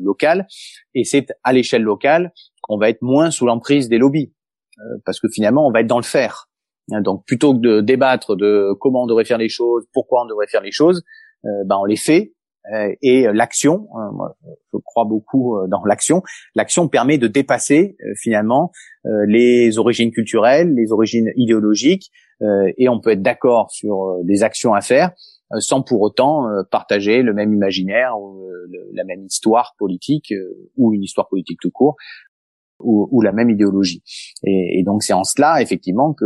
locales. 0.00 0.46
Et 0.94 1.04
c'est 1.04 1.26
à 1.44 1.52
l'échelle 1.52 1.82
locale 1.82 2.32
qu'on 2.62 2.78
va 2.78 2.88
être 2.88 3.02
moins 3.02 3.30
sous 3.30 3.44
l'emprise 3.44 3.90
des 3.90 3.98
lobbies 3.98 4.32
parce 5.04 5.20
que 5.20 5.28
finalement 5.28 5.66
on 5.66 5.70
va 5.70 5.80
être 5.80 5.86
dans 5.86 5.98
le 5.98 6.04
faire 6.04 6.48
donc 7.02 7.24
plutôt 7.26 7.54
que 7.54 7.60
de 7.60 7.80
débattre 7.80 8.36
de 8.36 8.72
comment 8.80 9.04
on 9.04 9.06
devrait 9.06 9.24
faire 9.24 9.38
les 9.38 9.48
choses, 9.48 9.84
pourquoi 9.92 10.22
on 10.24 10.26
devrait 10.26 10.46
faire 10.46 10.62
les 10.62 10.72
choses, 10.72 11.04
euh, 11.44 11.64
ben 11.66 11.76
on 11.80 11.84
les 11.84 11.96
fait. 11.96 12.32
Euh, 12.74 12.92
et 13.00 13.26
l'action, 13.32 13.88
hein, 13.96 14.10
je 14.72 14.78
crois 14.84 15.04
beaucoup 15.04 15.56
euh, 15.56 15.66
dans 15.68 15.82
l'action. 15.84 16.22
L'action 16.54 16.88
permet 16.88 17.16
de 17.16 17.26
dépasser 17.26 17.96
finalement 18.16 18.72
les 19.26 19.78
origines 19.78 20.10
culturelles, 20.10 20.74
les 20.74 20.92
origines 20.92 21.30
idéologiques, 21.36 22.10
et 22.76 22.88
on 22.88 23.00
peut 23.00 23.10
être 23.10 23.22
d'accord 23.22 23.70
sur 23.70 24.18
des 24.22 24.42
actions 24.42 24.74
à 24.74 24.80
faire 24.80 25.12
sans 25.60 25.82
pour 25.82 26.02
autant 26.02 26.44
partager 26.70 27.22
le 27.22 27.32
même 27.32 27.54
imaginaire 27.54 28.12
la 28.92 29.04
même 29.04 29.24
histoire 29.24 29.74
politique 29.78 30.32
ou 30.76 30.92
une 30.92 31.02
histoire 31.02 31.28
politique 31.28 31.58
tout 31.60 31.70
court 31.70 31.96
ou, 32.80 33.08
ou, 33.10 33.20
la 33.22 33.32
même 33.32 33.50
idéologie. 33.50 34.02
Et, 34.44 34.78
et 34.78 34.82
donc 34.84 35.02
c'est 35.02 35.12
en 35.12 35.24
cela 35.24 35.60
effectivement 35.62 36.12
que 36.14 36.24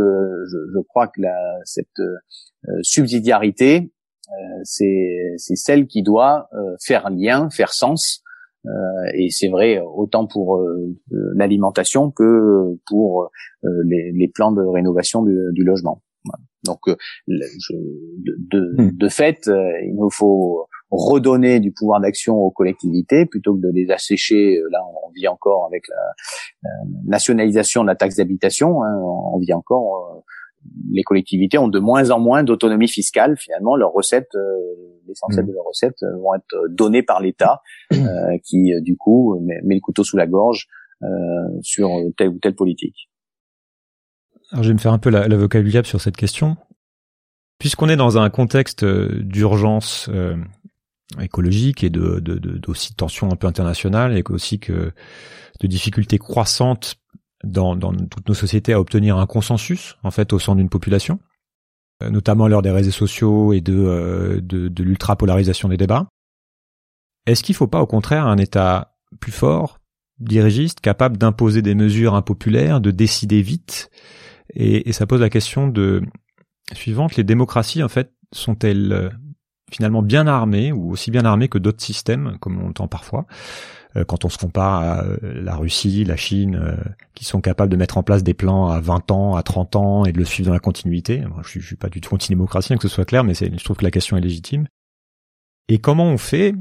je, 0.51 0.57
je 0.73 0.79
crois 0.87 1.07
que 1.07 1.21
la, 1.21 1.35
cette 1.65 1.99
euh, 1.99 2.79
subsidiarité, 2.81 3.91
euh, 4.29 4.61
c'est 4.63 5.55
celle 5.55 5.87
qui 5.87 6.03
doit 6.03 6.47
euh, 6.53 6.75
faire 6.83 7.09
lien, 7.09 7.49
faire 7.49 7.73
sens. 7.73 8.21
Euh, 8.65 8.69
et 9.15 9.29
c'est 9.29 9.49
vrai 9.49 9.79
autant 9.79 10.25
pour 10.25 10.57
euh, 10.57 10.95
l'alimentation 11.35 12.11
que 12.11 12.77
pour 12.87 13.29
les, 13.63 14.11
les, 14.13 14.27
plans 14.29 14.51
de 14.51 14.61
rénovation 14.61 15.23
du, 15.23 15.37
du 15.51 15.63
logement. 15.63 16.01
Donc, 16.65 16.79
je, 16.87 17.73
de, 17.75 18.35
de, 18.51 18.75
hmm. 18.77 18.91
de, 18.97 19.09
fait, 19.09 19.47
il 19.47 19.95
nous 19.95 20.09
faut 20.09 20.67
redonner 20.93 21.59
du 21.59 21.71
pouvoir 21.71 21.99
d'action 21.99 22.35
aux 22.35 22.51
collectivités 22.51 23.25
plutôt 23.25 23.55
que 23.55 23.61
de 23.61 23.71
les 23.73 23.89
assécher. 23.91 24.57
Euh, 24.57 24.67
là, 24.71 24.79
on 25.05 25.11
vit 25.11 25.27
encore 25.27 25.65
avec 25.65 25.83
la, 25.89 26.69
nationalisation 27.05 27.81
de 27.81 27.87
la 27.87 27.95
taxe 27.95 28.17
d'habitation. 28.17 28.83
Hein, 28.83 29.01
on 29.01 29.39
vit 29.39 29.53
encore. 29.53 30.15
Euh, 30.15 30.19
les 30.91 31.03
collectivités 31.03 31.57
ont 31.57 31.67
de 31.67 31.79
moins 31.79 32.11
en 32.11 32.19
moins 32.19 32.43
d'autonomie 32.43 32.87
fiscale. 32.87 33.35
Finalement, 33.37 33.75
leurs 33.75 33.91
recettes, 33.91 34.35
euh, 34.35 34.57
l'essentiel 35.07 35.43
mmh. 35.43 35.47
de 35.49 35.53
leurs 35.53 35.65
recettes, 35.65 36.05
vont 36.21 36.35
être 36.35 36.69
données 36.69 37.03
par 37.03 37.21
l'État, 37.21 37.61
qui 38.45 38.71
du 38.81 38.95
coup 38.95 39.37
met, 39.41 39.59
met, 39.63 39.75
le 39.75 39.81
couteau 39.81 40.05
sous 40.05 40.15
la 40.15 40.25
gorge 40.25 40.67
sur 41.61 41.89
telle 42.17 42.29
ou 42.29 42.39
telle 42.39 42.55
politique. 42.55 43.09
Alors, 44.53 44.63
je 44.63 44.69
vais 44.69 44.75
me 44.75 44.79
faire 44.79 44.93
un 44.93 44.99
peu 44.99 45.09
la, 45.09 45.27
la 45.27 45.83
sur 45.83 45.99
cette 45.99 46.15
question. 46.15 46.55
Puisqu'on 47.59 47.89
est 47.89 47.95
dans 47.95 48.17
un 48.17 48.29
contexte 48.29 48.85
d'urgence 48.85 50.09
écologique 51.19 51.83
et 51.83 51.89
de, 51.89 52.19
de, 52.19 52.35
de, 52.35 52.57
d'aussi 52.57 52.95
tensions 52.95 53.31
un 53.31 53.35
peu 53.35 53.47
internationales 53.47 54.17
et 54.17 54.23
aussi 54.29 54.59
que 54.59 54.91
de 55.59 55.67
difficultés 55.67 56.17
croissantes 56.17 56.95
dans, 57.43 57.75
dans 57.75 57.93
toutes 57.93 58.27
nos 58.27 58.33
sociétés 58.33 58.73
à 58.73 58.79
obtenir 58.79 59.17
un 59.17 59.25
consensus 59.25 59.97
en 60.03 60.11
fait 60.11 60.33
au 60.33 60.39
sein 60.39 60.55
d'une 60.55 60.69
population, 60.69 61.19
euh, 62.01 62.09
notamment 62.09 62.47
lors 62.47 62.61
des 62.61 62.71
réseaux 62.71 62.91
sociaux 62.91 63.53
et 63.53 63.61
de, 63.61 63.75
euh, 63.75 64.41
de, 64.41 64.67
de 64.67 64.83
l'ultra 64.83 65.15
polarisation 65.15 65.69
des 65.69 65.77
débats. 65.77 66.07
Est-ce 67.25 67.43
qu'il 67.43 67.53
ne 67.53 67.57
faut 67.57 67.67
pas 67.67 67.81
au 67.81 67.87
contraire 67.87 68.27
un 68.27 68.37
État 68.37 68.95
plus 69.19 69.31
fort, 69.31 69.79
dirigiste, 70.19 70.79
capable 70.79 71.17
d'imposer 71.17 71.61
des 71.61 71.75
mesures 71.75 72.15
impopulaires, 72.15 72.81
de 72.81 72.91
décider 72.91 73.41
vite 73.41 73.89
et, 74.55 74.89
et 74.89 74.93
ça 74.93 75.05
pose 75.05 75.21
la 75.21 75.29
question 75.29 75.67
de 75.67 76.01
suivante 76.73 77.15
les 77.15 77.23
démocraties 77.23 77.83
en 77.83 77.89
fait 77.89 78.11
sont-elles 78.31 79.11
finalement 79.73 80.01
bien 80.01 80.27
armés 80.27 80.71
ou 80.71 80.91
aussi 80.91 81.11
bien 81.11 81.25
armés 81.25 81.47
que 81.47 81.57
d'autres 81.57 81.83
systèmes, 81.83 82.37
comme 82.39 82.61
on 82.61 82.69
entend 82.69 82.87
parfois, 82.87 83.25
euh, 83.95 84.05
quand 84.05 84.25
on 84.25 84.29
se 84.29 84.37
compare 84.37 84.81
à 84.81 85.03
euh, 85.03 85.17
la 85.23 85.55
Russie, 85.55 86.03
la 86.03 86.15
Chine, 86.15 86.55
euh, 86.55 86.75
qui 87.13 87.25
sont 87.25 87.41
capables 87.41 87.71
de 87.71 87.77
mettre 87.77 87.97
en 87.97 88.03
place 88.03 88.23
des 88.23 88.33
plans 88.33 88.69
à 88.69 88.79
20 88.79 89.11
ans, 89.11 89.35
à 89.35 89.43
30 89.43 89.75
ans 89.75 90.05
et 90.05 90.11
de 90.11 90.17
le 90.17 90.25
suivre 90.25 90.47
dans 90.47 90.53
la 90.53 90.59
continuité? 90.59 91.23
je, 91.43 91.59
je 91.59 91.65
suis 91.65 91.75
pas 91.75 91.89
du 91.89 92.01
tout 92.01 92.13
anti-démocratie, 92.13 92.73
hein, 92.73 92.77
que 92.77 92.87
ce 92.87 92.93
soit 92.93 93.05
clair, 93.05 93.23
mais 93.23 93.33
je 93.33 93.63
trouve 93.63 93.77
que 93.77 93.83
la 93.83 93.91
question 93.91 94.17
est 94.17 94.21
légitime. 94.21 94.67
Et 95.67 95.79
comment 95.79 96.05
on 96.05 96.17
fait, 96.17 96.53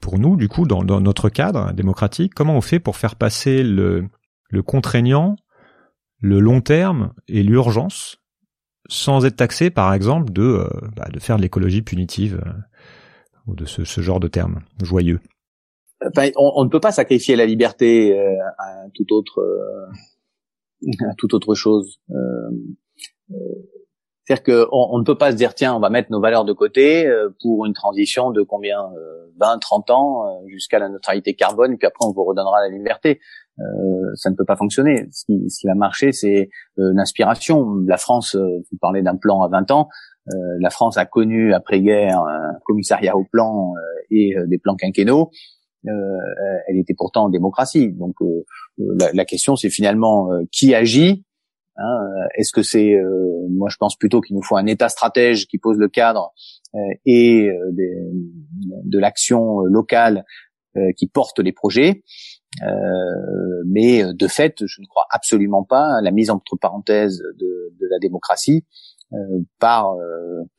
pour 0.00 0.18
nous, 0.18 0.36
du 0.36 0.48
coup, 0.48 0.66
dans, 0.66 0.84
dans 0.84 1.00
notre 1.00 1.28
cadre 1.28 1.72
démocratique, 1.72 2.34
comment 2.34 2.56
on 2.56 2.60
fait 2.60 2.80
pour 2.80 2.96
faire 2.96 3.16
passer 3.16 3.62
le, 3.62 4.08
le 4.50 4.62
contraignant, 4.62 5.36
le 6.22 6.40
long 6.40 6.60
terme 6.60 7.12
et 7.28 7.42
l'urgence 7.42 8.22
sans 8.88 9.24
être 9.24 9.36
taxé, 9.36 9.70
par 9.70 9.92
exemple, 9.92 10.32
de, 10.32 10.42
euh, 10.42 10.68
bah, 10.96 11.08
de 11.12 11.18
faire 11.18 11.36
de 11.36 11.42
l'écologie 11.42 11.82
punitive 11.82 12.42
euh, 12.46 12.50
ou 13.46 13.54
de 13.54 13.64
ce, 13.64 13.84
ce, 13.84 14.00
genre 14.00 14.20
de 14.20 14.28
termes 14.28 14.60
joyeux. 14.82 15.20
On, 16.36 16.52
on, 16.56 16.64
ne 16.64 16.68
peut 16.68 16.80
pas 16.80 16.92
sacrifier 16.92 17.36
la 17.36 17.46
liberté 17.46 18.18
euh, 18.18 18.34
à 18.58 18.88
toute 18.94 19.12
autre 19.12 19.40
à 21.10 21.14
toute 21.16 21.32
autre 21.32 21.54
chose. 21.54 22.00
C'est-à-dire 24.24 24.42
qu'on 24.42 24.88
on 24.90 24.98
ne 24.98 25.04
peut 25.04 25.18
pas 25.18 25.30
se 25.30 25.36
dire 25.36 25.54
tiens 25.54 25.74
on 25.74 25.80
va 25.80 25.90
mettre 25.90 26.10
nos 26.10 26.20
valeurs 26.20 26.44
de 26.44 26.52
côté 26.52 27.08
pour 27.40 27.66
une 27.66 27.72
transition 27.72 28.30
de 28.30 28.42
combien 28.42 28.78
20, 29.38 29.58
30 29.58 29.90
ans 29.90 30.46
jusqu'à 30.48 30.80
la 30.80 30.88
neutralité 30.88 31.34
carbone 31.34 31.78
puis 31.78 31.86
après 31.86 32.04
on 32.04 32.12
vous 32.12 32.24
redonnera 32.24 32.62
la 32.62 32.68
liberté. 32.68 33.20
Euh, 33.60 34.14
ça 34.14 34.30
ne 34.30 34.34
peut 34.34 34.44
pas 34.44 34.56
fonctionner. 34.56 35.06
Ce 35.12 35.24
qui, 35.24 35.50
ce 35.50 35.60
qui 35.60 35.66
va 35.66 35.74
marcher, 35.74 36.12
c'est 36.12 36.48
euh, 36.78 36.92
l'inspiration. 36.94 37.76
La 37.86 37.96
France, 37.96 38.34
euh, 38.34 38.40
vous 38.70 38.78
parlez 38.80 39.02
d'un 39.02 39.16
plan 39.16 39.42
à 39.42 39.48
20 39.48 39.70
ans, 39.70 39.88
la 40.60 40.70
France 40.70 40.98
a 40.98 41.04
connu 41.04 41.52
après-guerre 41.52 42.20
un 42.20 42.52
commissariat 42.64 43.16
au 43.16 43.24
plan 43.24 43.72
et 44.08 44.36
des 44.46 44.58
plans 44.58 44.76
quinquennaux. 44.76 45.32
elle 45.84 46.78
était 46.78 46.94
pourtant 46.96 47.24
en 47.24 47.28
démocratie. 47.28 47.90
Donc 47.90 48.14
la, 48.78 49.10
la, 49.12 49.24
question, 49.24 49.56
c'est 49.56 49.68
finalement 49.68 50.28
qui 50.52 50.76
agit. 50.76 51.24
Hein, 51.76 51.98
Est-ce 52.36 52.52
que 52.52 52.62
c'est, 52.62 52.94
moi 53.50 53.68
je 53.68 53.78
pense 53.78 53.96
plutôt 53.96 54.20
qu'il 54.20 54.36
nous 54.36 54.44
faut 54.44 54.56
un 54.56 54.66
État 54.66 54.88
stratège 54.88 55.48
qui 55.48 55.58
pose 55.58 55.76
le 55.76 55.88
cadre 55.88 56.32
et 57.04 57.50
des, 57.72 57.92
de 58.84 58.98
l'action 59.00 59.58
locale 59.62 60.24
qui 60.96 61.08
porte 61.08 61.40
les 61.40 61.52
projets. 61.52 62.04
Euh, 62.60 63.62
mais 63.66 64.04
euh, 64.04 64.12
de 64.12 64.28
fait, 64.28 64.66
je 64.66 64.80
ne 64.80 64.86
crois 64.86 65.06
absolument 65.10 65.64
pas 65.64 65.96
à 65.98 66.02
la 66.02 66.10
mise 66.10 66.30
entre 66.30 66.56
parenthèses 66.56 67.22
de, 67.38 67.72
de 67.80 67.86
la 67.90 67.98
démocratie 67.98 68.64
euh, 69.12 69.16
par 69.58 69.94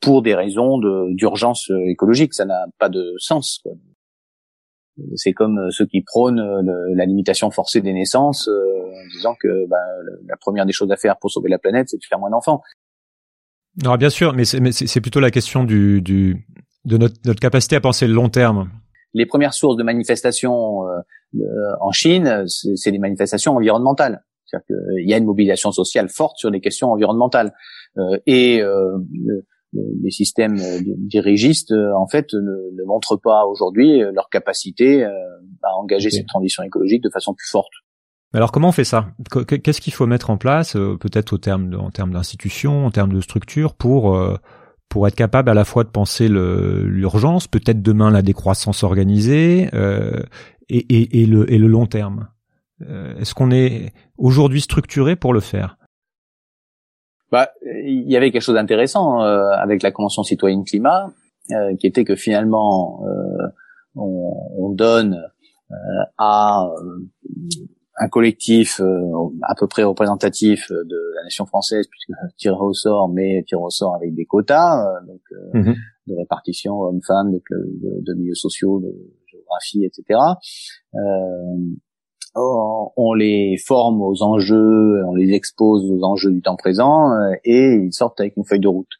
pour 0.00 0.22
des 0.22 0.34
raisons 0.34 0.78
d'urgence 1.10 1.70
écologique. 1.86 2.34
Ça 2.34 2.44
n'a 2.44 2.66
pas 2.78 2.88
de 2.88 3.14
sens. 3.18 3.62
C'est 5.16 5.32
comme 5.32 5.70
ceux 5.70 5.86
qui 5.86 6.02
prônent 6.02 6.40
la 6.94 7.04
limitation 7.04 7.50
forcée 7.50 7.80
des 7.80 7.92
naissances, 7.92 8.48
en 8.48 9.06
disant 9.12 9.34
que 9.40 9.66
bah, 9.66 9.76
la 10.28 10.36
première 10.36 10.66
des 10.66 10.72
choses 10.72 10.92
à 10.92 10.96
faire 10.96 11.16
pour 11.18 11.32
sauver 11.32 11.48
la 11.50 11.58
planète, 11.58 11.88
c'est 11.88 11.96
de 11.96 12.04
faire 12.08 12.20
moins 12.20 12.30
d'enfants. 12.30 12.62
Non, 13.82 13.96
bien 13.96 14.10
sûr, 14.10 14.34
mais 14.34 14.44
c'est 14.44 15.00
plutôt 15.00 15.18
la 15.18 15.32
question 15.32 15.64
du, 15.64 16.00
du 16.00 16.46
de 16.84 16.96
notre, 16.96 17.16
notre 17.24 17.40
capacité 17.40 17.74
à 17.74 17.80
penser 17.80 18.06
le 18.06 18.14
long 18.14 18.28
terme 18.28 18.70
les 19.14 19.26
premières 19.26 19.54
sources 19.54 19.76
de 19.76 19.82
manifestations 19.82 20.82
euh, 21.40 21.40
en 21.80 21.92
Chine, 21.92 22.44
c'est 22.46 22.90
des 22.90 22.98
manifestations 22.98 23.56
environnementales. 23.56 24.24
C'est-à-dire 24.44 24.66
qu'il 24.66 25.08
y 25.08 25.14
a 25.14 25.16
une 25.16 25.24
mobilisation 25.24 25.72
sociale 25.72 26.08
forte 26.08 26.36
sur 26.38 26.50
les 26.50 26.60
questions 26.60 26.90
environnementales. 26.92 27.54
Euh, 27.96 28.18
et 28.26 28.60
euh, 28.60 28.98
les 29.72 30.10
systèmes 30.10 30.56
dirigistes, 30.84 31.72
en 31.72 32.06
fait, 32.06 32.32
ne, 32.32 32.40
ne 32.40 32.84
montrent 32.84 33.16
pas 33.16 33.44
aujourd'hui 33.46 33.98
leur 34.12 34.28
capacité 34.28 35.02
à 35.04 35.76
engager 35.76 36.10
cette 36.10 36.28
transition 36.28 36.62
écologique 36.62 37.02
de 37.02 37.10
façon 37.10 37.34
plus 37.34 37.48
forte. 37.50 37.72
Alors 38.32 38.52
comment 38.52 38.68
on 38.68 38.72
fait 38.72 38.84
ça? 38.84 39.08
Qu'est-ce 39.64 39.80
qu'il 39.80 39.92
faut 39.92 40.06
mettre 40.06 40.30
en 40.30 40.36
place, 40.36 40.74
peut-être 40.74 41.32
au 41.32 41.38
terme 41.38 41.74
en 41.76 41.90
termes 41.90 42.12
d'institutions, 42.12 42.86
en 42.86 42.92
termes 42.92 43.12
de 43.12 43.20
structures, 43.20 43.74
pour 43.74 44.16
pour 44.94 45.08
être 45.08 45.16
capable 45.16 45.50
à 45.50 45.54
la 45.54 45.64
fois 45.64 45.82
de 45.82 45.88
penser 45.88 46.28
l'urgence, 46.28 47.48
peut-être 47.48 47.82
demain 47.82 48.12
la 48.12 48.22
décroissance 48.22 48.84
organisée 48.84 49.68
euh, 49.74 50.22
et, 50.68 51.26
le, 51.26 51.66
long 51.66 51.86
terme. 51.86 52.28
Euh, 52.88 53.12
Est-ce 53.16 53.34
qu'on 53.34 53.50
est 53.50 53.92
aujourd'hui 54.18 54.60
structuré 54.60 55.16
pour 55.16 55.32
le 55.32 55.40
faire? 55.40 55.78
Bah, 57.32 57.48
il 57.84 58.08
y 58.08 58.16
avait 58.16 58.30
quelque 58.30 58.42
chose 58.42 58.54
d'intéressant 58.54 59.20
euh, 59.20 59.48
avec 59.58 59.82
la 59.82 59.90
Convention 59.90 60.22
citoyenne 60.22 60.62
climat, 60.62 61.10
qui 61.80 61.88
était 61.88 62.04
que 62.04 62.14
finalement 62.14 63.04
on, 63.96 64.32
on, 64.56 64.68
donne 64.70 65.24
à 66.18 66.68
un 67.96 68.08
collectif 68.08 68.80
euh, 68.80 69.00
à 69.42 69.54
peu 69.54 69.66
près 69.66 69.84
représentatif 69.84 70.70
de 70.70 71.14
la 71.16 71.22
nation 71.24 71.46
française, 71.46 71.86
puisque 71.88 72.10
tiré 72.36 72.56
au 72.58 72.72
sort, 72.72 73.08
mais 73.08 73.44
tiré 73.46 73.60
au 73.60 73.70
sort 73.70 73.94
avec 73.94 74.14
des 74.14 74.24
quotas, 74.24 74.84
euh, 74.84 75.06
donc 75.06 75.20
euh, 75.32 75.58
mhm. 75.58 75.74
de 76.08 76.14
répartition 76.16 76.80
hommes-femmes, 76.80 77.32
de, 77.32 77.40
de, 77.50 78.04
de, 78.04 78.14
milieux 78.14 78.34
sociaux, 78.34 78.80
de 78.80 78.92
géographie, 79.30 79.84
etc. 79.84 80.18
On, 82.36 82.90
on, 82.96 83.14
les 83.14 83.56
forme 83.64 84.02
aux 84.02 84.24
enjeux, 84.24 85.04
on 85.06 85.14
les 85.14 85.32
expose 85.34 85.88
aux 85.88 86.02
enjeux 86.02 86.32
du 86.32 86.42
temps 86.42 86.56
présent, 86.56 87.12
et 87.44 87.74
ils 87.84 87.92
sortent 87.92 88.18
avec 88.18 88.36
une 88.36 88.44
feuille 88.44 88.58
de 88.58 88.66
route. 88.66 88.90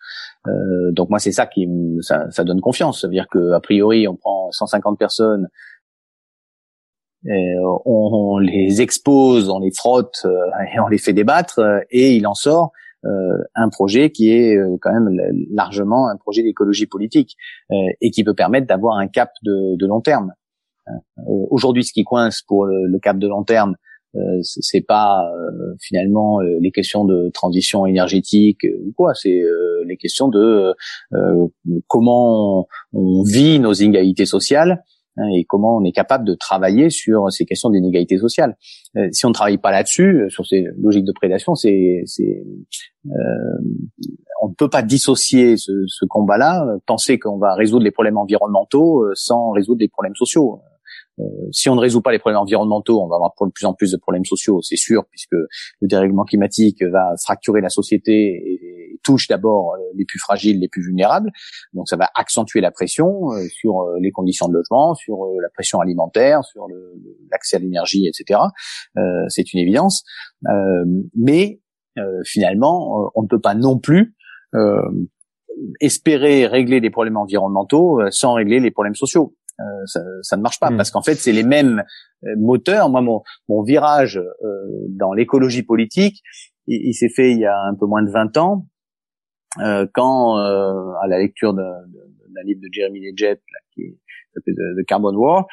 donc 0.92 1.10
moi 1.10 1.18
c'est 1.18 1.32
ça 1.32 1.44
qui 1.46 1.66
ça, 2.00 2.30
ça 2.30 2.44
donne 2.44 2.60
confiance, 2.60 3.00
ça 3.00 3.08
veut 3.08 3.12
dire 3.12 3.26
que 3.28 3.50
a 3.50 3.58
priori 3.58 4.06
on 4.06 4.14
prend 4.14 4.52
150 4.52 4.96
personnes 5.00 5.48
on, 7.26 7.80
on, 7.84 8.38
les 8.38 8.82
expose, 8.82 9.48
on 9.48 9.60
les 9.60 9.72
frotte 9.72 10.22
euh, 10.24 10.30
et 10.74 10.80
on 10.80 10.88
les 10.88 10.98
fait 10.98 11.12
débattre 11.12 11.58
euh, 11.58 11.80
et 11.90 12.14
il 12.14 12.26
en 12.26 12.34
sort 12.34 12.72
euh, 13.04 13.08
un 13.54 13.68
projet 13.68 14.10
qui 14.10 14.30
est 14.30 14.56
quand 14.80 14.92
même 14.92 15.10
largement 15.50 16.08
un 16.08 16.16
projet 16.16 16.42
d'écologie 16.42 16.86
politique 16.86 17.36
et 18.00 18.10
qui 18.10 18.24
peut 18.24 18.34
permettre 18.34 18.66
d'avoir 18.66 18.96
un 18.96 19.08
cap 19.08 19.30
de, 19.42 19.76
de 19.76 19.86
long 19.86 20.00
terme. 20.00 20.32
Aujourd'hui, 21.26 21.84
ce 21.84 21.92
qui 21.92 22.02
coince 22.02 22.40
pour 22.40 22.64
le, 22.64 22.98
cap 22.98 23.18
de 23.18 23.28
long 23.28 23.44
terme, 23.44 23.76
c'est 24.40 24.80
pas 24.80 25.30
finalement 25.82 26.40
les 26.40 26.70
questions 26.70 27.04
de 27.04 27.28
transition 27.34 27.84
énergétique 27.84 28.66
ou 28.86 28.92
quoi, 28.96 29.12
c'est 29.14 29.42
les 29.84 29.98
questions 29.98 30.28
de 30.28 30.74
comment 31.88 32.66
on, 32.94 33.22
vit 33.22 33.58
nos 33.58 33.74
inégalités 33.74 34.26
sociales 34.26 34.82
Hein, 35.16 35.28
et 35.36 35.44
comment 35.44 35.76
on 35.76 35.84
est 35.84 35.92
capable 35.92 36.24
de 36.24 36.34
travailler 36.34 36.90
sur 36.90 37.30
ces 37.30 37.44
questions 37.44 37.70
d'inégalité 37.70 38.18
sociale. 38.18 38.56
Euh, 38.96 39.08
si 39.12 39.24
on 39.26 39.28
ne 39.28 39.34
travaille 39.34 39.58
pas 39.58 39.70
là-dessus, 39.70 40.22
euh, 40.22 40.28
sur 40.28 40.44
ces 40.44 40.64
logiques 40.76 41.04
de 41.04 41.12
prédation, 41.12 41.54
c'est, 41.54 42.02
c'est 42.06 42.44
euh, 43.06 43.10
on 44.42 44.48
ne 44.48 44.54
peut 44.54 44.68
pas 44.68 44.82
dissocier 44.82 45.56
ce, 45.56 45.72
ce 45.86 46.04
combat-là, 46.04 46.66
penser 46.86 47.18
qu'on 47.18 47.38
va 47.38 47.54
résoudre 47.54 47.84
les 47.84 47.92
problèmes 47.92 48.18
environnementaux 48.18 49.04
sans 49.14 49.50
résoudre 49.50 49.80
les 49.80 49.88
problèmes 49.88 50.16
sociaux. 50.16 50.60
Si 51.52 51.68
on 51.68 51.76
ne 51.76 51.80
résout 51.80 52.02
pas 52.02 52.10
les 52.10 52.18
problèmes 52.18 52.40
environnementaux, 52.40 53.00
on 53.00 53.06
va 53.06 53.14
avoir 53.14 53.32
de 53.40 53.52
plus 53.52 53.64
en 53.64 53.72
plus 53.72 53.92
de 53.92 53.96
problèmes 53.96 54.24
sociaux, 54.24 54.60
c'est 54.62 54.76
sûr, 54.76 55.04
puisque 55.10 55.32
le 55.32 55.88
dérèglement 55.88 56.24
climatique 56.24 56.82
va 56.82 57.14
fracturer 57.22 57.60
la 57.60 57.68
société 57.68 58.12
et, 58.12 58.73
touche 59.02 59.28
d'abord 59.28 59.74
euh, 59.74 59.78
les 59.94 60.04
plus 60.04 60.18
fragiles, 60.18 60.60
les 60.60 60.68
plus 60.68 60.82
vulnérables. 60.82 61.30
Donc 61.72 61.88
ça 61.88 61.96
va 61.96 62.10
accentuer 62.14 62.60
la 62.60 62.70
pression 62.70 63.32
euh, 63.32 63.46
sur 63.48 63.86
les 64.00 64.10
conditions 64.10 64.48
de 64.48 64.54
logement, 64.54 64.94
sur 64.94 65.26
la 65.40 65.48
pression 65.48 65.80
alimentaire, 65.80 66.44
sur 66.44 66.66
l'accès 67.30 67.56
à 67.56 67.58
l'énergie, 67.58 68.06
etc. 68.06 68.40
c'est 69.28 69.52
une 69.52 69.60
évidence. 69.60 70.04
mais 71.16 71.60
finalement, 72.24 73.10
on 73.14 73.22
ne 73.22 73.28
peut 73.28 73.40
pas 73.40 73.54
non 73.54 73.78
plus 73.78 74.14
espérer 75.80 76.46
régler 76.46 76.80
les 76.80 76.90
problèmes 76.90 77.16
environnementaux 77.16 78.00
sans 78.10 78.34
régler 78.34 78.60
les 78.60 78.70
problèmes 78.70 78.94
sociaux. 78.94 79.34
Euh, 79.60 79.86
ça, 79.86 80.00
ça, 80.22 80.36
ne 80.36 80.42
marche 80.42 80.58
pas 80.58 80.70
hmm. 80.70 80.76
parce 80.76 80.90
qu'en 80.90 81.02
fait 81.02 81.14
c'est 81.14 81.32
les 81.32 81.44
mêmes 81.44 81.84
euh, 82.24 82.34
moteurs. 82.36 82.88
Moi 82.88 83.02
mon, 83.02 83.22
mon 83.48 83.62
virage 83.62 84.18
euh, 84.18 84.86
dans 84.88 85.12
l'écologie 85.12 85.62
politique, 85.62 86.22
il, 86.66 86.94
s'est 86.94 87.08
fait 87.08 87.30
il 87.30 87.38
y 87.38 87.46
a 87.46 87.56
un 87.60 87.74
peu 87.74 87.86
moins 87.86 88.02
de 88.02 88.10
20 88.10 88.36
ans 88.36 88.66
quand 89.92 90.36
à 90.36 91.06
la 91.08 91.18
lecture 91.18 91.54
d'un 91.54 92.42
livre 92.44 92.60
de 92.60 92.68
Jeremy 92.72 93.00
Leggett 93.00 93.40
qui 93.74 93.98
s'appelle 94.34 94.54
The 94.54 94.84
Carbon 94.86 95.14
War 95.14 95.46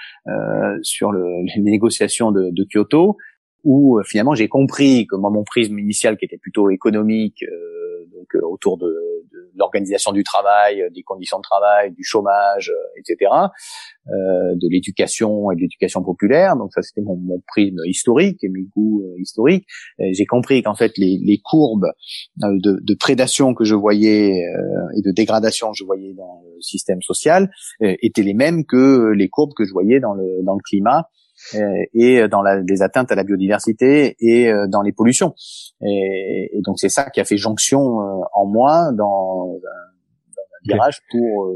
sur 0.81 1.11
le, 1.11 1.25
les 1.55 1.61
négociations 1.61 2.31
de, 2.31 2.49
de 2.51 2.65
Kyoto 2.71 3.17
où 3.63 3.99
finalement 4.05 4.35
j'ai 4.35 4.47
compris 4.47 5.07
que 5.07 5.15
moi 5.15 5.29
mon 5.29 5.43
prisme 5.43 5.77
initial 5.77 6.17
qui 6.17 6.25
était 6.25 6.37
plutôt 6.37 6.69
économique 6.69 7.43
donc 8.13 8.27
autour 8.43 8.77
de, 8.77 8.87
de 9.31 9.51
l'organisation 9.55 10.11
du 10.11 10.23
travail, 10.23 10.83
des 10.93 11.03
conditions 11.03 11.37
de 11.37 11.43
travail, 11.43 11.91
du 11.91 12.03
chômage, 12.03 12.71
etc., 12.97 13.31
de 14.07 14.67
l'éducation 14.69 15.51
et 15.51 15.55
de 15.55 15.61
l'éducation 15.61 16.03
populaire. 16.03 16.55
Donc 16.55 16.71
ça, 16.73 16.81
c'était 16.81 17.01
mon, 17.01 17.15
mon 17.15 17.41
prisme 17.47 17.77
historique 17.85 18.43
et 18.43 18.49
mes 18.49 18.63
goûts 18.75 19.03
historiques. 19.19 19.65
J'ai 19.99 20.25
compris 20.25 20.63
qu'en 20.63 20.75
fait, 20.75 20.97
les, 20.97 21.19
les 21.23 21.39
courbes 21.39 21.87
de, 22.37 22.79
de, 22.81 22.95
prédation 22.95 23.53
que 23.53 23.63
je 23.63 23.75
voyais 23.75 24.29
et 24.31 25.01
de 25.01 25.11
dégradation 25.11 25.71
que 25.71 25.77
je 25.77 25.83
voyais 25.83 26.13
dans 26.13 26.41
le 26.43 26.61
système 26.61 27.01
social 27.01 27.51
étaient 27.79 28.23
les 28.23 28.33
mêmes 28.33 28.65
que 28.65 29.11
les 29.11 29.29
courbes 29.29 29.53
que 29.55 29.65
je 29.65 29.71
voyais 29.71 29.99
dans 29.99 30.13
le 30.13 30.43
dans 30.43 30.53
le 30.53 30.61
climat 30.63 30.99
euh, 30.99 31.30
et 31.93 32.27
dans 32.27 32.41
la, 32.41 32.61
les 32.61 32.81
atteintes 32.81 33.11
à 33.11 33.15
la 33.15 33.23
biodiversité 33.23 34.15
et 34.19 34.51
euh, 34.51 34.67
dans 34.67 34.81
les 34.81 34.91
pollutions. 34.91 35.33
Et, 35.81 36.49
et 36.53 36.61
donc 36.61 36.79
c'est 36.79 36.89
ça 36.89 37.09
qui 37.09 37.19
a 37.19 37.25
fait 37.25 37.37
jonction 37.37 38.01
euh, 38.01 38.21
en 38.33 38.45
moi 38.45 38.91
dans, 38.93 39.47
dans 39.47 39.57
un 39.57 40.73
virage 40.73 41.01
pour 41.09 41.53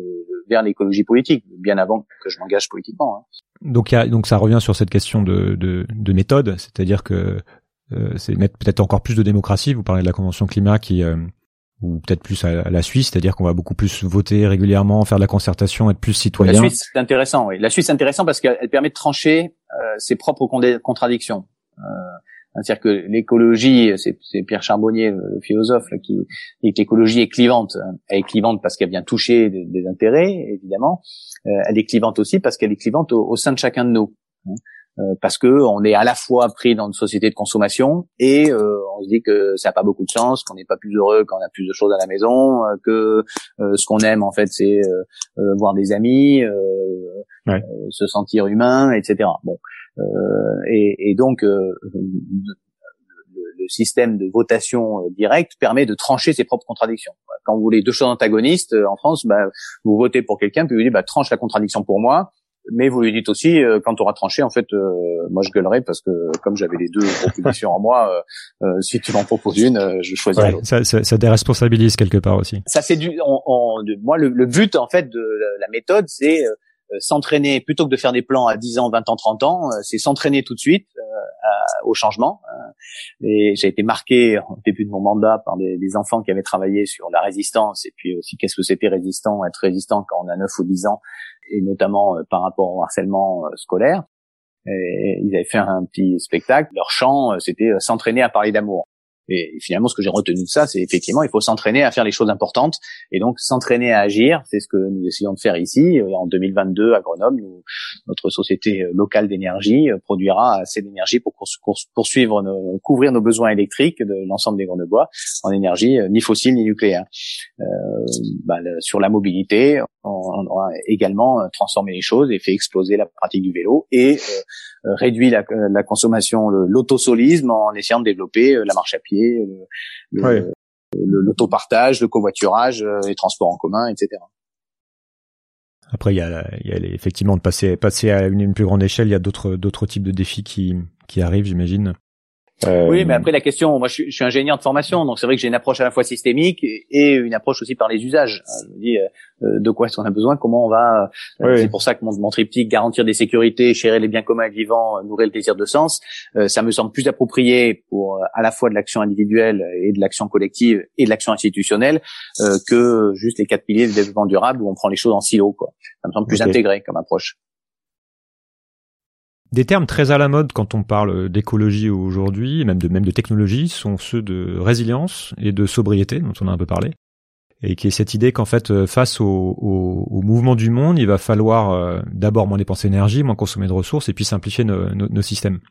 vers 0.49 0.63
l'écologie 0.63 1.03
politique, 1.03 1.43
bien 1.59 1.77
avant 1.77 2.05
que 2.23 2.29
je 2.29 2.39
m'engage 2.39 2.69
politiquement. 2.69 3.17
Hein. 3.17 3.23
Donc, 3.61 3.91
y 3.91 3.95
a, 3.95 4.07
donc 4.07 4.27
ça 4.27 4.38
revient 4.38 4.59
sur 4.61 4.75
cette 4.75 4.89
question 4.89 5.23
de, 5.23 5.55
de, 5.55 5.86
de 5.89 6.13
méthode, 6.13 6.55
c'est-à-dire 6.57 7.03
que 7.03 7.39
euh, 7.91 8.13
c'est 8.17 8.36
mettre 8.36 8.57
peut-être 8.57 8.79
encore 8.79 9.01
plus 9.01 9.15
de 9.15 9.23
démocratie. 9.23 9.73
Vous 9.73 9.83
parlez 9.83 10.01
de 10.01 10.07
la 10.07 10.13
convention 10.13 10.45
climat 10.45 10.79
qui 10.79 11.03
euh, 11.03 11.15
ou 11.82 11.99
peut-être 11.99 12.23
plus 12.23 12.43
à, 12.45 12.69
la 12.69 12.82
Suisse, 12.82 13.09
c'est-à-dire 13.09 13.36
qu'on 13.36 13.43
va 13.43 13.53
beaucoup 13.53 13.76
plus 13.76 14.03
voter 14.03 14.47
régulièrement, 14.47 15.03
faire 15.05 15.17
de 15.17 15.23
la 15.23 15.28
concertation, 15.28 15.89
être 15.91 15.99
plus 15.99 16.13
citoyen. 16.13 16.53
La 16.53 16.59
Suisse, 16.59 16.89
c'est 16.91 16.99
intéressant, 16.99 17.47
oui. 17.47 17.59
La 17.59 17.69
Suisse, 17.69 17.88
c'est 17.88 17.91
intéressant 17.91 18.26
parce 18.26 18.39
qu'elle 18.39 18.69
permet 18.69 18.89
de 18.89 18.93
trancher 18.93 19.55
euh, 19.73 19.95
ses 19.97 20.15
propres 20.15 20.47
contradictions. 20.82 21.45
Euh, 21.78 21.82
c'est-à-dire 22.63 22.82
que 22.82 23.05
l'écologie, 23.09 23.91
c'est 23.97 24.43
Pierre 24.43 24.63
Charbonnier, 24.63 25.11
le 25.11 25.39
philosophe, 25.41 25.88
qui 26.03 26.26
dit 26.63 26.73
que 26.73 26.80
l'écologie 26.80 27.19
est 27.19 27.28
clivante. 27.28 27.78
Elle 28.07 28.19
est 28.19 28.23
clivante 28.23 28.61
parce 28.61 28.78
qu'elle 28.78 28.89
vient 28.89 29.03
toucher 29.03 29.49
des, 29.49 29.88
intérêts, 29.88 30.32
évidemment. 30.53 31.01
Euh, 31.47 31.49
elle 31.67 31.78
est 31.78 31.86
clivante 31.86 32.17
aussi 32.17 32.39
parce 32.39 32.55
qu'elle 32.55 32.71
est 32.71 32.78
clivante 32.78 33.11
au, 33.11 33.36
sein 33.36 33.51
de 33.51 33.59
chacun 33.59 33.84
de 33.84 33.89
nous. 33.89 34.15
Euh, 34.98 35.14
parce 35.22 35.38
que 35.38 35.48
on 35.48 35.84
est 35.84 35.93
à 35.93 36.06
la 36.06 36.16
fois 36.16 36.48
pris 36.56 36.74
dans 36.74 36.88
une 36.88 36.93
société 36.93 37.30
de 37.30 37.36
consommation 37.36 38.08
et 38.18 38.50
euh, 38.50 38.80
on 38.98 39.04
se 39.04 39.10
dit 39.10 39.22
que 39.22 39.58
ça 39.58 39.70
n'a 39.70 39.74
pas 39.74 39.84
beaucoup 39.84 40.06
de 40.06 40.10
sens, 40.10 40.43
qu'on 40.43 40.56
n'est 40.56 40.64
pas 40.64 40.78
plus 40.78 40.96
heureux 40.96 41.26
quand 41.26 41.36
on 41.38 41.46
a 41.46 41.50
plus 41.52 41.68
de 41.68 41.74
choses 41.74 41.91
à 41.91 41.98
la 42.00 42.08
maison, 42.08 42.64
euh, 42.64 42.76
que 42.82 43.24
ce 43.58 43.86
qu'on 43.86 44.00
aime 44.00 44.24
en 44.24 44.32
fait 44.32 44.48
c'est 44.48 44.80
voir 45.58 45.74
des 45.74 45.91
amis, 45.91 46.43
se 47.89 48.08
sentir 48.08 48.48
humain, 48.48 48.93
etc. 48.93 49.30
Bon, 49.43 49.58
et, 50.70 50.96
et, 51.10 51.16
donc 51.16 51.41
le, 51.41 51.74
le, 53.58 53.68
système 53.68 54.18
de 54.18 54.30
votation 54.32 55.10
directe 55.18 55.54
permet 55.60 55.86
de 55.86 55.96
trancher 55.96 56.32
ses 56.34 56.43
propres 56.43 56.66
contradictions. 56.68 57.14
Quand 57.43 57.56
vous 57.56 57.62
voulez 57.62 57.82
deux 57.82 57.91
choses 57.91 58.08
antagonistes 58.10 58.76
en 58.88 58.96
France, 58.96 59.26
bah, 59.26 59.48
vous 59.84 59.98
votez 59.98 60.22
pour 60.22 60.38
quelqu'un 60.39 60.68
puis 60.68 60.76
vous 60.76 60.84
dites 60.84 60.93
bah, 60.93 61.04
tranche 61.04 61.32
la 61.32 61.38
contradiction 61.38 61.84
pour 61.84 62.00
moi 62.00 62.32
mais 62.72 62.89
vous 62.89 63.01
lui 63.01 63.13
dites 63.13 63.30
aussi 63.30 63.63
euh, 63.63 63.80
quand 63.84 63.99
on 63.99 64.03
aura 64.03 64.13
tranché 64.13 64.43
en 64.43 64.49
fait 64.49 64.66
euh, 64.74 65.28
moi 65.30 65.43
je 65.43 65.49
gueulerai 65.51 65.82
parce 65.82 66.01
que 66.01 66.11
comme 66.41 66.55
j'avais 66.55 66.78
les 66.78 66.88
deux 66.89 67.05
propositions 67.22 67.72
en 67.72 67.80
moi 67.80 68.24
euh, 68.61 68.82
si 68.82 68.99
tu 68.99 69.11
m'en 69.11 69.24
proposes 69.24 69.59
une 69.59 69.99
je 70.01 70.16
choisirai 70.16 70.53
ouais, 70.53 70.63
ça, 70.63 70.84
ça, 70.84 71.03
ça, 71.03 71.18
déresponsabilise 71.18 71.95
quelque 71.95 72.18
part 72.18 72.38
aussi 72.38 72.61
ça 72.66 72.82
c'est 72.82 72.95
du 72.95 73.20
on, 73.26 73.84
moi 74.01 74.18
le, 74.18 74.30
le, 74.30 74.45
but 74.45 74.76
en 74.76 74.88
fait 74.88 75.09
de 75.09 75.39
la, 75.59 75.68
méthode 75.70 76.05
c'est 76.07 76.43
s'entraîner 76.99 77.61
plutôt 77.61 77.86
que 77.86 77.89
de 77.89 77.97
faire 77.97 78.13
des 78.13 78.22
plans 78.22 78.47
à 78.47 78.57
10 78.57 78.80
ans 78.80 78.89
20 78.89 79.09
ans 79.09 79.16
30 79.16 79.43
ans 79.43 79.70
c'est 79.82 79.97
s'entraîner 79.97 80.43
tout 80.43 80.53
de 80.53 80.59
suite 80.59 80.88
au 81.84 81.93
changement 81.93 82.41
hein. 82.49 82.72
et 83.22 83.53
j'ai 83.55 83.68
été 83.68 83.84
marqué 83.84 84.38
au 84.49 84.59
début 84.66 84.86
de 84.86 84.89
mon 84.89 85.01
mandat 85.01 85.41
par 85.45 85.57
des, 85.57 85.78
des, 85.78 85.95
enfants 85.95 86.22
qui 86.22 86.32
avaient 86.32 86.43
travaillé 86.43 86.86
sur 86.86 87.09
la 87.11 87.22
résistance 87.22 87.86
et 87.86 87.93
puis 87.95 88.16
aussi 88.18 88.38
qu'est-ce 88.38 88.55
que 88.55 88.61
c'était 88.61 88.88
résistant 88.88 89.43
être 89.45 89.59
résistant 89.61 90.05
quand 90.07 90.24
on 90.24 90.30
a 90.30 90.38
9 90.38 90.49
ou 90.59 90.63
10 90.63 90.86
ans 90.86 91.01
et 91.50 91.62
notamment 91.62 92.18
euh, 92.18 92.24
par 92.30 92.41
rapport 92.41 92.76
au 92.76 92.84
harcèlement 92.84 93.46
euh, 93.46 93.50
scolaire. 93.56 94.04
Et 94.68 95.20
ils 95.22 95.36
avaient 95.36 95.46
fait 95.46 95.60
un 95.60 95.86
petit 95.86 96.20
spectacle. 96.20 96.70
Leur 96.76 96.89
chant, 96.89 97.34
euh, 97.34 97.39
c'était 97.39 97.72
s'entraîner 97.80 98.22
à 98.22 98.30
parler 98.30 98.52
d'amour. 98.52 98.88
Et 99.30 99.57
finalement, 99.61 99.88
ce 99.88 99.95
que 99.95 100.01
j'ai 100.01 100.09
retenu 100.09 100.41
de 100.41 100.47
ça, 100.47 100.67
c'est 100.67 100.82
effectivement, 100.82 101.23
il 101.23 101.30
faut 101.30 101.39
s'entraîner 101.39 101.84
à 101.84 101.91
faire 101.91 102.03
les 102.03 102.11
choses 102.11 102.30
importantes 102.30 102.78
et 103.11 103.19
donc 103.19 103.39
s'entraîner 103.39 103.91
à 103.91 104.01
agir. 104.01 104.41
C'est 104.45 104.59
ce 104.59 104.67
que 104.67 104.78
nous 104.78 105.05
essayons 105.07 105.34
de 105.34 105.39
faire 105.39 105.57
ici. 105.57 105.99
En 106.15 106.28
2022, 106.28 106.93
à 106.93 107.01
Grenoble, 107.01 107.41
notre 108.07 108.30
société 108.30 108.86
locale 108.93 109.28
d'énergie 109.28 109.88
produira 110.03 110.59
assez 110.59 110.82
d'énergie 110.82 111.19
pour 111.19 111.34
poursuivre, 111.93 112.41
nos, 112.43 112.80
couvrir 112.84 113.11
nos 113.11 113.21
besoins 113.21 113.49
électriques 113.49 113.99
de 113.99 114.28
l'ensemble 114.28 114.57
des 114.57 114.65
Grenoblois 114.65 115.09
en 115.43 115.51
énergie 115.51 115.97
ni 116.09 116.21
fossile 116.21 116.55
ni 116.55 116.63
nucléaire. 116.63 117.05
Euh, 117.59 117.63
bah, 118.45 118.57
sur 118.80 118.99
la 118.99 119.09
mobilité, 119.09 119.82
on, 120.03 120.45
aura 120.47 120.69
également 120.88 121.39
transformé 121.51 121.93
les 121.93 122.01
choses 122.01 122.32
et 122.32 122.39
fait 122.39 122.53
exploser 122.53 122.97
la 122.97 123.05
pratique 123.05 123.41
du 123.41 123.51
vélo 123.51 123.88
et 123.91 124.17
euh, 124.86 124.93
réduit 124.95 125.30
la, 125.30 125.43
la 125.49 125.84
consommation, 125.84 126.49
l'autosolisme 126.49 127.49
en 127.49 127.73
essayant 127.73 127.99
de 127.99 128.05
développer 128.05 128.53
la 128.53 128.73
marche 128.76 128.93
à 128.93 128.99
pied 128.99 129.14
l'autopartage, 130.93 132.01
le, 132.01 132.07
covoiturage, 132.07 132.84
euh, 132.84 132.99
les 133.07 133.16
transports 133.16 133.49
en 133.49 133.57
commun, 133.57 133.88
etc. 133.88 134.09
Après, 135.91 136.13
il 136.13 136.18
y 136.18 136.22
a, 136.22 136.47
il 136.63 136.70
y 136.70 136.74
a 136.74 136.78
effectivement 136.78 137.36
de 137.36 137.41
passer, 137.41 137.78
passer 137.78 138.11
à 138.11 138.28
une, 138.28 138.53
plus 138.53 138.66
grande 138.66 138.84
échelle. 138.84 139.07
Il 139.07 139.11
y 139.11 139.16
a 139.16 139.20
d'autres, 139.20 139.55
d'autres 139.55 139.86
types 139.86 140.03
de 140.03 140.11
défis 140.11 140.43
qui, 140.43 140.76
qui 141.07 141.22
arrivent, 141.22 141.45
j'imagine. 141.45 141.93
Euh, 142.64 142.88
oui, 142.88 143.03
mais 143.03 143.14
après 143.14 143.32
la 143.32 143.41
question, 143.41 143.78
moi 143.80 143.89
je 143.89 143.93
suis, 143.93 144.12
je 144.12 144.16
suis 144.16 144.24
ingénieur 144.24 144.58
de 144.58 144.62
formation, 144.62 145.03
donc 145.03 145.20
c'est 145.20 145.26
vrai 145.26 145.36
que 145.36 145.41
j'ai 145.41 145.49
une 145.49 145.56
approche 145.56 145.82
à 145.82 145.84
la 145.84 145.91
fois 145.91 146.03
systémique 146.03 146.64
et, 146.64 147.14
une 147.16 147.34
approche 147.34 147.62
aussi 147.62 147.76
par 147.76 147.89
les 147.89 148.03
usages. 148.03 148.43
Euh, 148.47 148.68
je 148.70 148.74
me 148.74 148.82
dis 148.82 148.97
euh, 148.97 149.60
de 149.60 149.72
quoi 149.72 149.88
est-ce 149.88 149.97
qu'on 149.97 150.06
a 150.06 150.10
besoin, 150.10 150.38
comment 150.38 150.66
on 150.66 150.70
va. 150.70 151.12
C'est 151.58 151.70
pour 151.70 151.82
ça 151.82 151.95
que 151.95 152.06
mon, 152.06 152.18
mon, 152.18 152.30
triptyque 152.30 152.70
garantir 152.70 153.03
des 153.03 153.14
sécurités, 153.14 153.74
chérir 153.74 153.99
les 153.99 154.08
biens 154.08 154.22
communs 154.22 154.45
et 154.45 154.49
vivants, 154.49 155.03
nourrir 155.03 155.28
le 155.28 155.32
désir 155.32 155.56
de 155.56 155.66
sens, 155.66 155.99
ça 156.47 156.62
me 156.62 156.72
semble 156.72 156.91
plus 156.91 157.08
approprié 157.08 157.84
pour 157.89 158.22
à 158.34 158.41
la 158.41 158.51
fois 158.51 158.70
de 158.70 158.76
l'action 158.76 159.01
individuelle 159.01 159.62
et 159.84 159.91
de 159.91 159.99
l'action 159.99 160.30
collective 160.30 160.82
et 160.97 161.06
de 161.06 161.10
l'action 161.10 161.34
institutionnelle 161.34 162.01
que 162.68 163.12
juste 163.16 163.38
les 163.38 163.45
quatre 163.45 163.66
piliers 163.66 163.88
du 163.88 163.93
développement 163.93 164.26
durable 164.26 164.62
où 164.62 164.70
on 164.70 164.76
prend 164.76 164.88
les 164.88 164.95
choses 164.95 165.14
en 165.14 165.22
silo. 165.22 165.51
Quoi. 165.51 165.74
Ça 166.01 166.08
me 166.08 166.14
semble 166.14 166.28
plus 166.28 166.41
intégré 166.41 166.82
comme 166.82 166.97
approche. 166.97 167.38
Des 169.56 169.64
termes 169.64 169.86
très 169.86 170.12
à 170.12 170.18
la 170.18 170.28
mode 170.28 170.51
quand 170.51 170.76
on 170.76 170.84
parle 170.84 171.30
d'écologie 171.30 171.89
aujourd'hui, 171.89 172.66
même 172.66 172.78
de, 172.78 172.89
même 172.89 173.06
de 173.06 173.12
technologie, 173.12 173.70
sont 173.70 173.97
ceux 173.97 174.22
de 174.22 174.58
résilience 174.60 175.34
et 175.38 175.53
de 175.53 175.66
sobriété, 175.66 176.20
dont 176.20 176.34
on 176.41 176.49
a 176.49 176.51
un 176.51 176.58
peu 176.58 176.66
parlé. 176.66 176.91
Et 177.64 177.78
qui 177.78 177.88
est 177.88 177.91
cette 177.91 178.14
idée 178.14 178.34
qu'en 178.34 178.43
fait, 178.43 178.70
euh, 178.70 178.86
face 178.86 179.22
au, 179.22 179.26
au, 179.26 180.22
mouvement 180.24 180.58
du 180.58 180.70
monde, 180.70 180.99
il 180.99 181.08
va 181.08 181.18
falloir 181.18 181.72
euh, 181.72 182.01
d'abord 182.12 182.47
moins 182.47 182.58
dépenser 182.58 182.89
d'énergie, 182.89 183.24
moins 183.24 183.36
consommer 183.36 183.68
de 183.68 183.72
ressources, 183.72 184.10
et 184.10 184.14
puis 184.14 184.26
simplifier 184.26 184.66
nos, 184.66 185.22
systèmes. 185.22 185.62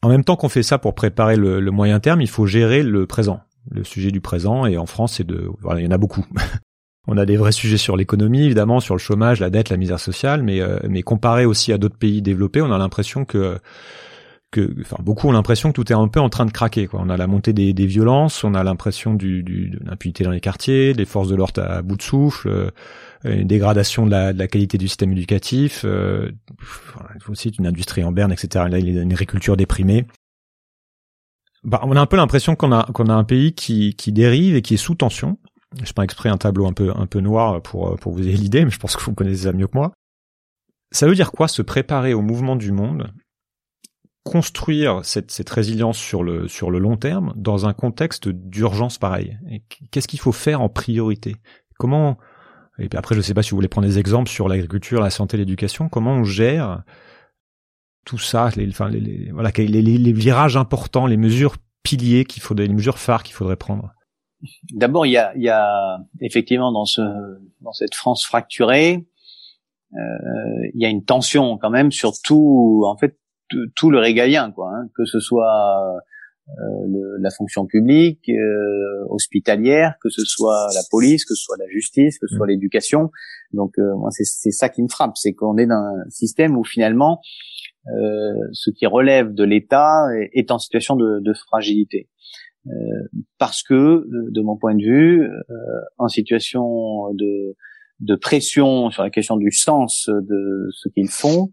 En 0.00 0.08
même 0.08 0.24
temps 0.24 0.36
qu'on 0.36 0.48
fait 0.48 0.62
ça 0.62 0.78
pour 0.78 0.94
préparer 0.94 1.36
le, 1.36 1.60
moyen 1.70 2.00
terme, 2.00 2.22
il 2.22 2.30
faut 2.30 2.46
gérer 2.46 2.82
le 2.82 3.06
présent, 3.06 3.40
le 3.70 3.84
sujet 3.84 4.12
du 4.12 4.22
présent. 4.22 4.64
Et 4.64 4.78
en 4.78 4.86
France, 4.86 5.16
c'est 5.16 5.26
de, 5.26 5.50
il 5.76 5.84
y 5.84 5.86
en 5.86 5.90
a 5.90 5.98
beaucoup. 5.98 6.24
On 7.06 7.16
a 7.16 7.24
des 7.24 7.36
vrais 7.36 7.52
sujets 7.52 7.78
sur 7.78 7.96
l'économie, 7.96 8.44
évidemment, 8.44 8.80
sur 8.80 8.94
le 8.94 9.00
chômage, 9.00 9.40
la 9.40 9.50
dette, 9.50 9.70
la 9.70 9.76
misère 9.76 10.00
sociale, 10.00 10.42
mais, 10.42 10.60
euh, 10.60 10.78
comparé 11.02 11.46
aussi 11.46 11.72
à 11.72 11.78
d'autres 11.78 11.96
pays 11.96 12.20
développés, 12.20 12.60
on 12.60 12.70
a 12.70 12.78
l'impression 12.78 13.24
que, 13.24 13.58
que, 14.50 14.74
enfin, 14.82 14.96
beaucoup 15.00 15.28
ont 15.28 15.32
l'impression 15.32 15.70
que 15.70 15.74
tout 15.74 15.90
est 15.90 15.96
un 15.96 16.08
peu 16.08 16.20
en 16.20 16.28
train 16.28 16.44
de 16.44 16.50
craquer. 16.50 16.86
Quoi. 16.88 17.00
On 17.02 17.08
a 17.08 17.16
la 17.16 17.26
montée 17.26 17.54
des, 17.54 17.86
violences, 17.86 18.44
on 18.44 18.54
a 18.54 18.62
l'impression 18.62 19.14
du, 19.14 19.42
du, 19.42 19.70
de 19.70 19.78
l'impunité 19.84 20.24
dans 20.24 20.30
les 20.30 20.40
quartiers, 20.40 20.92
des 20.92 21.06
forces 21.06 21.28
de 21.28 21.36
l'ordre 21.36 21.62
à 21.62 21.80
bout 21.80 21.96
de 21.96 22.02
souffle, 22.02 22.48
euh, 22.48 22.70
une 23.24 23.46
dégradation 23.46 24.06
de 24.06 24.10
la, 24.10 24.48
qualité 24.48 24.76
du 24.76 24.88
système 24.88 25.12
éducatif, 25.12 25.82
euh, 25.86 26.30
aussi 27.28 27.48
une 27.48 27.66
industrie 27.66 28.04
en 28.04 28.12
berne, 28.12 28.32
etc. 28.32 28.66
Là, 28.68 28.78
il 28.78 28.90
y 28.90 28.98
a 28.98 29.02
une 29.02 29.12
agriculture 29.12 29.56
déprimée. 29.56 30.06
Bah, 31.64 31.80
on 31.84 31.96
a 31.96 32.00
un 32.00 32.06
peu 32.06 32.16
l'impression 32.16 32.56
qu'on 32.56 32.72
a 32.72 32.84
qu'on 32.94 33.06
a 33.06 33.12
un 33.12 33.24
pays 33.24 33.52
qui 33.54 33.94
dérive 34.06 34.56
et 34.56 34.62
qui 34.62 34.74
est 34.74 34.78
sous 34.78 34.94
tension 34.94 35.38
je 35.82 35.92
prends 35.92 36.02
exprès 36.02 36.28
un 36.28 36.36
tableau 36.36 36.66
un 36.66 36.72
peu 36.72 36.92
un 36.94 37.06
peu 37.06 37.20
noir 37.20 37.62
pour 37.62 37.96
pour 37.96 38.12
vous 38.12 38.26
ayez 38.26 38.36
l'idée, 38.36 38.64
mais 38.64 38.70
je 38.70 38.78
pense 38.78 38.96
que 38.96 39.02
vous 39.02 39.14
connaissez 39.14 39.44
ça 39.44 39.52
mieux 39.52 39.66
que 39.66 39.76
moi. 39.76 39.92
Ça 40.92 41.06
veut 41.06 41.14
dire 41.14 41.30
quoi 41.30 41.46
se 41.48 41.62
préparer 41.62 42.14
au 42.14 42.22
mouvement 42.22 42.56
du 42.56 42.72
monde, 42.72 43.12
construire 44.24 45.04
cette, 45.04 45.30
cette 45.30 45.50
résilience 45.50 45.98
sur 45.98 46.22
le 46.22 46.48
sur 46.48 46.70
le 46.70 46.78
long 46.78 46.96
terme 46.96 47.32
dans 47.36 47.66
un 47.66 47.72
contexte 47.72 48.28
d'urgence 48.28 48.98
pareil. 48.98 49.38
Qu'est-ce 49.90 50.08
qu'il 50.08 50.20
faut 50.20 50.32
faire 50.32 50.60
en 50.60 50.68
priorité? 50.68 51.36
Comment 51.78 52.18
et 52.78 52.88
puis 52.88 52.98
après 52.98 53.14
je 53.14 53.20
sais 53.20 53.34
pas 53.34 53.42
si 53.42 53.50
vous 53.50 53.56
voulez 53.56 53.68
prendre 53.68 53.86
des 53.86 53.98
exemples 53.98 54.30
sur 54.30 54.48
l'agriculture, 54.48 55.00
la 55.00 55.10
santé, 55.10 55.36
l'éducation. 55.36 55.88
Comment 55.88 56.14
on 56.14 56.24
gère 56.24 56.82
tout 58.06 58.18
ça, 58.18 58.50
les, 58.56 58.68
enfin, 58.68 58.88
les, 58.88 59.30
voilà, 59.30 59.50
les, 59.56 59.68
les, 59.68 60.12
virages 60.12 60.56
importants, 60.56 61.06
les 61.06 61.18
mesures 61.18 61.56
piliers 61.82 62.24
qu'il 62.24 62.42
faudrait, 62.42 62.66
les 62.66 62.72
mesures 62.72 62.98
phares 62.98 63.22
qu'il 63.22 63.34
faudrait 63.34 63.56
prendre? 63.56 63.92
D'abord, 64.72 65.06
il 65.06 65.12
y 65.12 65.18
a, 65.18 65.36
y 65.36 65.48
a 65.48 65.98
effectivement 66.20 66.72
dans 66.72 66.86
ce 66.86 67.02
dans 67.60 67.72
cette 67.72 67.94
France 67.94 68.24
fracturée, 68.24 69.06
euh, 69.94 70.70
il 70.74 70.80
y 70.80 70.86
a 70.86 70.88
une 70.88 71.04
tension 71.04 71.58
quand 71.58 71.70
même 71.70 71.90
sur 71.90 72.12
tout, 72.22 72.84
en 72.86 72.96
fait, 72.96 73.18
tout 73.74 73.90
le 73.90 73.98
régalien, 73.98 74.52
quoi. 74.52 74.70
Hein, 74.72 74.88
que 74.96 75.04
ce 75.04 75.18
soit 75.18 76.00
le, 76.86 77.16
la 77.20 77.30
fonction 77.30 77.66
publique, 77.66 78.30
hospitalière, 79.08 79.94
que 80.02 80.08
ce 80.08 80.24
soit 80.24 80.68
la 80.74 80.82
police, 80.90 81.24
que 81.24 81.34
ce 81.34 81.44
soit 81.44 81.56
la 81.58 81.68
justice, 81.68 82.18
que 82.18 82.26
ce 82.26 82.36
soit 82.36 82.46
l'éducation. 82.46 83.10
Donc 83.52 83.74
moi 83.78 84.10
c'est 84.10 84.50
ça 84.50 84.68
qui 84.68 84.82
me 84.82 84.88
frappe, 84.88 85.16
c'est 85.16 85.32
qu'on 85.32 85.56
est 85.58 85.66
dans 85.66 85.74
un 85.74 86.10
système 86.10 86.56
où 86.56 86.64
finalement 86.64 87.20
ce 87.86 88.70
qui 88.70 88.86
relève 88.86 89.32
de 89.32 89.44
l'État 89.44 90.06
est, 90.32 90.50
en 90.50 90.58
situation 90.58 90.96
de, 90.96 91.20
de 91.20 91.32
fragilité. 91.34 92.08
Euh, 92.66 92.70
parce 93.38 93.62
que, 93.62 94.04
de 94.08 94.40
mon 94.42 94.56
point 94.56 94.74
de 94.74 94.82
vue, 94.82 95.22
euh, 95.22 95.54
en 95.98 96.08
situation 96.08 97.12
de, 97.14 97.56
de 98.00 98.14
pression 98.16 98.90
sur 98.90 99.02
la 99.02 99.10
question 99.10 99.36
du 99.36 99.50
sens 99.50 100.08
de 100.08 100.68
ce 100.72 100.88
qu'ils 100.90 101.08
font 101.08 101.52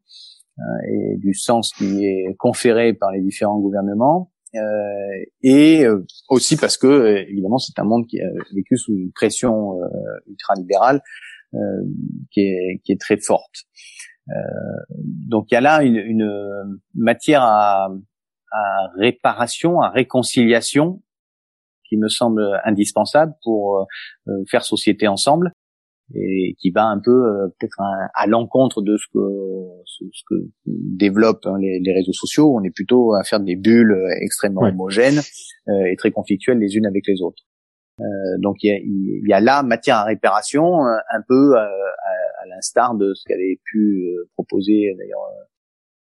euh, 0.60 0.64
et 0.90 1.18
du 1.18 1.34
sens 1.34 1.72
qui 1.72 2.06
est 2.06 2.36
conféré 2.38 2.94
par 2.94 3.12
les 3.12 3.22
différents 3.22 3.60
gouvernements, 3.60 4.32
euh, 4.56 5.26
et 5.44 5.86
aussi 6.30 6.56
parce 6.56 6.78
que 6.78 7.26
évidemment 7.30 7.58
c'est 7.58 7.78
un 7.80 7.84
monde 7.84 8.08
qui 8.08 8.20
a 8.22 8.30
vécu 8.54 8.78
sous 8.78 8.94
une 8.94 9.12
pression 9.12 9.78
euh, 9.82 9.88
ultralibérale 10.28 11.02
euh, 11.54 11.58
qui, 12.32 12.42
est, 12.42 12.82
qui 12.84 12.94
est 12.94 13.00
très 13.00 13.18
forte. 13.18 13.66
donc 14.96 15.48
il 15.52 15.56
y 15.56 15.58
a 15.58 15.62
là 15.62 15.84
une, 15.84 15.98
une 15.98 16.80
matière 16.96 17.42
à, 17.44 17.90
à 18.52 18.88
réparation, 18.98 19.82
à 19.82 19.90
réconciliation, 19.90 21.02
qui 21.88 21.98
me 21.98 22.08
semble 22.08 22.44
indispensable 22.64 23.34
pour 23.44 23.78
euh, 23.78 23.84
euh, 24.28 24.44
faire 24.50 24.64
société 24.64 25.08
ensemble 25.08 25.52
et 26.16 26.56
qui 26.60 26.72
va 26.72 26.86
un 26.86 27.00
peu 27.00 27.12
euh, 27.12 27.48
peut-être 27.60 27.82
à, 28.14 28.28
l'encontre 28.28 28.82
de 28.82 28.96
ce 28.96 29.06
que 29.14 29.20
ce, 29.86 30.04
que 30.30 30.36
développent 30.66 31.46
hein, 31.46 31.58
les, 31.60 31.80
les, 31.80 31.94
réseaux 31.94 32.14
sociaux. 32.14 32.54
On 32.56 32.64
est 32.64 32.74
plutôt 32.74 33.14
à 33.14 33.24
faire 33.24 33.42
des 33.42 33.56
bulles 33.56 33.98
extrêmement 34.22 34.62
homogènes 34.62 35.20
et 35.68 35.96
très 35.98 36.12
conflictuelles 36.12 36.60
les 36.60 36.76
unes 36.76 36.86
avec 36.86 37.06
les 37.08 37.22
autres. 37.22 37.44
Euh, 38.00 38.04
donc 38.40 38.58
il 38.64 38.68
y 38.68 38.72
a, 38.72 38.78
il 38.78 39.28
y 39.28 39.34
a 39.34 39.42
là 39.42 39.64
matière 39.64 39.98
à 39.98 40.06
réparation, 40.06 40.86
un 40.86 41.22
peu 41.28 41.58
à, 41.58 41.64
à, 41.64 42.44
à 42.44 42.46
l'instar 42.48 42.96
de 42.96 43.14
ce 43.14 43.24
qu'avait 43.28 43.60
pu 43.66 44.06
proposer 44.36 44.96
d'ailleurs 44.98 45.28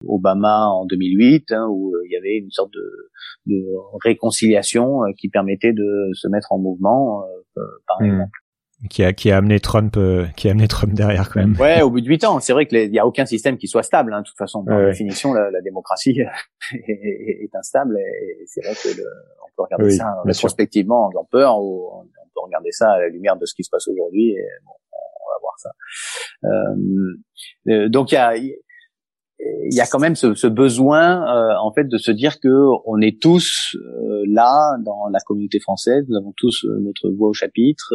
Obama 0.06 0.68
en 0.68 0.86
2008, 0.86 1.52
hein, 1.52 1.68
où 1.70 1.94
euh, 1.94 2.02
il 2.06 2.12
y 2.12 2.18
avait 2.18 2.38
une 2.38 2.52
sorte 2.52 2.72
de, 2.74 3.12
de 3.48 3.66
réconciliation 4.04 5.04
euh, 5.04 5.12
qui 5.18 5.30
permettait 5.30 5.74
de 5.74 6.10
se 6.14 6.28
mettre 6.28 6.52
en 6.52 6.60
mouvement, 6.60 7.24
euh, 7.58 7.62
par 7.88 8.02
hmm. 8.02 8.06
exemple. 8.06 8.38
Qui 8.92 9.04
a, 9.04 9.12
qui 9.12 9.32
a 9.32 9.38
amené 9.38 9.60
Trump, 9.60 9.98
qui 10.36 10.48
a 10.48 10.52
amené 10.52 10.68
Trump 10.68 10.94
derrière 10.94 11.32
quand 11.32 11.40
même. 11.40 11.56
Ouais, 11.60 11.82
au 11.82 11.90
bout 11.90 12.00
de 12.00 12.06
huit 12.06 12.24
ans, 12.24 12.40
c'est 12.40 12.54
vrai 12.54 12.68
qu'il 12.68 12.92
n'y 12.92 13.00
a 13.00 13.08
aucun 13.08 13.26
système 13.26 13.58
qui 13.58 13.68
soit 13.68 13.82
stable. 13.82 14.14
Hein, 14.14 14.22
de 14.22 14.28
toute 14.28 14.38
façon, 14.38 14.64
par 14.64 14.80
définition, 14.86 15.34
la, 15.34 15.50
la 15.50 15.62
démocratie 15.62 16.20
est, 16.72 17.56
instable. 17.56 17.98
Et 17.98 18.44
c'est 18.46 18.64
vrai 18.64 18.76
que 18.76 18.96
le, 18.96 19.04
on 19.44 19.50
peut 19.56 19.64
regarder 19.64 19.90
ça 19.90 20.22
rétrospectivement 20.24 21.08
en 21.08 21.10
faisant 21.10 21.28
peur, 21.32 21.60
ou 21.60 21.90
on 21.92 22.04
peut 22.04 22.46
regarder 22.46 22.72
ça 22.72 22.92
à 22.92 23.00
la 23.00 23.10
lumière 23.10 23.36
de 23.36 23.48
ce 23.48 23.56
qui 23.56 23.64
se 23.64 23.72
passe 23.72 23.88
aujourd'hui. 23.88 24.34
Et 24.34 24.46
bon, 24.64 24.74
on 24.94 25.28
va 25.34 25.40
voir 25.42 25.56
ça. 25.58 25.72
Euh, 26.46 27.90
donc 27.90 28.12
il 28.12 28.16
y 28.16 28.18
a, 28.20 28.36
il 29.40 29.76
y 29.76 29.82
a 29.82 29.86
quand 29.86 30.00
même 30.00 30.16
ce, 30.16 30.34
ce 30.34 30.48
besoin 30.48 31.22
euh, 31.24 31.54
en 31.62 31.72
fait 31.72 31.88
de 31.88 31.98
se 31.98 32.12
dire 32.12 32.40
que 32.40 32.50
on 32.86 33.00
est 33.02 33.22
tous 33.22 33.76
euh, 33.76 34.24
là 34.28 34.78
dans 34.84 35.08
la 35.12 35.20
communauté 35.20 35.60
française, 35.60 36.06
nous 36.08 36.18
avons 36.18 36.34
tous 36.36 36.66
euh, 36.66 36.80
notre 36.82 37.10
voix 37.10 37.30
au 37.30 37.34
chapitre, 37.34 37.94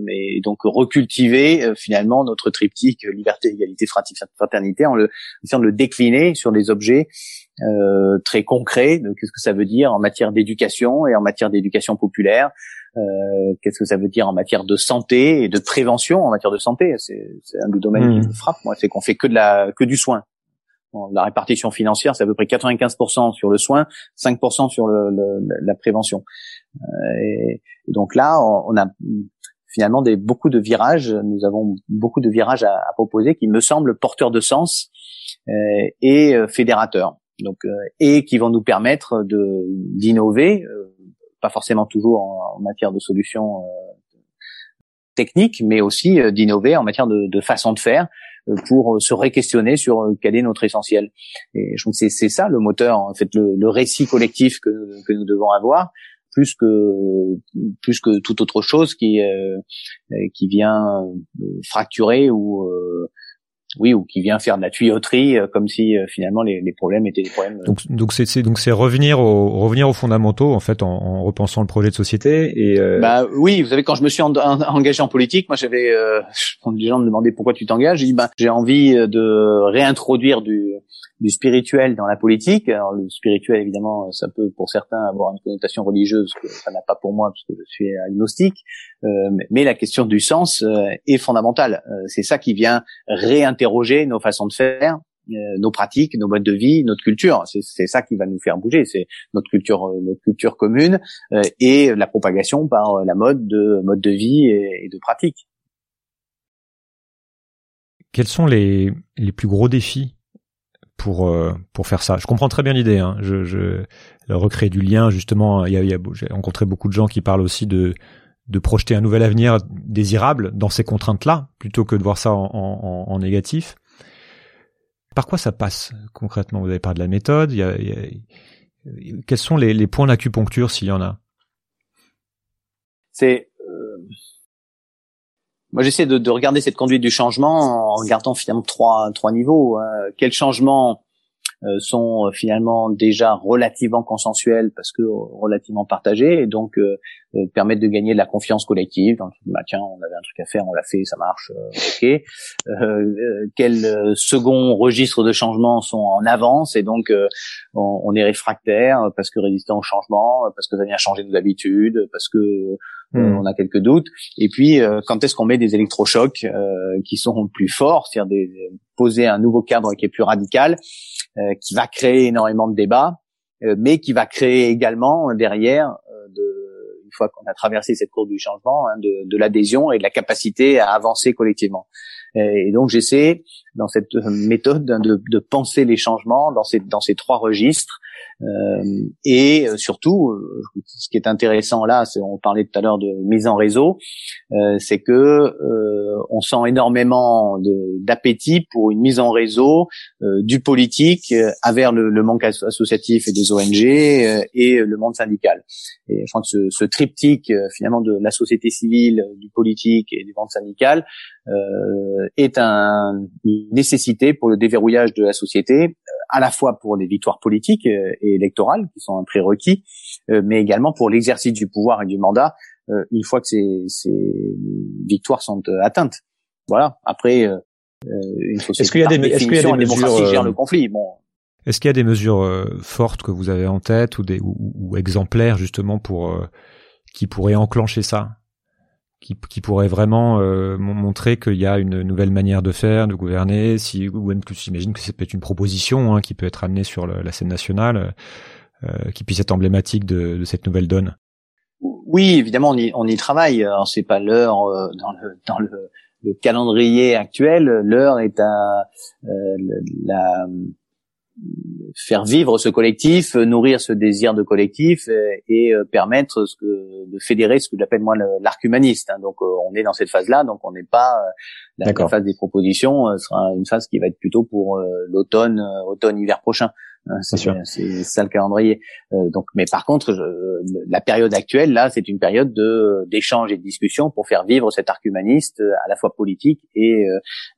mais 0.00 0.40
donc 0.42 0.58
recultiver 0.62 1.72
finalement 1.76 2.24
notre 2.24 2.50
triptyque 2.50 3.02
liberté, 3.12 3.48
égalité, 3.48 3.84
fraternité 3.86 4.86
en 4.86 4.94
le 4.94 5.10
en 5.52 5.58
le 5.58 5.72
décliner 5.72 6.34
sur 6.34 6.50
des 6.50 6.70
objets 6.70 7.08
très 8.24 8.42
concrets. 8.42 9.02
Qu'est-ce 9.02 9.32
que 9.32 9.40
ça 9.40 9.52
veut 9.52 9.66
dire 9.66 9.92
en 9.92 9.98
matière 9.98 10.32
d'éducation 10.32 11.06
et 11.06 11.14
en 11.14 11.20
matière 11.20 11.50
d'éducation 11.50 11.94
populaire 11.96 12.52
euh, 12.96 13.54
qu'est-ce 13.62 13.78
que 13.78 13.84
ça 13.84 13.96
veut 13.96 14.08
dire 14.08 14.26
en 14.28 14.32
matière 14.32 14.64
de 14.64 14.76
santé 14.76 15.42
et 15.42 15.48
de 15.48 15.58
prévention 15.58 16.24
en 16.24 16.30
matière 16.30 16.50
de 16.50 16.58
santé? 16.58 16.94
C'est 16.96 17.18
un 17.62 17.68
des 17.68 17.78
domaines 17.78 18.20
qui 18.20 18.26
hmm. 18.26 18.28
me 18.28 18.32
frappe, 18.32 18.56
moi, 18.64 18.74
c'est 18.76 18.88
qu'on 18.88 19.00
fait 19.00 19.16
que 19.16 19.26
de 19.26 19.34
la 19.34 19.72
que 19.76 19.84
du 19.84 19.96
soin. 19.96 20.22
la 21.12 21.24
répartition 21.24 21.70
financière, 21.70 22.16
c'est 22.16 22.24
à 22.24 22.26
peu 22.26 22.34
près 22.34 22.44
95% 22.44 23.34
sur 23.34 23.50
le 23.50 23.58
soin, 23.58 23.86
5% 24.18 24.70
sur 24.70 24.86
le, 24.86 25.10
la 25.62 25.74
prévention. 25.74 26.24
Euh, 26.76 26.86
et, 27.22 27.62
donc 27.88 28.14
là, 28.14 28.38
on, 28.40 28.76
a 28.76 28.86
finalement 29.68 30.00
des, 30.00 30.16
beaucoup 30.16 30.48
de 30.48 30.58
virages. 30.58 31.12
Nous 31.12 31.44
avons 31.44 31.76
beaucoup 31.88 32.20
de 32.20 32.30
virages 32.30 32.64
à, 32.64 32.72
à 32.76 32.92
proposer 32.94 33.34
qui 33.34 33.46
me 33.46 33.60
semblent 33.60 33.98
porteurs 33.98 34.30
de 34.30 34.40
sens 34.40 34.90
euh, 35.48 35.52
et 36.00 36.34
fédérateurs. 36.48 37.16
Donc 37.40 37.58
et 38.00 38.24
qui 38.24 38.38
vont 38.38 38.48
nous 38.48 38.62
permettre 38.62 39.22
de 39.22 39.66
d'innover 39.98 40.64
pas 41.46 41.52
forcément 41.52 41.86
toujours 41.86 42.20
en, 42.20 42.60
matière 42.60 42.92
de 42.92 42.98
solutions 42.98 43.58
euh, 43.58 44.18
techniques, 45.14 45.62
mais 45.64 45.80
aussi 45.80 46.20
euh, 46.20 46.32
d'innover 46.32 46.76
en 46.76 46.82
matière 46.82 47.06
de, 47.06 47.28
de, 47.28 47.40
façon 47.40 47.72
de 47.72 47.78
faire 47.78 48.08
euh, 48.48 48.54
pour 48.68 49.00
se 49.00 49.14
réquestionner 49.14 49.76
sur 49.76 50.08
quel 50.20 50.34
est 50.34 50.42
notre 50.42 50.64
essentiel. 50.64 51.12
Et 51.54 51.76
je 51.76 51.82
trouve 51.84 51.92
que 51.92 52.08
c'est 52.08 52.28
ça 52.28 52.48
le 52.48 52.58
moteur, 52.58 52.98
en 52.98 53.14
fait, 53.14 53.28
le, 53.34 53.54
le 53.56 53.68
récit 53.68 54.06
collectif 54.06 54.58
que, 54.60 54.70
que, 55.06 55.12
nous 55.12 55.24
devons 55.24 55.50
avoir, 55.50 55.90
plus 56.32 56.54
que 56.54 56.66
plus 57.80 58.00
que 58.00 58.20
toute 58.20 58.40
autre 58.40 58.60
chose 58.60 58.94
qui 58.94 59.20
euh, 59.20 59.58
qui 60.34 60.48
vient 60.48 60.82
fracturer 61.64 62.30
ou 62.30 62.64
euh, 62.68 63.10
oui, 63.78 63.94
ou 63.94 64.04
qui 64.04 64.22
vient 64.22 64.38
faire 64.38 64.56
de 64.56 64.62
la 64.62 64.70
tuyauterie, 64.70 65.38
euh, 65.38 65.46
comme 65.46 65.68
si 65.68 65.96
euh, 65.96 66.06
finalement 66.08 66.42
les, 66.42 66.60
les, 66.60 66.72
problèmes 66.72 67.06
étaient 67.06 67.22
des 67.22 67.30
problèmes. 67.30 67.60
Donc, 67.64 67.80
donc 67.88 68.12
c'est 68.12 68.42
donc 68.42 68.58
c'est 68.58 68.70
revenir 68.70 69.20
au 69.20 69.60
revenir 69.60 69.88
aux 69.88 69.92
fondamentaux 69.92 70.52
en 70.52 70.60
fait 70.60 70.82
en, 70.82 70.88
en 70.88 71.24
repensant 71.24 71.60
le 71.60 71.66
projet 71.66 71.90
de 71.90 71.94
société 71.94 72.52
et. 72.56 72.78
Euh... 72.78 73.00
Bah 73.00 73.26
oui, 73.36 73.62
vous 73.62 73.68
savez 73.68 73.82
quand 73.82 73.94
je 73.94 74.02
me 74.02 74.08
suis 74.08 74.22
engagé 74.22 75.02
en 75.02 75.08
politique, 75.08 75.48
moi 75.48 75.56
j'avais, 75.56 75.90
euh, 75.90 76.20
les 76.74 76.88
gens 76.88 76.98
me 76.98 77.04
demandaient 77.04 77.32
pourquoi 77.32 77.52
tu 77.52 77.66
t'engages, 77.66 78.00
j'ai 78.00 78.06
dit 78.06 78.14
bah 78.14 78.30
j'ai 78.36 78.48
envie 78.48 78.94
de 78.94 79.70
réintroduire 79.70 80.42
du 80.42 80.74
du 81.20 81.30
spirituel 81.30 81.96
dans 81.96 82.06
la 82.06 82.16
politique. 82.16 82.68
Alors 82.68 82.92
le 82.92 83.08
spirituel, 83.08 83.62
évidemment, 83.62 84.10
ça 84.12 84.28
peut 84.28 84.50
pour 84.56 84.68
certains 84.68 85.02
avoir 85.10 85.32
une 85.32 85.40
connotation 85.40 85.82
religieuse 85.84 86.30
que 86.40 86.48
ça 86.48 86.70
n'a 86.70 86.82
pas 86.86 86.96
pour 86.96 87.14
moi 87.14 87.30
parce 87.30 87.44
que 87.44 87.54
je 87.58 87.70
suis 87.70 87.88
agnostique. 88.08 88.64
Euh, 89.04 89.08
mais 89.50 89.64
la 89.64 89.74
question 89.74 90.04
du 90.04 90.20
sens 90.20 90.62
euh, 90.62 90.88
est 91.06 91.18
fondamentale. 91.18 91.82
Euh, 91.86 92.04
c'est 92.06 92.22
ça 92.22 92.38
qui 92.38 92.52
vient 92.52 92.82
réinterroger 93.08 94.06
nos 94.06 94.20
façons 94.20 94.46
de 94.46 94.52
faire, 94.52 94.98
nos 95.58 95.72
pratiques, 95.72 96.16
nos 96.16 96.28
modes 96.28 96.44
de 96.44 96.52
vie, 96.52 96.84
notre 96.84 97.02
culture. 97.02 97.42
C'est 97.46 97.88
ça 97.88 98.02
qui 98.02 98.14
va 98.14 98.26
nous 98.26 98.38
faire 98.38 98.58
bouger. 98.58 98.84
C'est 98.84 99.08
notre 99.34 99.50
culture, 99.50 99.92
notre 100.00 100.20
culture 100.20 100.56
commune 100.56 101.00
et 101.58 101.92
la 101.96 102.06
propagation 102.06 102.68
par 102.68 103.04
la 103.04 103.16
mode 103.16 103.44
de 103.48 103.80
mode 103.82 104.00
de 104.00 104.10
vie 104.10 104.46
et, 104.46 104.88
de 104.88 104.98
pratiques. 105.00 105.48
Quels 108.12 108.28
sont 108.28 108.46
les, 108.46 108.92
les 109.16 109.32
plus 109.32 109.48
gros 109.48 109.68
défis 109.68 110.15
pour 110.96 111.32
pour 111.72 111.86
faire 111.86 112.02
ça. 112.02 112.16
Je 112.16 112.26
comprends 112.26 112.48
très 112.48 112.62
bien 112.62 112.72
l'idée. 112.72 112.98
Hein. 112.98 113.16
Je, 113.20 113.44
je 113.44 113.84
recréer 114.28 114.70
du 114.70 114.80
lien 114.80 115.10
justement. 115.10 115.66
Il 115.66 115.72
y 115.72 115.76
a, 115.76 115.82
il 115.82 115.90
y 115.90 115.94
a 115.94 115.98
j'ai 116.14 116.26
rencontré 116.26 116.64
beaucoup 116.64 116.88
de 116.88 116.92
gens 116.92 117.06
qui 117.06 117.20
parlent 117.20 117.42
aussi 117.42 117.66
de 117.66 117.94
de 118.48 118.58
projeter 118.60 118.94
un 118.94 119.00
nouvel 119.00 119.24
avenir 119.24 119.58
désirable 119.70 120.52
dans 120.54 120.68
ces 120.68 120.84
contraintes-là, 120.84 121.50
plutôt 121.58 121.84
que 121.84 121.96
de 121.96 122.02
voir 122.04 122.16
ça 122.16 122.32
en, 122.32 122.44
en, 122.52 123.12
en, 123.12 123.18
négatif. 123.18 123.74
Par 125.16 125.26
quoi 125.26 125.36
ça 125.36 125.50
passe 125.50 125.92
concrètement? 126.12 126.60
Vous 126.60 126.68
avez 126.68 126.78
parlé 126.78 126.98
de 126.98 127.02
la 127.02 127.08
méthode. 127.08 127.50
Il 127.50 127.58
y 127.58 127.62
a, 127.64 127.76
il 127.76 127.88
y 127.88 127.92
a... 127.92 129.16
Quels 129.26 129.38
sont 129.38 129.56
les, 129.56 129.74
les 129.74 129.88
points 129.88 130.06
d'acupuncture 130.06 130.70
s'il 130.70 130.86
y 130.86 130.92
en 130.92 131.02
a? 131.02 131.18
C'est 133.10 133.48
euh... 133.55 133.55
moi 135.76 135.82
j'essaie 135.82 136.06
de, 136.06 136.16
de, 136.16 136.30
regarder 136.30 136.62
cette 136.62 136.74
conduite 136.74 137.02
du 137.02 137.10
changement 137.10 137.92
en 137.92 137.94
regardant 137.96 138.34
finalement 138.34 138.62
trois 138.62 139.10
trois 139.14 139.30
niveaux. 139.30 139.76
Hein. 139.76 140.10
Quel 140.16 140.32
changement 140.32 141.02
euh, 141.64 141.78
sont 141.78 142.26
euh, 142.26 142.32
finalement 142.32 142.90
déjà 142.90 143.32
relativement 143.32 144.02
consensuels 144.02 144.72
parce 144.76 144.92
que 144.92 145.02
relativement 145.02 145.86
partagés 145.86 146.42
et 146.42 146.46
donc 146.46 146.78
euh, 146.78 146.98
permettent 147.54 147.80
de 147.80 147.86
gagner 147.88 148.12
de 148.12 148.18
la 148.18 148.26
confiance 148.26 148.66
collective. 148.66 149.16
Donc, 149.16 149.32
bah, 149.46 149.60
tiens, 149.66 149.80
on 149.80 149.96
avait 150.02 150.14
un 150.14 150.22
truc 150.22 150.40
à 150.40 150.44
faire, 150.44 150.68
on 150.68 150.74
l'a 150.74 150.82
fait, 150.82 151.04
ça 151.04 151.16
marche, 151.16 151.50
ok. 152.02 152.22
quels 153.56 154.12
second 154.16 154.76
registre 154.76 155.24
de 155.24 155.32
changement 155.32 155.80
sont 155.80 155.98
en 155.98 156.24
avance 156.26 156.76
et 156.76 156.82
donc 156.82 157.10
on, 157.74 158.02
on, 158.04 158.14
est 158.14 158.24
réfractaire 158.24 159.10
parce 159.16 159.30
que 159.30 159.40
résistant 159.40 159.78
au 159.78 159.82
changement, 159.82 160.42
parce 160.54 160.68
que 160.68 160.76
ça 160.76 160.84
vient 160.84 160.96
changer 160.98 161.24
nos 161.24 161.36
habitudes, 161.36 162.06
parce 162.12 162.28
que 162.28 162.38
hmm. 163.12 163.38
on 163.38 163.46
a 163.46 163.54
quelques 163.54 163.78
doutes. 163.78 164.06
Et 164.38 164.48
puis, 164.48 164.80
quand 165.06 165.22
est-ce 165.22 165.34
qu'on 165.34 165.44
met 165.44 165.58
des 165.58 165.74
électrochocs 165.74 166.46
qui 167.04 167.16
sont 167.16 167.48
plus 167.52 167.68
forts, 167.68 168.08
c'est-à-dire 168.10 168.36
poser 168.96 169.26
un 169.26 169.38
nouveau 169.38 169.62
cadre 169.62 169.94
qui 169.94 170.06
est 170.06 170.08
plus 170.08 170.22
radical 170.22 170.76
euh, 171.38 171.54
qui 171.60 171.74
va 171.74 171.86
créer 171.86 172.28
énormément 172.28 172.66
de 172.66 172.74
débats, 172.74 173.20
euh, 173.62 173.74
mais 173.78 173.98
qui 173.98 174.14
va 174.14 174.24
créer 174.24 174.70
également 174.70 175.34
derrière, 175.34 175.90
euh, 175.90 176.28
de, 176.30 177.02
une 177.04 177.10
fois 177.12 177.28
qu'on 177.28 177.44
a 177.44 177.52
traversé 177.52 177.94
cette 177.94 178.08
courbe 178.08 178.30
du 178.30 178.38
changement, 178.38 178.86
hein, 178.88 178.98
de, 179.02 179.28
de 179.28 179.36
l'adhésion 179.36 179.92
et 179.92 179.98
de 179.98 180.02
la 180.02 180.08
capacité 180.08 180.80
à 180.80 180.92
avancer 180.92 181.34
collectivement. 181.34 181.88
Et 182.34 182.70
donc 182.72 182.88
j'essaie 182.90 183.44
dans 183.76 183.88
cette 183.88 184.14
méthode 184.14 184.84
de, 184.84 185.22
de 185.30 185.38
penser 185.38 185.84
les 185.84 185.96
changements 185.96 186.52
dans 186.52 186.64
ces 186.64 186.80
dans 186.80 187.00
ces 187.00 187.14
trois 187.14 187.38
registres 187.38 188.00
euh, 188.42 188.82
et 189.24 189.66
euh, 189.66 189.76
surtout, 189.76 190.30
euh, 190.30 190.62
ce 190.84 191.08
qui 191.08 191.16
est 191.16 191.26
intéressant 191.26 191.86
là, 191.86 192.04
c'est 192.04 192.20
on 192.20 192.38
parlait 192.38 192.64
tout 192.64 192.78
à 192.78 192.82
l'heure 192.82 192.98
de 192.98 193.08
mise 193.24 193.46
en 193.46 193.56
réseau, 193.56 193.98
c'est 194.78 195.00
que 195.00 195.54
on 196.30 196.40
sent 196.40 196.56
énormément 196.66 197.58
d'appétit 198.00 198.66
pour 198.70 198.90
une 198.90 199.00
mise 199.00 199.18
en 199.18 199.30
réseau 199.30 199.88
du 200.20 200.60
politique 200.60 201.34
à 201.62 201.72
vers 201.72 201.92
le, 201.92 202.10
le, 202.10 202.22
monde 202.22 202.42
associatif 202.44 203.28
et 203.28 203.32
des 203.32 203.52
ONG 203.52 203.82
et 203.84 204.78
le 204.78 204.96
monde 204.96 205.14
syndical. 205.14 205.64
Et 206.08 206.24
je 206.26 206.30
crois 206.30 206.42
que 206.42 206.48
ce, 206.48 206.58
ce 206.70 206.84
triptyque 206.84 207.52
finalement 207.74 208.00
de 208.00 208.16
la 208.20 208.30
société 208.30 208.70
civile, 208.70 209.24
du 209.36 209.50
politique 209.50 210.12
et 210.12 210.24
du 210.24 210.32
monde 210.36 210.50
syndical 210.50 211.06
est 212.36 212.58
un, 212.58 213.26
nécessité 213.72 214.34
pour 214.34 214.48
le 214.48 214.56
déverrouillage 214.56 215.14
de 215.14 215.24
la 215.24 215.32
société 215.32 215.96
à 216.28 216.40
la 216.40 216.50
fois 216.50 216.78
pour 216.78 216.96
les 216.96 217.06
victoires 217.06 217.38
politiques 217.40 217.86
euh, 217.86 218.12
et 218.20 218.34
électorales, 218.34 218.88
qui 218.92 219.00
sont 219.00 219.18
un 219.18 219.24
prérequis, 219.24 219.84
euh, 220.30 220.42
mais 220.44 220.60
également 220.60 220.92
pour 220.92 221.10
l'exercice 221.10 221.52
du 221.52 221.68
pouvoir 221.68 222.02
et 222.02 222.06
du 222.06 222.18
mandat, 222.18 222.54
euh, 222.90 223.04
une 223.10 223.24
fois 223.24 223.40
que 223.40 223.46
ces, 223.46 223.84
ces 223.88 224.56
victoires 225.06 225.42
sont 225.42 225.62
atteintes. 225.82 226.20
Voilà. 226.68 226.98
Après, 227.04 227.48
est-ce 228.04 228.90
qu'il 228.90 229.00
y 229.00 229.04
a 229.04 229.08
des, 229.08 229.28
est-ce 229.28 229.44
qu'il 229.44 229.54
y 229.54 229.58
a 229.58 229.62
des 229.62 229.86
mesures, 229.86 230.26
gère 230.26 230.42
le 230.42 230.52
conflit. 230.52 230.88
Bon. 230.88 231.14
Est-ce 231.64 231.80
qu'il 231.80 231.88
y 231.88 231.90
a 231.90 231.94
des 231.94 232.04
mesures 232.04 232.44
fortes 232.82 233.22
que 233.22 233.30
vous 233.30 233.50
avez 233.50 233.66
en 233.66 233.78
tête 233.78 234.18
ou 234.18 234.24
des 234.24 234.40
ou, 234.40 234.72
ou 234.74 234.96
exemplaires 234.96 235.58
justement 235.58 235.98
pour 236.00 236.44
qui 237.14 237.28
pourraient 237.28 237.54
enclencher 237.54 238.02
ça? 238.02 238.30
Qui, 239.20 239.34
qui 239.48 239.60
pourrait 239.60 239.88
vraiment 239.88 240.40
euh, 240.40 240.76
montrer 240.76 241.38
qu'il 241.38 241.54
y 241.54 241.66
a 241.66 241.78
une 241.78 242.02
nouvelle 242.02 242.30
manière 242.30 242.62
de 242.62 242.72
faire, 242.72 243.08
de 243.08 243.14
gouverner, 243.14 243.78
si 243.78 244.08
ou 244.08 244.26
même 244.26 244.40
plus 244.40 244.54
j'imagine 244.54 244.92
que 244.92 245.00
c'est 245.00 245.12
peut-être 245.12 245.34
une 245.34 245.40
proposition 245.40 246.14
hein, 246.14 246.20
qui 246.20 246.34
peut 246.34 246.46
être 246.46 246.64
amenée 246.64 246.84
sur 246.84 247.06
la 247.06 247.32
scène 247.32 247.48
nationale, 247.48 248.14
euh, 248.84 249.10
qui 249.12 249.24
puisse 249.24 249.40
être 249.40 249.52
emblématique 249.52 250.04
de, 250.04 250.36
de, 250.36 250.44
cette 250.44 250.66
nouvelle 250.66 250.86
donne. 250.86 251.16
Oui, 251.80 252.34
évidemment, 252.38 252.70
on 252.70 252.76
y, 252.76 252.92
on 252.94 253.06
y 253.06 253.16
travaille. 253.16 253.64
Alors 253.64 253.88
c'est 253.88 254.02
pas 254.02 254.20
l'heure 254.20 254.66
euh, 254.66 254.90
dans 254.98 255.12
le 255.12 255.40
dans 255.46 255.58
le, 255.58 255.90
le 256.22 256.34
calendrier 256.34 257.16
actuel. 257.16 257.64
L'heure 257.64 258.20
est 258.20 258.38
à 258.38 258.84
euh, 259.24 259.56
la 260.04 260.46
faire 261.96 262.24
vivre 262.24 262.58
ce 262.58 262.68
collectif, 262.68 263.34
nourrir 263.34 263.80
ce 263.80 263.92
désir 263.92 264.34
de 264.34 264.42
collectif 264.42 265.08
euh, 265.08 265.30
et, 265.48 265.72
euh, 265.72 265.84
permettre 265.84 266.46
ce 266.46 266.56
que 266.56 266.66
de 267.10 267.18
fédérer 267.20 267.58
ce 267.58 267.68
que 267.68 267.76
j'appelle 267.78 268.02
moi 268.02 268.14
l'arc 268.40 268.62
humaniste. 268.64 269.10
Hein. 269.10 269.18
Donc 269.20 269.36
euh, 269.40 269.46
on 269.68 269.74
est 269.74 269.82
dans 269.82 269.92
cette 269.92 270.10
phase-là, 270.10 270.44
donc 270.44 270.60
on 270.64 270.72
n'est 270.72 270.82
pas 270.82 271.14
la, 271.78 271.92
la, 271.92 272.08
phase 272.08 272.24
des 272.24 272.34
propositions 272.34 273.16
sera 273.18 273.50
une 273.56 273.66
phase 273.66 273.86
qui 273.88 273.98
va 273.98 274.06
être 274.06 274.18
plutôt 274.18 274.44
pour 274.44 274.78
l'automne, 275.08 275.60
automne-hiver 275.86 276.40
prochain. 276.40 276.70
Hein. 277.08 277.20
C'est 277.22 278.02
ça 278.02 278.22
le 278.22 278.28
calendrier. 278.28 278.80
donc, 279.12 279.46
mais 279.54 279.64
par 279.70 279.84
contre, 279.84 280.12
la 280.88 281.00
période 281.00 281.34
actuelle 281.34 281.72
là, 281.72 281.88
c'est 281.90 282.08
une 282.08 282.18
période 282.18 282.52
de 282.52 283.04
d'échange 283.08 283.52
et 283.52 283.56
de 283.56 283.62
discussion 283.62 284.10
pour 284.10 284.26
faire 284.26 284.44
vivre 284.44 284.70
cet 284.70 284.90
arc 284.90 285.04
humaniste 285.04 285.60
à 285.60 285.88
la 285.88 285.96
fois 285.96 286.14
politique 286.14 286.60
et 286.74 287.06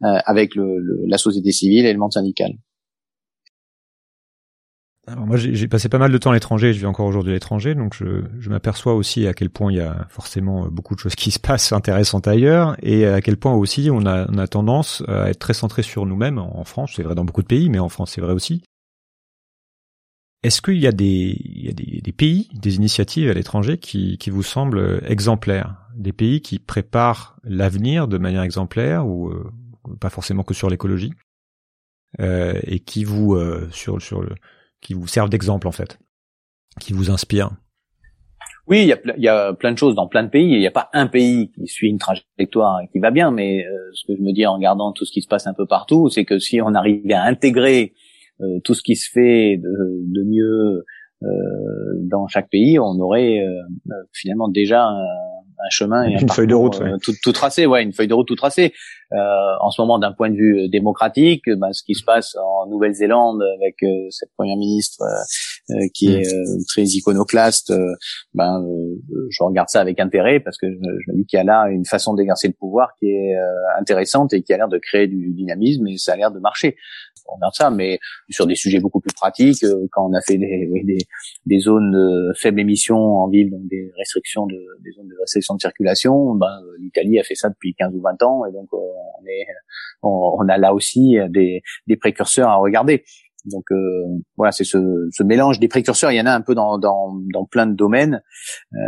avec 0.03 0.55
le, 0.55 1.05
la 1.07 1.19
société 1.19 1.51
civile 1.51 1.87
et 1.87 1.93
le 1.93 1.99
monde 1.99 2.13
syndical. 2.13 2.53
Alors 5.11 5.27
moi, 5.27 5.39
j'ai 5.39 5.69
passé 5.69 5.89
pas 5.89 5.97
mal 5.97 6.13
de 6.13 6.19
temps 6.19 6.31
à 6.31 6.35
l'étranger, 6.35 6.75
je 6.75 6.81
vis 6.81 6.87
encore 6.87 7.07
aujourd'hui 7.07 7.33
à 7.33 7.35
l'étranger, 7.35 7.75
donc 7.75 7.95
je, 7.95 8.25
je 8.39 8.51
m'aperçois 8.51 8.95
aussi 8.95 9.27
à 9.27 9.33
quel 9.33 9.49
point 9.49 9.73
il 9.73 9.79
y 9.79 9.81
a 9.81 10.07
forcément 10.11 10.69
beaucoup 10.69 10.95
de 10.95 11.01
choses 11.01 11.15
qui 11.15 11.31
se 11.31 11.39
passent 11.39 11.73
intéressantes 11.73 12.29
ailleurs, 12.29 12.77
et 12.83 13.07
à 13.07 13.23
quel 13.23 13.39
point 13.39 13.55
aussi 13.55 13.89
on 13.91 14.05
a, 14.05 14.31
on 14.31 14.37
a 14.37 14.47
tendance 14.47 15.03
à 15.09 15.31
être 15.31 15.39
très 15.39 15.55
centré 15.55 15.83
sur 15.83 16.05
nous-mêmes 16.05 16.37
en 16.39 16.63
France. 16.65 16.93
C'est 16.97 17.03
vrai 17.03 17.15
dans 17.15 17.25
beaucoup 17.25 17.41
de 17.41 17.47
pays, 17.47 17.71
mais 17.71 17.79
en 17.79 17.89
France 17.89 18.13
c'est 18.13 18.21
vrai 18.21 18.35
aussi. 18.35 18.63
Est-ce 20.43 20.61
qu'il 20.61 20.79
y 20.79 20.87
a, 20.87 20.93
des, 20.93 21.37
il 21.43 21.65
y 21.65 21.69
a 21.71 21.73
des, 21.73 22.13
pays, 22.13 22.49
des 22.53 22.77
initiatives 22.77 23.31
à 23.31 23.35
l'étranger 23.35 23.79
qui, 23.79 24.19
qui 24.19 24.29
vous 24.29 24.43
semblent 24.43 25.03
exemplaires, 25.07 25.75
des 25.97 26.13
pays 26.13 26.43
qui 26.43 26.59
préparent 26.59 27.37
l'avenir 27.45 28.09
de 28.09 28.19
manière 28.19 28.43
exemplaire 28.43 29.07
ou 29.07 29.31
euh, 29.31 29.51
pas 30.01 30.11
forcément 30.11 30.45
que 30.45 30.55
sur 30.55 30.69
l'écologie, 30.69 31.13
euh, 32.21 32.61
et 32.65 32.79
qui 32.79 33.05
vous 33.05 33.35
euh, 33.35 33.69
sur 33.73 34.01
sur 34.01 34.23
le 34.23 34.35
qui 34.81 34.95
vous 34.95 35.07
servent 35.07 35.31
d'exemple 35.31 35.67
en 35.69 35.73
fait, 35.73 35.99
qui 36.81 36.93
vous 36.93 37.11
inspirent 37.11 37.51
Oui, 38.67 38.83
il 38.83 38.89
y, 38.89 38.93
a, 38.93 38.99
y 39.17 39.29
a 39.29 39.53
plein 39.55 39.73
de 39.73 39.79
choses 39.79 39.95
dans 39.95 40.07
plein 40.07 40.23
de 40.23 40.29
pays. 40.29 40.51
Il 40.53 40.59
n'y 40.59 40.67
a 40.67 40.73
pas 40.73 40.89
un 40.93 41.07
pays 41.07 41.51
qui 41.53 41.67
suit 41.67 41.89
une 41.89 41.99
trajectoire 41.99 42.81
qui 42.93 42.99
va 42.99 43.11
bien, 43.11 43.31
mais 43.31 43.65
euh, 43.67 43.71
ce 43.93 44.07
que 44.07 44.17
je 44.17 44.23
me 44.23 44.33
dis 44.33 44.47
en 44.47 44.55
regardant 44.55 44.93
tout 44.93 45.05
ce 45.05 45.13
qui 45.13 45.23
se 45.23 45.29
passe 45.29 45.47
un 45.47 45.55
peu 45.55 45.67
partout, 45.67 46.09
c'est 46.09 46.25
que 46.25 46.39
si 46.39 46.61
on 46.61 46.75
arrivait 46.75 47.15
à 47.15 47.25
intégrer 47.25 47.95
euh, 48.41 48.61
tout 48.65 48.75
ce 48.75 48.83
qui 48.83 48.97
se 48.97 49.11
fait 49.11 49.57
de, 49.57 50.03
de 50.13 50.23
mieux 50.23 50.85
euh, 51.23 51.27
dans 52.03 52.29
chaque 52.29 52.49
pays, 52.49 52.79
on 52.79 52.99
aurait 53.01 53.41
finalement 54.13 54.49
déjà 54.49 54.89
un, 55.59 55.71
chemin 55.71 56.09
et 56.09 56.21
une 56.21 56.29
feuille 56.29 56.47
de 56.47 56.55
route, 56.55 56.81
tout, 57.03 57.13
tout, 57.23 57.33
tracé, 57.33 57.67
ouais, 57.67 57.83
une 57.83 57.93
feuille 57.93 58.09
de 58.09 58.15
route 58.15 58.27
tout 58.27 58.37
tracée. 58.37 58.73
Euh, 59.13 59.17
en 59.61 59.71
ce 59.71 59.81
moment, 59.81 59.99
d'un 59.99 60.13
point 60.13 60.31
de 60.31 60.37
vue 60.37 60.65
euh, 60.65 60.69
démocratique, 60.69 61.45
ben, 61.47 61.73
ce 61.73 61.83
qui 61.83 61.95
se 61.95 62.05
passe 62.05 62.37
en 62.37 62.67
Nouvelle-Zélande 62.67 63.43
avec 63.57 63.83
euh, 63.83 64.07
cette 64.11 64.31
première 64.37 64.57
ministre 64.57 65.03
qui 65.95 66.15
est 66.15 66.33
mm. 66.33 66.65
très 66.69 66.83
iconoclaste, 66.83 67.73
ben, 68.35 68.65
je 69.31 69.43
regarde 69.43 69.69
ça 69.69 69.81
avec 69.81 70.01
intérêt 70.01 70.41
parce 70.41 70.57
que 70.59 70.67
je, 70.67 71.13
me 71.13 71.17
dis 71.17 71.27
qu'il 71.27 71.39
y 71.39 71.41
a 71.41 71.45
là 71.45 71.69
une 71.71 71.85
façon 71.85 72.15
d'exercer 72.15 72.49
le 72.49 72.55
pouvoir 72.55 72.91
qui 72.99 73.07
est 73.07 73.37
intéressante 73.79 74.33
et 74.33 74.43
qui 74.43 74.53
a 74.53 74.57
l'air 74.57 74.69
de 74.69 74.79
créer 74.79 75.07
du 75.07 75.33
dynamisme 75.33 75.87
et 75.89 75.97
ça 75.99 76.13
a 76.13 76.17
l'air 76.17 76.31
de 76.31 76.39
marcher 76.39 76.77
on 77.29 77.37
regarde 77.37 77.55
ça, 77.55 77.71
mais 77.71 77.99
sur 78.31 78.47
des 78.47 78.55
sujets 78.55 78.81
beaucoup 78.81 79.01
plus 79.01 79.13
pratiques, 79.15 79.65
quand 79.93 80.09
on 80.09 80.15
a 80.15 80.21
fait 80.21 80.39
des, 80.39 80.83
des, 80.85 80.99
des 81.47 81.59
zones 81.59 81.93
de 81.93 82.33
faible 82.37 82.61
émission 82.61 82.97
en 82.97 83.29
ville, 83.29 83.51
donc 83.51 83.69
des 83.69 83.93
restrictions 83.99 84.47
de 84.47 84.59
des 84.83 84.93
zones 84.93 85.09
de 85.09 85.17
restriction 85.21 85.55
de 85.55 85.61
circulation, 85.61 86.35
ben, 86.35 86.61
l'Italie 86.81 87.19
a 87.19 87.23
fait 87.23 87.35
ça 87.35 87.49
depuis 87.49 87.75
15 87.75 87.95
ou 87.95 88.01
20 88.01 88.23
ans, 88.23 88.45
et 88.47 88.53
donc 88.53 88.73
on 88.73 89.27
est, 89.27 89.47
on, 90.03 90.49
a 90.49 90.57
là 90.57 90.73
aussi 90.73 91.17
des, 91.29 91.63
des 91.87 91.97
précurseurs 91.97 92.49
à 92.49 92.57
regarder. 92.57 93.05
Donc 93.51 93.65
euh, 93.71 93.77
voilà, 94.37 94.53
c'est 94.53 94.65
ce, 94.65 94.79
ce, 95.11 95.23
mélange 95.23 95.59
des 95.59 95.69
précurseurs. 95.69 96.13
Il 96.13 96.17
y 96.17 96.21
en 96.21 96.27
a 96.27 96.33
un 96.33 96.41
peu 96.41 96.55
dans, 96.55 96.79
dans, 96.79 97.15
dans 97.33 97.45
plein 97.45 97.67
de 97.67 97.75
domaines, 97.75 98.23
euh, 98.75 98.79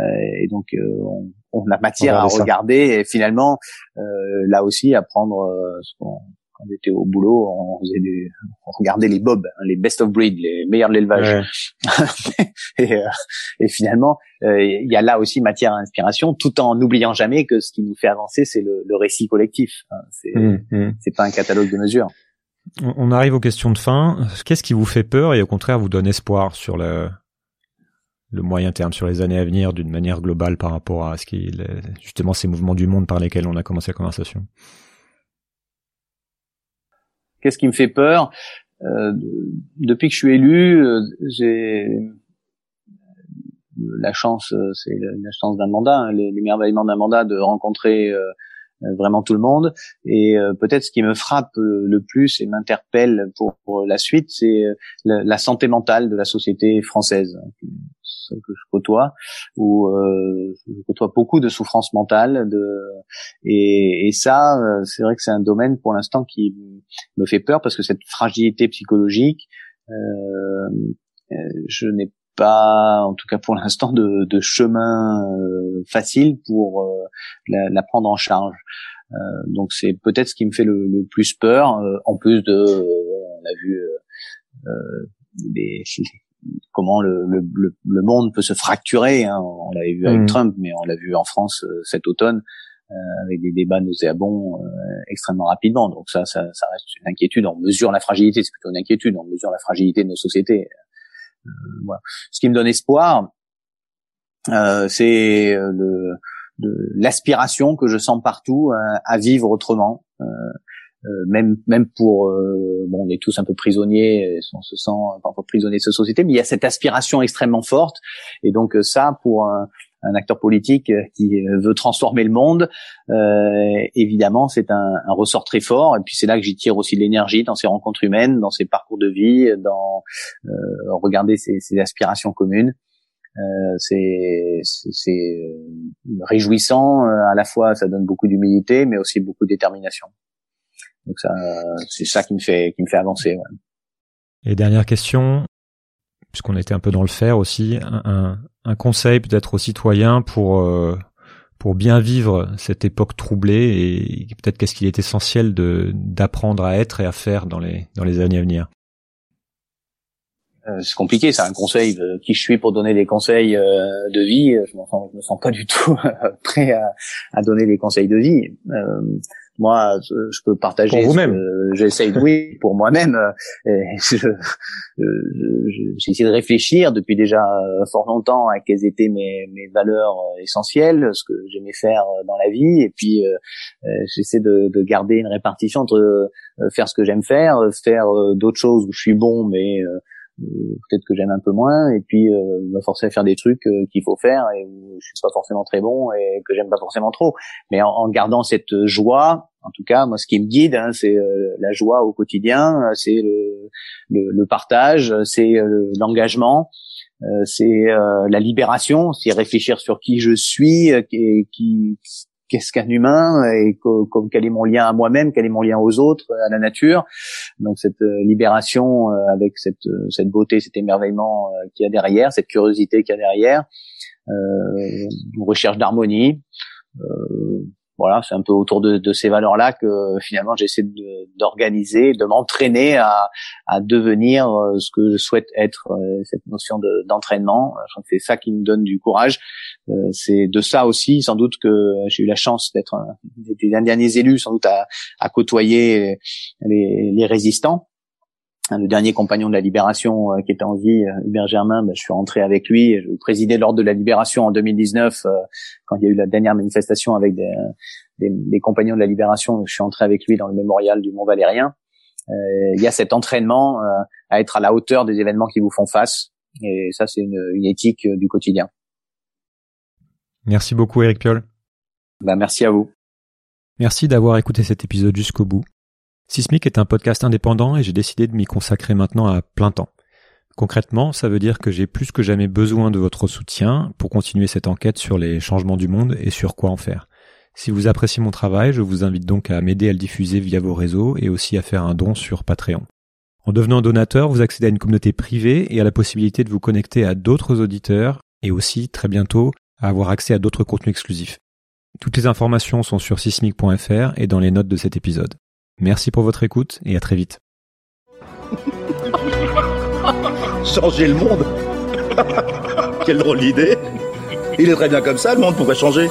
et 0.41 0.47
donc 0.47 0.65
euh, 0.73 0.79
on, 1.03 1.31
on, 1.53 1.71
a 1.71 1.79
matière 1.79 2.15
à 2.15 2.23
regarder. 2.23 2.99
Et 2.99 3.03
finalement, 3.03 3.57
euh, 3.97 4.01
là 4.47 4.63
aussi, 4.63 4.95
à 4.95 5.01
prendre 5.01 5.47
ce 5.81 5.91
qu'on 5.99 6.19
on 6.63 6.73
était 6.73 6.91
au 6.91 7.05
boulot, 7.05 7.49
on 7.49 7.79
faisait 7.79 7.99
des, 7.99 8.29
on 8.65 8.71
regardait 8.77 9.07
les 9.07 9.19
bobs, 9.19 9.45
hein, 9.45 9.63
les 9.65 9.75
best 9.75 10.01
of 10.01 10.09
breed, 10.09 10.37
les 10.37 10.65
meilleurs 10.69 10.89
de 10.89 10.95
l'élevage. 10.95 11.75
et, 12.77 12.93
euh, 12.93 13.07
et, 13.59 13.67
finalement, 13.67 14.17
euh, 14.43 14.61
il 14.61 14.91
y 14.91 14.95
a 14.95 15.01
là 15.01 15.19
aussi 15.19 15.41
matière 15.41 15.73
à 15.73 15.77
inspiration, 15.77 16.33
tout 16.33 16.59
en 16.59 16.75
n'oubliant 16.75 17.13
jamais 17.13 17.45
que 17.45 17.59
ce 17.59 17.71
qui 17.71 17.81
nous 17.81 17.95
fait 17.95 18.07
avancer, 18.07 18.45
c'est 18.45 18.61
le, 18.61 18.83
le, 18.85 18.95
récit 18.95 19.27
collectif. 19.27 19.83
Hein. 19.91 20.01
C'est, 20.11 20.35
mmh, 20.35 20.65
mmh. 20.71 20.91
c'est 20.99 21.15
pas 21.15 21.23
un 21.23 21.31
catalogue 21.31 21.71
de 21.71 21.77
mesures. 21.77 22.07
On 22.83 23.11
arrive 23.11 23.33
aux 23.33 23.39
questions 23.39 23.71
de 23.71 23.77
fin. 23.77 24.27
Qu'est-ce 24.45 24.63
qui 24.63 24.73
vous 24.73 24.85
fait 24.85 25.03
peur 25.03 25.33
et 25.33 25.41
au 25.41 25.47
contraire 25.47 25.79
vous 25.79 25.89
donne 25.89 26.07
espoir 26.07 26.55
sur 26.55 26.77
le, 26.77 27.09
moyen 28.31 28.71
terme, 28.71 28.93
sur 28.93 29.07
les 29.07 29.21
années 29.21 29.37
à 29.37 29.45
venir, 29.45 29.73
d'une 29.73 29.89
manière 29.89 30.21
globale 30.21 30.57
par 30.57 30.71
rapport 30.71 31.07
à 31.07 31.17
ce 31.17 31.25
qui, 31.25 31.51
justement, 32.01 32.33
ces 32.33 32.47
mouvements 32.47 32.75
du 32.75 32.87
monde 32.87 33.07
par 33.07 33.19
lesquels 33.19 33.47
on 33.47 33.55
a 33.55 33.63
commencé 33.63 33.91
la 33.91 33.95
conversation? 33.95 34.45
Qu'est-ce 37.41 37.57
qui 37.57 37.67
me 37.67 37.71
fait 37.71 37.87
peur? 37.87 38.31
Euh, 38.83 39.13
Depuis 39.77 40.07
que 40.07 40.13
je 40.13 40.19
suis 40.19 40.35
élu, 40.35 40.85
euh, 40.85 41.01
j'ai 41.29 41.87
la 43.99 44.13
chance, 44.13 44.53
euh, 44.53 44.71
c'est 44.73 44.95
la 44.99 45.31
chance 45.31 45.57
d'un 45.57 45.67
mandat, 45.67 45.97
hein, 45.97 46.13
merveillements 46.41 46.85
d'un 46.85 46.95
mandat, 46.95 47.25
de 47.25 47.37
rencontrer 47.37 48.11
vraiment 48.97 49.23
tout 49.23 49.33
le 49.33 49.39
monde. 49.39 49.73
Et 50.05 50.35
peut-être 50.59 50.83
ce 50.83 50.91
qui 50.91 51.03
me 51.03 51.13
frappe 51.13 51.51
le 51.55 51.99
plus 52.07 52.41
et 52.41 52.45
m'interpelle 52.45 53.31
pour, 53.35 53.85
la 53.87 53.97
suite, 53.97 54.29
c'est 54.29 54.63
la, 55.05 55.37
santé 55.37 55.67
mentale 55.67 56.09
de 56.09 56.15
la 56.15 56.25
société 56.25 56.81
française 56.81 57.37
que 58.35 58.53
je 58.53 58.61
côtoie, 58.71 59.13
où 59.57 59.87
euh, 59.87 60.53
je 60.67 60.81
côtoie 60.87 61.11
beaucoup 61.15 61.39
de 61.39 61.49
souffrances 61.49 61.93
mentales, 61.93 62.47
de 62.49 62.63
et, 63.43 64.07
et 64.07 64.11
ça, 64.11 64.57
euh, 64.57 64.83
c'est 64.83 65.03
vrai 65.03 65.15
que 65.15 65.21
c'est 65.21 65.31
un 65.31 65.39
domaine 65.39 65.79
pour 65.79 65.93
l'instant 65.93 66.23
qui 66.23 66.55
me 67.17 67.25
fait 67.25 67.39
peur 67.39 67.61
parce 67.61 67.75
que 67.75 67.83
cette 67.83 68.03
fragilité 68.07 68.67
psychologique, 68.67 69.47
euh, 69.89 69.93
euh 71.31 71.35
je 71.67 71.87
n'ai 71.87 72.11
pas, 72.35 73.03
en 73.03 73.13
tout 73.13 73.27
cas 73.29 73.37
pour 73.37 73.55
l'instant, 73.55 73.93
de, 73.93 74.25
de, 74.25 74.39
chemin 74.39 75.23
euh, 75.23 75.83
facile 75.87 76.37
pour 76.45 76.81
euh, 76.81 77.05
la, 77.47 77.69
la, 77.69 77.83
prendre 77.83 78.09
en 78.09 78.15
charge. 78.15 78.55
Euh, 79.11 79.15
donc 79.47 79.73
c'est 79.73 79.93
peut-être 80.01 80.29
ce 80.29 80.35
qui 80.35 80.45
me 80.45 80.51
fait 80.51 80.63
le, 80.63 80.87
le 80.87 81.05
plus 81.09 81.33
peur, 81.33 81.81
en 82.05 82.17
plus 82.17 82.41
de, 82.43 82.53
on 82.53 83.45
a 83.45 83.53
vu 83.61 83.79
des, 85.53 85.83
comment 86.71 87.01
le, 87.01 87.25
le, 87.27 87.75
le, 87.85 88.01
monde 88.01 88.33
peut 88.33 88.41
se 88.41 88.53
fracturer. 88.53 89.25
Hein. 89.25 89.39
On 89.41 89.71
l'avait 89.71 89.93
vu 89.93 90.07
avec 90.07 90.21
mmh. 90.21 90.25
Trump, 90.27 90.55
mais 90.57 90.69
on 90.81 90.85
l'a 90.85 90.95
vu 90.95 91.15
en 91.15 91.23
France 91.23 91.63
euh, 91.63 91.81
cet 91.83 92.07
automne. 92.07 92.41
avec 93.25 93.41
des 93.41 93.51
débats 93.53 93.79
nauséabonds 93.79 94.59
extrêmement 95.07 95.45
rapidement. 95.45 95.87
Donc 95.89 96.09
ça, 96.09 96.25
ça, 96.25 96.41
ça, 96.53 96.65
reste 96.71 96.87
une 96.99 97.07
inquiétude. 97.11 97.45
On 97.45 97.55
mesure 97.57 97.91
la 97.91 97.99
fragilité, 97.99 98.43
c'est 98.43 98.51
plutôt 98.51 98.69
une 98.69 98.77
inquiétude. 98.77 99.15
On 99.17 99.23
mesure 99.25 99.49
la 99.49 99.59
fragilité 99.59 100.03
de 100.03 100.09
nos 100.09 100.15
sociétés. 100.15 100.67
Voilà. 101.85 102.01
Ce 102.31 102.39
qui 102.39 102.49
me 102.49 102.53
donne 102.53 102.67
espoir, 102.67 103.29
c'est 104.45 105.55
le 105.55 106.15
l'aspiration 106.95 107.75
que 107.75 107.87
je 107.87 107.97
sens 107.97 108.21
partout 108.23 108.71
à 109.05 109.17
vivre 109.17 109.49
autrement. 109.49 110.05
Euh, 111.05 111.09
même 111.27 111.57
même 111.65 111.87
pour 111.89 112.29
euh, 112.29 112.85
bon 112.87 113.07
on 113.07 113.09
est 113.09 113.19
tous 113.19 113.39
un 113.39 113.43
peu 113.43 113.55
prisonniers 113.55 114.39
on 114.53 114.61
se 114.61 114.75
sent 114.75 114.91
parfois 115.23 115.43
prisonnier 115.47 115.77
de 115.77 115.81
cette 115.81 115.93
société 115.93 116.23
mais 116.23 116.33
il 116.33 116.35
y 116.35 116.39
a 116.39 116.43
cette 116.43 116.63
aspiration 116.63 117.23
extrêmement 117.23 117.63
forte 117.63 117.97
et 118.43 118.51
donc 118.51 118.75
euh, 118.75 118.83
ça 118.83 119.17
pour 119.23 119.47
un, 119.47 119.67
un 120.03 120.15
acteur 120.15 120.39
politique 120.39 120.91
qui 121.15 121.41
veut 121.45 121.73
transformer 121.73 122.23
le 122.23 122.31
monde 122.31 122.69
euh, 123.09 123.87
évidemment 123.95 124.47
c'est 124.47 124.71
un, 124.71 124.93
un, 125.07 125.13
ressort 125.13 125.43
très 125.43 125.59
fort 125.59 125.95
et 125.97 125.99
puis 126.03 126.15
c'est 126.15 126.27
là 126.27 126.37
que 126.37 126.43
j'y 126.43 126.55
tire 126.55 126.77
aussi 126.77 126.95
de 126.95 127.01
l'énergie 127.01 127.43
dans 127.43 127.55
ces 127.55 127.67
rencontres 127.67 128.03
humaines 128.03 128.39
dans 128.39 128.51
ces 128.51 128.65
parcours 128.65 128.97
de 128.97 129.07
vie 129.07 129.51
dans 129.57 130.03
euh, 130.45 130.51
regarder 131.01 131.37
ces, 131.37 131.59
ces, 131.59 131.79
aspirations 131.79 132.33
communes 132.33 132.73
euh, 133.37 133.75
c'est 133.77 134.61
réjouissant 136.23 137.03
à 137.05 137.35
la 137.35 137.45
fois 137.45 137.75
ça 137.75 137.87
donne 137.87 138.05
beaucoup 138.05 138.27
d'humilité 138.27 138.85
mais 138.85 138.97
aussi 138.97 139.19
beaucoup 139.19 139.45
de 139.45 139.49
détermination 139.49 140.07
donc 141.05 141.19
ça, 141.19 141.33
c'est 141.89 142.05
ça 142.05 142.23
qui 142.23 142.33
me 142.33 142.39
fait, 142.39 142.73
qui 142.75 142.83
me 142.83 142.87
fait 142.87 142.97
avancer. 142.97 143.35
Ouais. 143.35 144.51
Et 144.51 144.55
dernière 144.55 144.85
question, 144.85 145.45
puisqu'on 146.31 146.57
était 146.57 146.73
un 146.73 146.79
peu 146.79 146.91
dans 146.91 147.01
le 147.01 147.07
faire 147.07 147.37
aussi, 147.37 147.79
un 147.81 148.39
conseil 148.77 149.19
peut-être 149.19 149.53
aux 149.53 149.57
citoyens 149.57 150.21
pour 150.21 150.61
euh, 150.61 150.97
pour 151.57 151.75
bien 151.75 151.99
vivre 151.99 152.49
cette 152.57 152.85
époque 152.85 153.15
troublée 153.15 154.27
et 154.29 154.35
peut-être 154.41 154.57
qu'est-ce 154.57 154.75
qu'il 154.75 154.87
est 154.87 154.99
essentiel 154.99 155.53
de 155.53 155.91
d'apprendre 155.93 156.63
à 156.63 156.77
être 156.77 157.01
et 157.01 157.05
à 157.05 157.11
faire 157.11 157.45
dans 157.45 157.59
les 157.59 157.87
dans 157.95 158.03
les 158.03 158.19
années 158.19 158.37
à 158.37 158.41
venir. 158.41 158.69
Euh, 160.67 160.79
c'est 160.81 160.93
compliqué, 160.93 161.31
c'est 161.31 161.41
un 161.41 161.53
conseil. 161.53 161.97
Qui 162.21 162.35
je 162.35 162.39
suis 162.39 162.59
pour 162.59 162.71
donner 162.71 162.93
des 162.93 163.07
conseils 163.07 163.55
euh, 163.55 164.09
de 164.13 164.21
vie 164.21 164.53
Je 164.71 164.77
me 164.77 164.85
sens, 164.85 165.09
je 165.11 165.17
me 165.17 165.21
sens 165.21 165.39
pas 165.39 165.49
du 165.49 165.65
tout 165.65 165.95
prêt 166.43 166.71
à, 166.71 166.93
à, 167.33 167.41
donner 167.41 167.65
des 167.65 167.79
conseils 167.79 168.07
de 168.07 168.17
vie. 168.17 168.57
Euh, 169.59 169.59
moi, 169.59 169.99
je 170.01 170.39
peux 170.45 170.55
partager. 170.55 171.01
Pour 171.01 171.11
vous-même. 171.11 171.37
J'essaye 171.73 172.11
oui 172.21 172.57
pour 172.59 172.75
moi-même. 172.75 173.17
J'ai 173.65 174.17
essayé 176.11 176.27
de 176.27 176.33
réfléchir 176.33 176.91
depuis 176.91 177.15
déjà 177.15 177.41
fort 177.91 178.05
longtemps 178.07 178.47
à 178.47 178.59
quelles 178.59 178.85
étaient 178.85 179.09
mes, 179.09 179.47
mes 179.53 179.67
valeurs 179.73 180.17
essentielles, 180.41 181.09
ce 181.13 181.23
que 181.27 181.33
j'aimais 181.51 181.73
faire 181.79 182.03
dans 182.27 182.37
la 182.37 182.49
vie, 182.49 182.81
et 182.81 182.93
puis 182.95 183.23
j'essaie 184.15 184.39
de, 184.39 184.69
de, 184.73 184.83
garder 184.83 185.15
une 185.15 185.27
répartition 185.27 185.81
entre 185.81 186.29
faire 186.73 186.87
ce 186.87 186.93
que 186.93 187.03
j'aime 187.03 187.23
faire, 187.23 187.57
faire 187.83 188.05
d'autres 188.35 188.59
choses 188.59 188.85
où 188.85 188.91
je 188.91 188.99
suis 188.99 189.13
bon, 189.13 189.47
mais 189.47 189.81
euh, 189.81 189.99
peut-être 190.37 191.03
que 191.07 191.15
j'aime 191.15 191.29
un 191.29 191.39
peu 191.43 191.51
moins 191.51 191.91
et 191.91 192.01
puis 192.07 192.33
euh, 192.33 192.61
me 192.71 192.81
forcer 192.81 193.07
à 193.07 193.09
faire 193.09 193.23
des 193.23 193.35
trucs 193.35 193.65
euh, 193.67 193.85
qu'il 193.91 194.01
faut 194.03 194.15
faire 194.15 194.45
et 194.57 194.65
où 194.65 194.97
je 194.99 195.05
suis 195.05 195.21
pas 195.21 195.29
forcément 195.33 195.63
très 195.63 195.81
bon 195.81 196.11
et 196.13 196.41
que 196.47 196.55
j'aime 196.55 196.69
pas 196.69 196.79
forcément 196.79 197.11
trop. 197.11 197.35
Mais 197.71 197.81
en, 197.81 198.09
gardant 198.09 198.43
cette 198.43 198.85
joie 198.85 199.49
en 199.61 199.69
tout 199.73 199.83
cas 199.85 200.05
moi 200.05 200.17
ce 200.17 200.25
qui 200.27 200.39
me 200.39 200.47
guide 200.47 200.75
hein, 200.75 200.91
c'est 200.91 201.15
la 201.59 201.71
joie 201.71 202.01
au 202.01 202.13
quotidien 202.13 202.79
c'est 202.93 203.21
le, 203.23 203.69
le, 204.09 204.27
le, 204.31 204.45
partage 204.47 205.13
c'est 205.23 205.53
l'engagement 205.99 206.69
c'est 207.45 207.85
la 207.85 208.39
libération 208.39 209.13
c'est 209.13 209.31
réfléchir 209.31 209.79
sur 209.79 209.99
qui 209.99 210.19
je 210.19 210.33
suis 210.35 210.91
qui, 211.09 211.47
qui 211.51 211.99
qu'est-ce 212.51 212.73
qu'un 212.73 212.89
humain 212.89 213.43
et 213.53 213.79
comme 213.79 214.29
quel 214.29 214.45
est 214.45 214.49
mon 214.49 214.65
lien 214.65 214.85
à 214.85 214.91
moi-même, 214.91 215.31
quel 215.31 215.45
est 215.45 215.49
mon 215.49 215.61
lien 215.61 215.79
aux 215.79 215.99
autres, 215.99 216.25
à 216.45 216.49
la 216.51 216.59
nature. 216.59 217.05
Donc 217.59 217.79
cette 217.79 218.01
euh, 218.01 218.23
libération 218.25 219.09
euh, 219.09 219.33
avec 219.33 219.57
cette 219.57 219.87
euh, 219.87 220.09
cette 220.09 220.29
beauté, 220.29 220.59
cet 220.59 220.75
émerveillement 220.75 221.49
qu'il 221.73 221.85
y 221.85 221.87
a 221.87 221.89
derrière, 221.89 222.33
cette 222.33 222.47
curiosité 222.47 223.03
qu'il 223.03 223.15
y 223.15 223.17
a 223.17 223.21
derrière, 223.21 223.63
euh, 224.27 224.31
une 225.33 225.43
recherche 225.43 225.77
d'harmonie. 225.77 226.41
Euh, 226.99 227.65
voilà, 228.01 228.21
c'est 228.27 228.33
un 228.33 228.41
peu 228.41 228.51
autour 228.51 228.81
de, 228.81 228.97
de 228.97 229.13
ces 229.13 229.29
valeurs-là 229.29 229.73
que 229.73 229.87
finalement 230.21 230.55
j'essaie 230.55 230.83
d'organiser, 231.37 232.13
de, 232.13 232.25
m'entraîner 232.25 232.97
à, 232.97 233.29
à, 233.67 233.79
devenir 233.79 234.49
euh, 234.49 234.79
ce 234.79 234.89
que 234.91 235.11
je 235.11 235.17
souhaite 235.17 235.47
être, 235.55 235.87
euh, 235.91 236.21
cette 236.23 236.45
notion 236.47 236.79
d'entraînement. 237.07 237.75
que 237.95 238.01
c'est 238.09 238.19
ça 238.19 238.37
qui 238.37 238.51
me 238.51 238.63
donne 238.63 238.83
du 238.83 238.99
courage. 238.99 239.39
Euh, 239.89 239.93
c'est 240.11 240.47
de 240.47 240.61
ça 240.61 240.87
aussi, 240.87 241.21
sans 241.21 241.35
doute, 241.35 241.53
que 241.61 241.93
j'ai 242.07 242.23
eu 242.23 242.27
la 242.27 242.35
chance 242.35 242.71
d'être 242.73 242.95
des 243.37 243.69
derniers 243.69 244.17
élus, 244.17 244.39
sans 244.39 244.51
doute 244.51 244.65
à, 244.65 244.87
à 245.19 245.29
côtoyer 245.29 246.17
les, 246.61 247.11
les 247.13 247.25
résistants 247.25 247.90
le 248.69 248.87
dernier 248.87 249.11
compagnon 249.11 249.49
de 249.49 249.53
la 249.53 249.59
libération 249.59 250.27
qui 250.45 250.51
était 250.51 250.63
en 250.63 250.75
vie, 250.75 251.03
Hubert 251.25 251.47
Germain, 251.47 251.83
ben, 251.83 251.93
je 251.95 252.01
suis 252.01 252.13
rentré 252.13 252.41
avec 252.41 252.69
lui. 252.69 253.01
Je 253.01 253.17
présidais 253.19 253.57
l'ordre 253.57 253.77
de 253.77 253.83
la 253.83 253.93
libération 253.93 254.45
en 254.45 254.51
2019 254.51 255.25
quand 255.85 255.95
il 255.97 256.03
y 256.03 256.05
a 256.05 256.09
eu 256.09 256.15
la 256.15 256.25
dernière 256.27 256.55
manifestation 256.55 257.15
avec 257.15 257.35
des, 257.35 257.49
des, 258.19 258.59
compagnons 258.59 258.95
de 258.95 258.99
la 258.99 259.07
libération. 259.07 259.65
Je 259.65 259.73
suis 259.73 259.83
entré 259.83 260.05
avec 260.05 260.25
lui 260.27 260.37
dans 260.37 260.47
le 260.47 260.53
mémorial 260.53 261.01
du 261.01 261.11
Mont 261.11 261.25
Valérien. 261.25 261.73
Euh, 262.29 262.33
il 262.75 262.81
y 262.81 262.87
a 262.87 262.91
cet 262.91 263.13
entraînement 263.13 263.81
euh, 263.81 264.03
à 264.29 264.39
être 264.39 264.55
à 264.55 264.59
la 264.59 264.73
hauteur 264.73 265.05
des 265.05 265.19
événements 265.19 265.47
qui 265.47 265.59
vous 265.59 265.71
font 265.71 265.85
face. 265.85 266.31
Et 266.61 266.89
ça, 266.91 267.07
c'est 267.07 267.21
une, 267.21 267.39
une, 267.55 267.65
éthique 267.65 268.05
euh, 268.05 268.15
du 268.17 268.27
quotidien. 268.27 268.69
Merci 270.45 270.75
beaucoup, 270.75 271.01
Eric 271.01 271.19
Piolle. 271.19 271.43
Ben, 272.21 272.35
merci 272.35 272.65
à 272.65 272.71
vous. 272.71 272.91
Merci 273.79 274.07
d'avoir 274.07 274.37
écouté 274.37 274.63
cet 274.63 274.83
épisode 274.83 275.15
jusqu'au 275.15 275.45
bout. 275.45 275.63
Sismic 276.31 276.65
est 276.65 276.77
un 276.77 276.85
podcast 276.85 277.25
indépendant 277.25 277.75
et 277.75 277.83
j'ai 277.83 277.91
décidé 277.91 278.25
de 278.25 278.33
m'y 278.33 278.45
consacrer 278.45 278.93
maintenant 278.93 279.27
à 279.27 279.41
plein 279.41 279.69
temps. 279.69 279.89
Concrètement, 280.55 281.11
ça 281.11 281.27
veut 281.27 281.39
dire 281.39 281.59
que 281.59 281.71
j'ai 281.71 281.87
plus 281.87 282.13
que 282.13 282.23
jamais 282.23 282.47
besoin 282.47 282.89
de 282.89 282.97
votre 282.97 283.27
soutien 283.27 283.91
pour 283.97 284.09
continuer 284.09 284.47
cette 284.47 284.67
enquête 284.67 284.97
sur 284.97 285.17
les 285.17 285.41
changements 285.41 285.75
du 285.75 285.89
monde 285.89 286.15
et 286.21 286.29
sur 286.29 286.55
quoi 286.55 286.69
en 286.69 286.77
faire. 286.77 287.09
Si 287.53 287.69
vous 287.69 287.87
appréciez 287.87 288.23
mon 288.23 288.31
travail, 288.31 288.71
je 288.71 288.81
vous 288.81 289.03
invite 289.03 289.25
donc 289.25 289.51
à 289.51 289.59
m'aider 289.59 289.89
à 289.89 289.91
le 289.91 289.97
diffuser 289.97 290.39
via 290.39 290.61
vos 290.61 290.73
réseaux 290.73 291.17
et 291.17 291.27
aussi 291.27 291.57
à 291.57 291.61
faire 291.61 291.83
un 291.83 291.95
don 291.95 292.15
sur 292.15 292.45
Patreon. 292.45 292.85
En 293.43 293.51
devenant 293.51 293.81
donateur, 293.81 294.29
vous 294.29 294.39
accédez 294.39 294.67
à 294.67 294.69
une 294.69 294.79
communauté 294.79 295.11
privée 295.11 295.75
et 295.75 295.81
à 295.81 295.83
la 295.83 295.91
possibilité 295.91 296.45
de 296.45 296.49
vous 296.49 296.61
connecter 296.61 297.03
à 297.03 297.13
d'autres 297.13 297.59
auditeurs 297.59 298.21
et 298.41 298.51
aussi, 298.51 298.87
très 298.87 299.09
bientôt, 299.09 299.51
à 299.79 299.89
avoir 299.89 300.09
accès 300.09 300.33
à 300.33 300.39
d'autres 300.39 300.63
contenus 300.63 300.93
exclusifs. 300.93 301.39
Toutes 301.99 302.15
les 302.15 302.25
informations 302.25 302.83
sont 302.83 302.99
sur 302.99 303.19
sismic.fr 303.19 304.13
et 304.15 304.27
dans 304.27 304.39
les 304.39 304.51
notes 304.51 304.69
de 304.69 304.77
cet 304.77 304.95
épisode. 304.95 305.35
Merci 305.81 306.11
pour 306.11 306.21
votre 306.21 306.43
écoute 306.43 306.79
et 306.85 306.95
à 306.95 306.99
très 306.99 307.15
vite. 307.15 307.39
Changer 310.63 311.07
le 311.07 311.15
monde 311.15 311.43
Quelle 313.05 313.17
drôle 313.17 313.39
d'idée 313.39 313.79
Il 314.59 314.69
est 314.69 314.75
très 314.75 314.89
bien 314.89 315.01
comme 315.01 315.17
ça, 315.17 315.33
le 315.33 315.41
monde 315.41 315.55
pourrait 315.55 315.73
changer. 315.73 316.07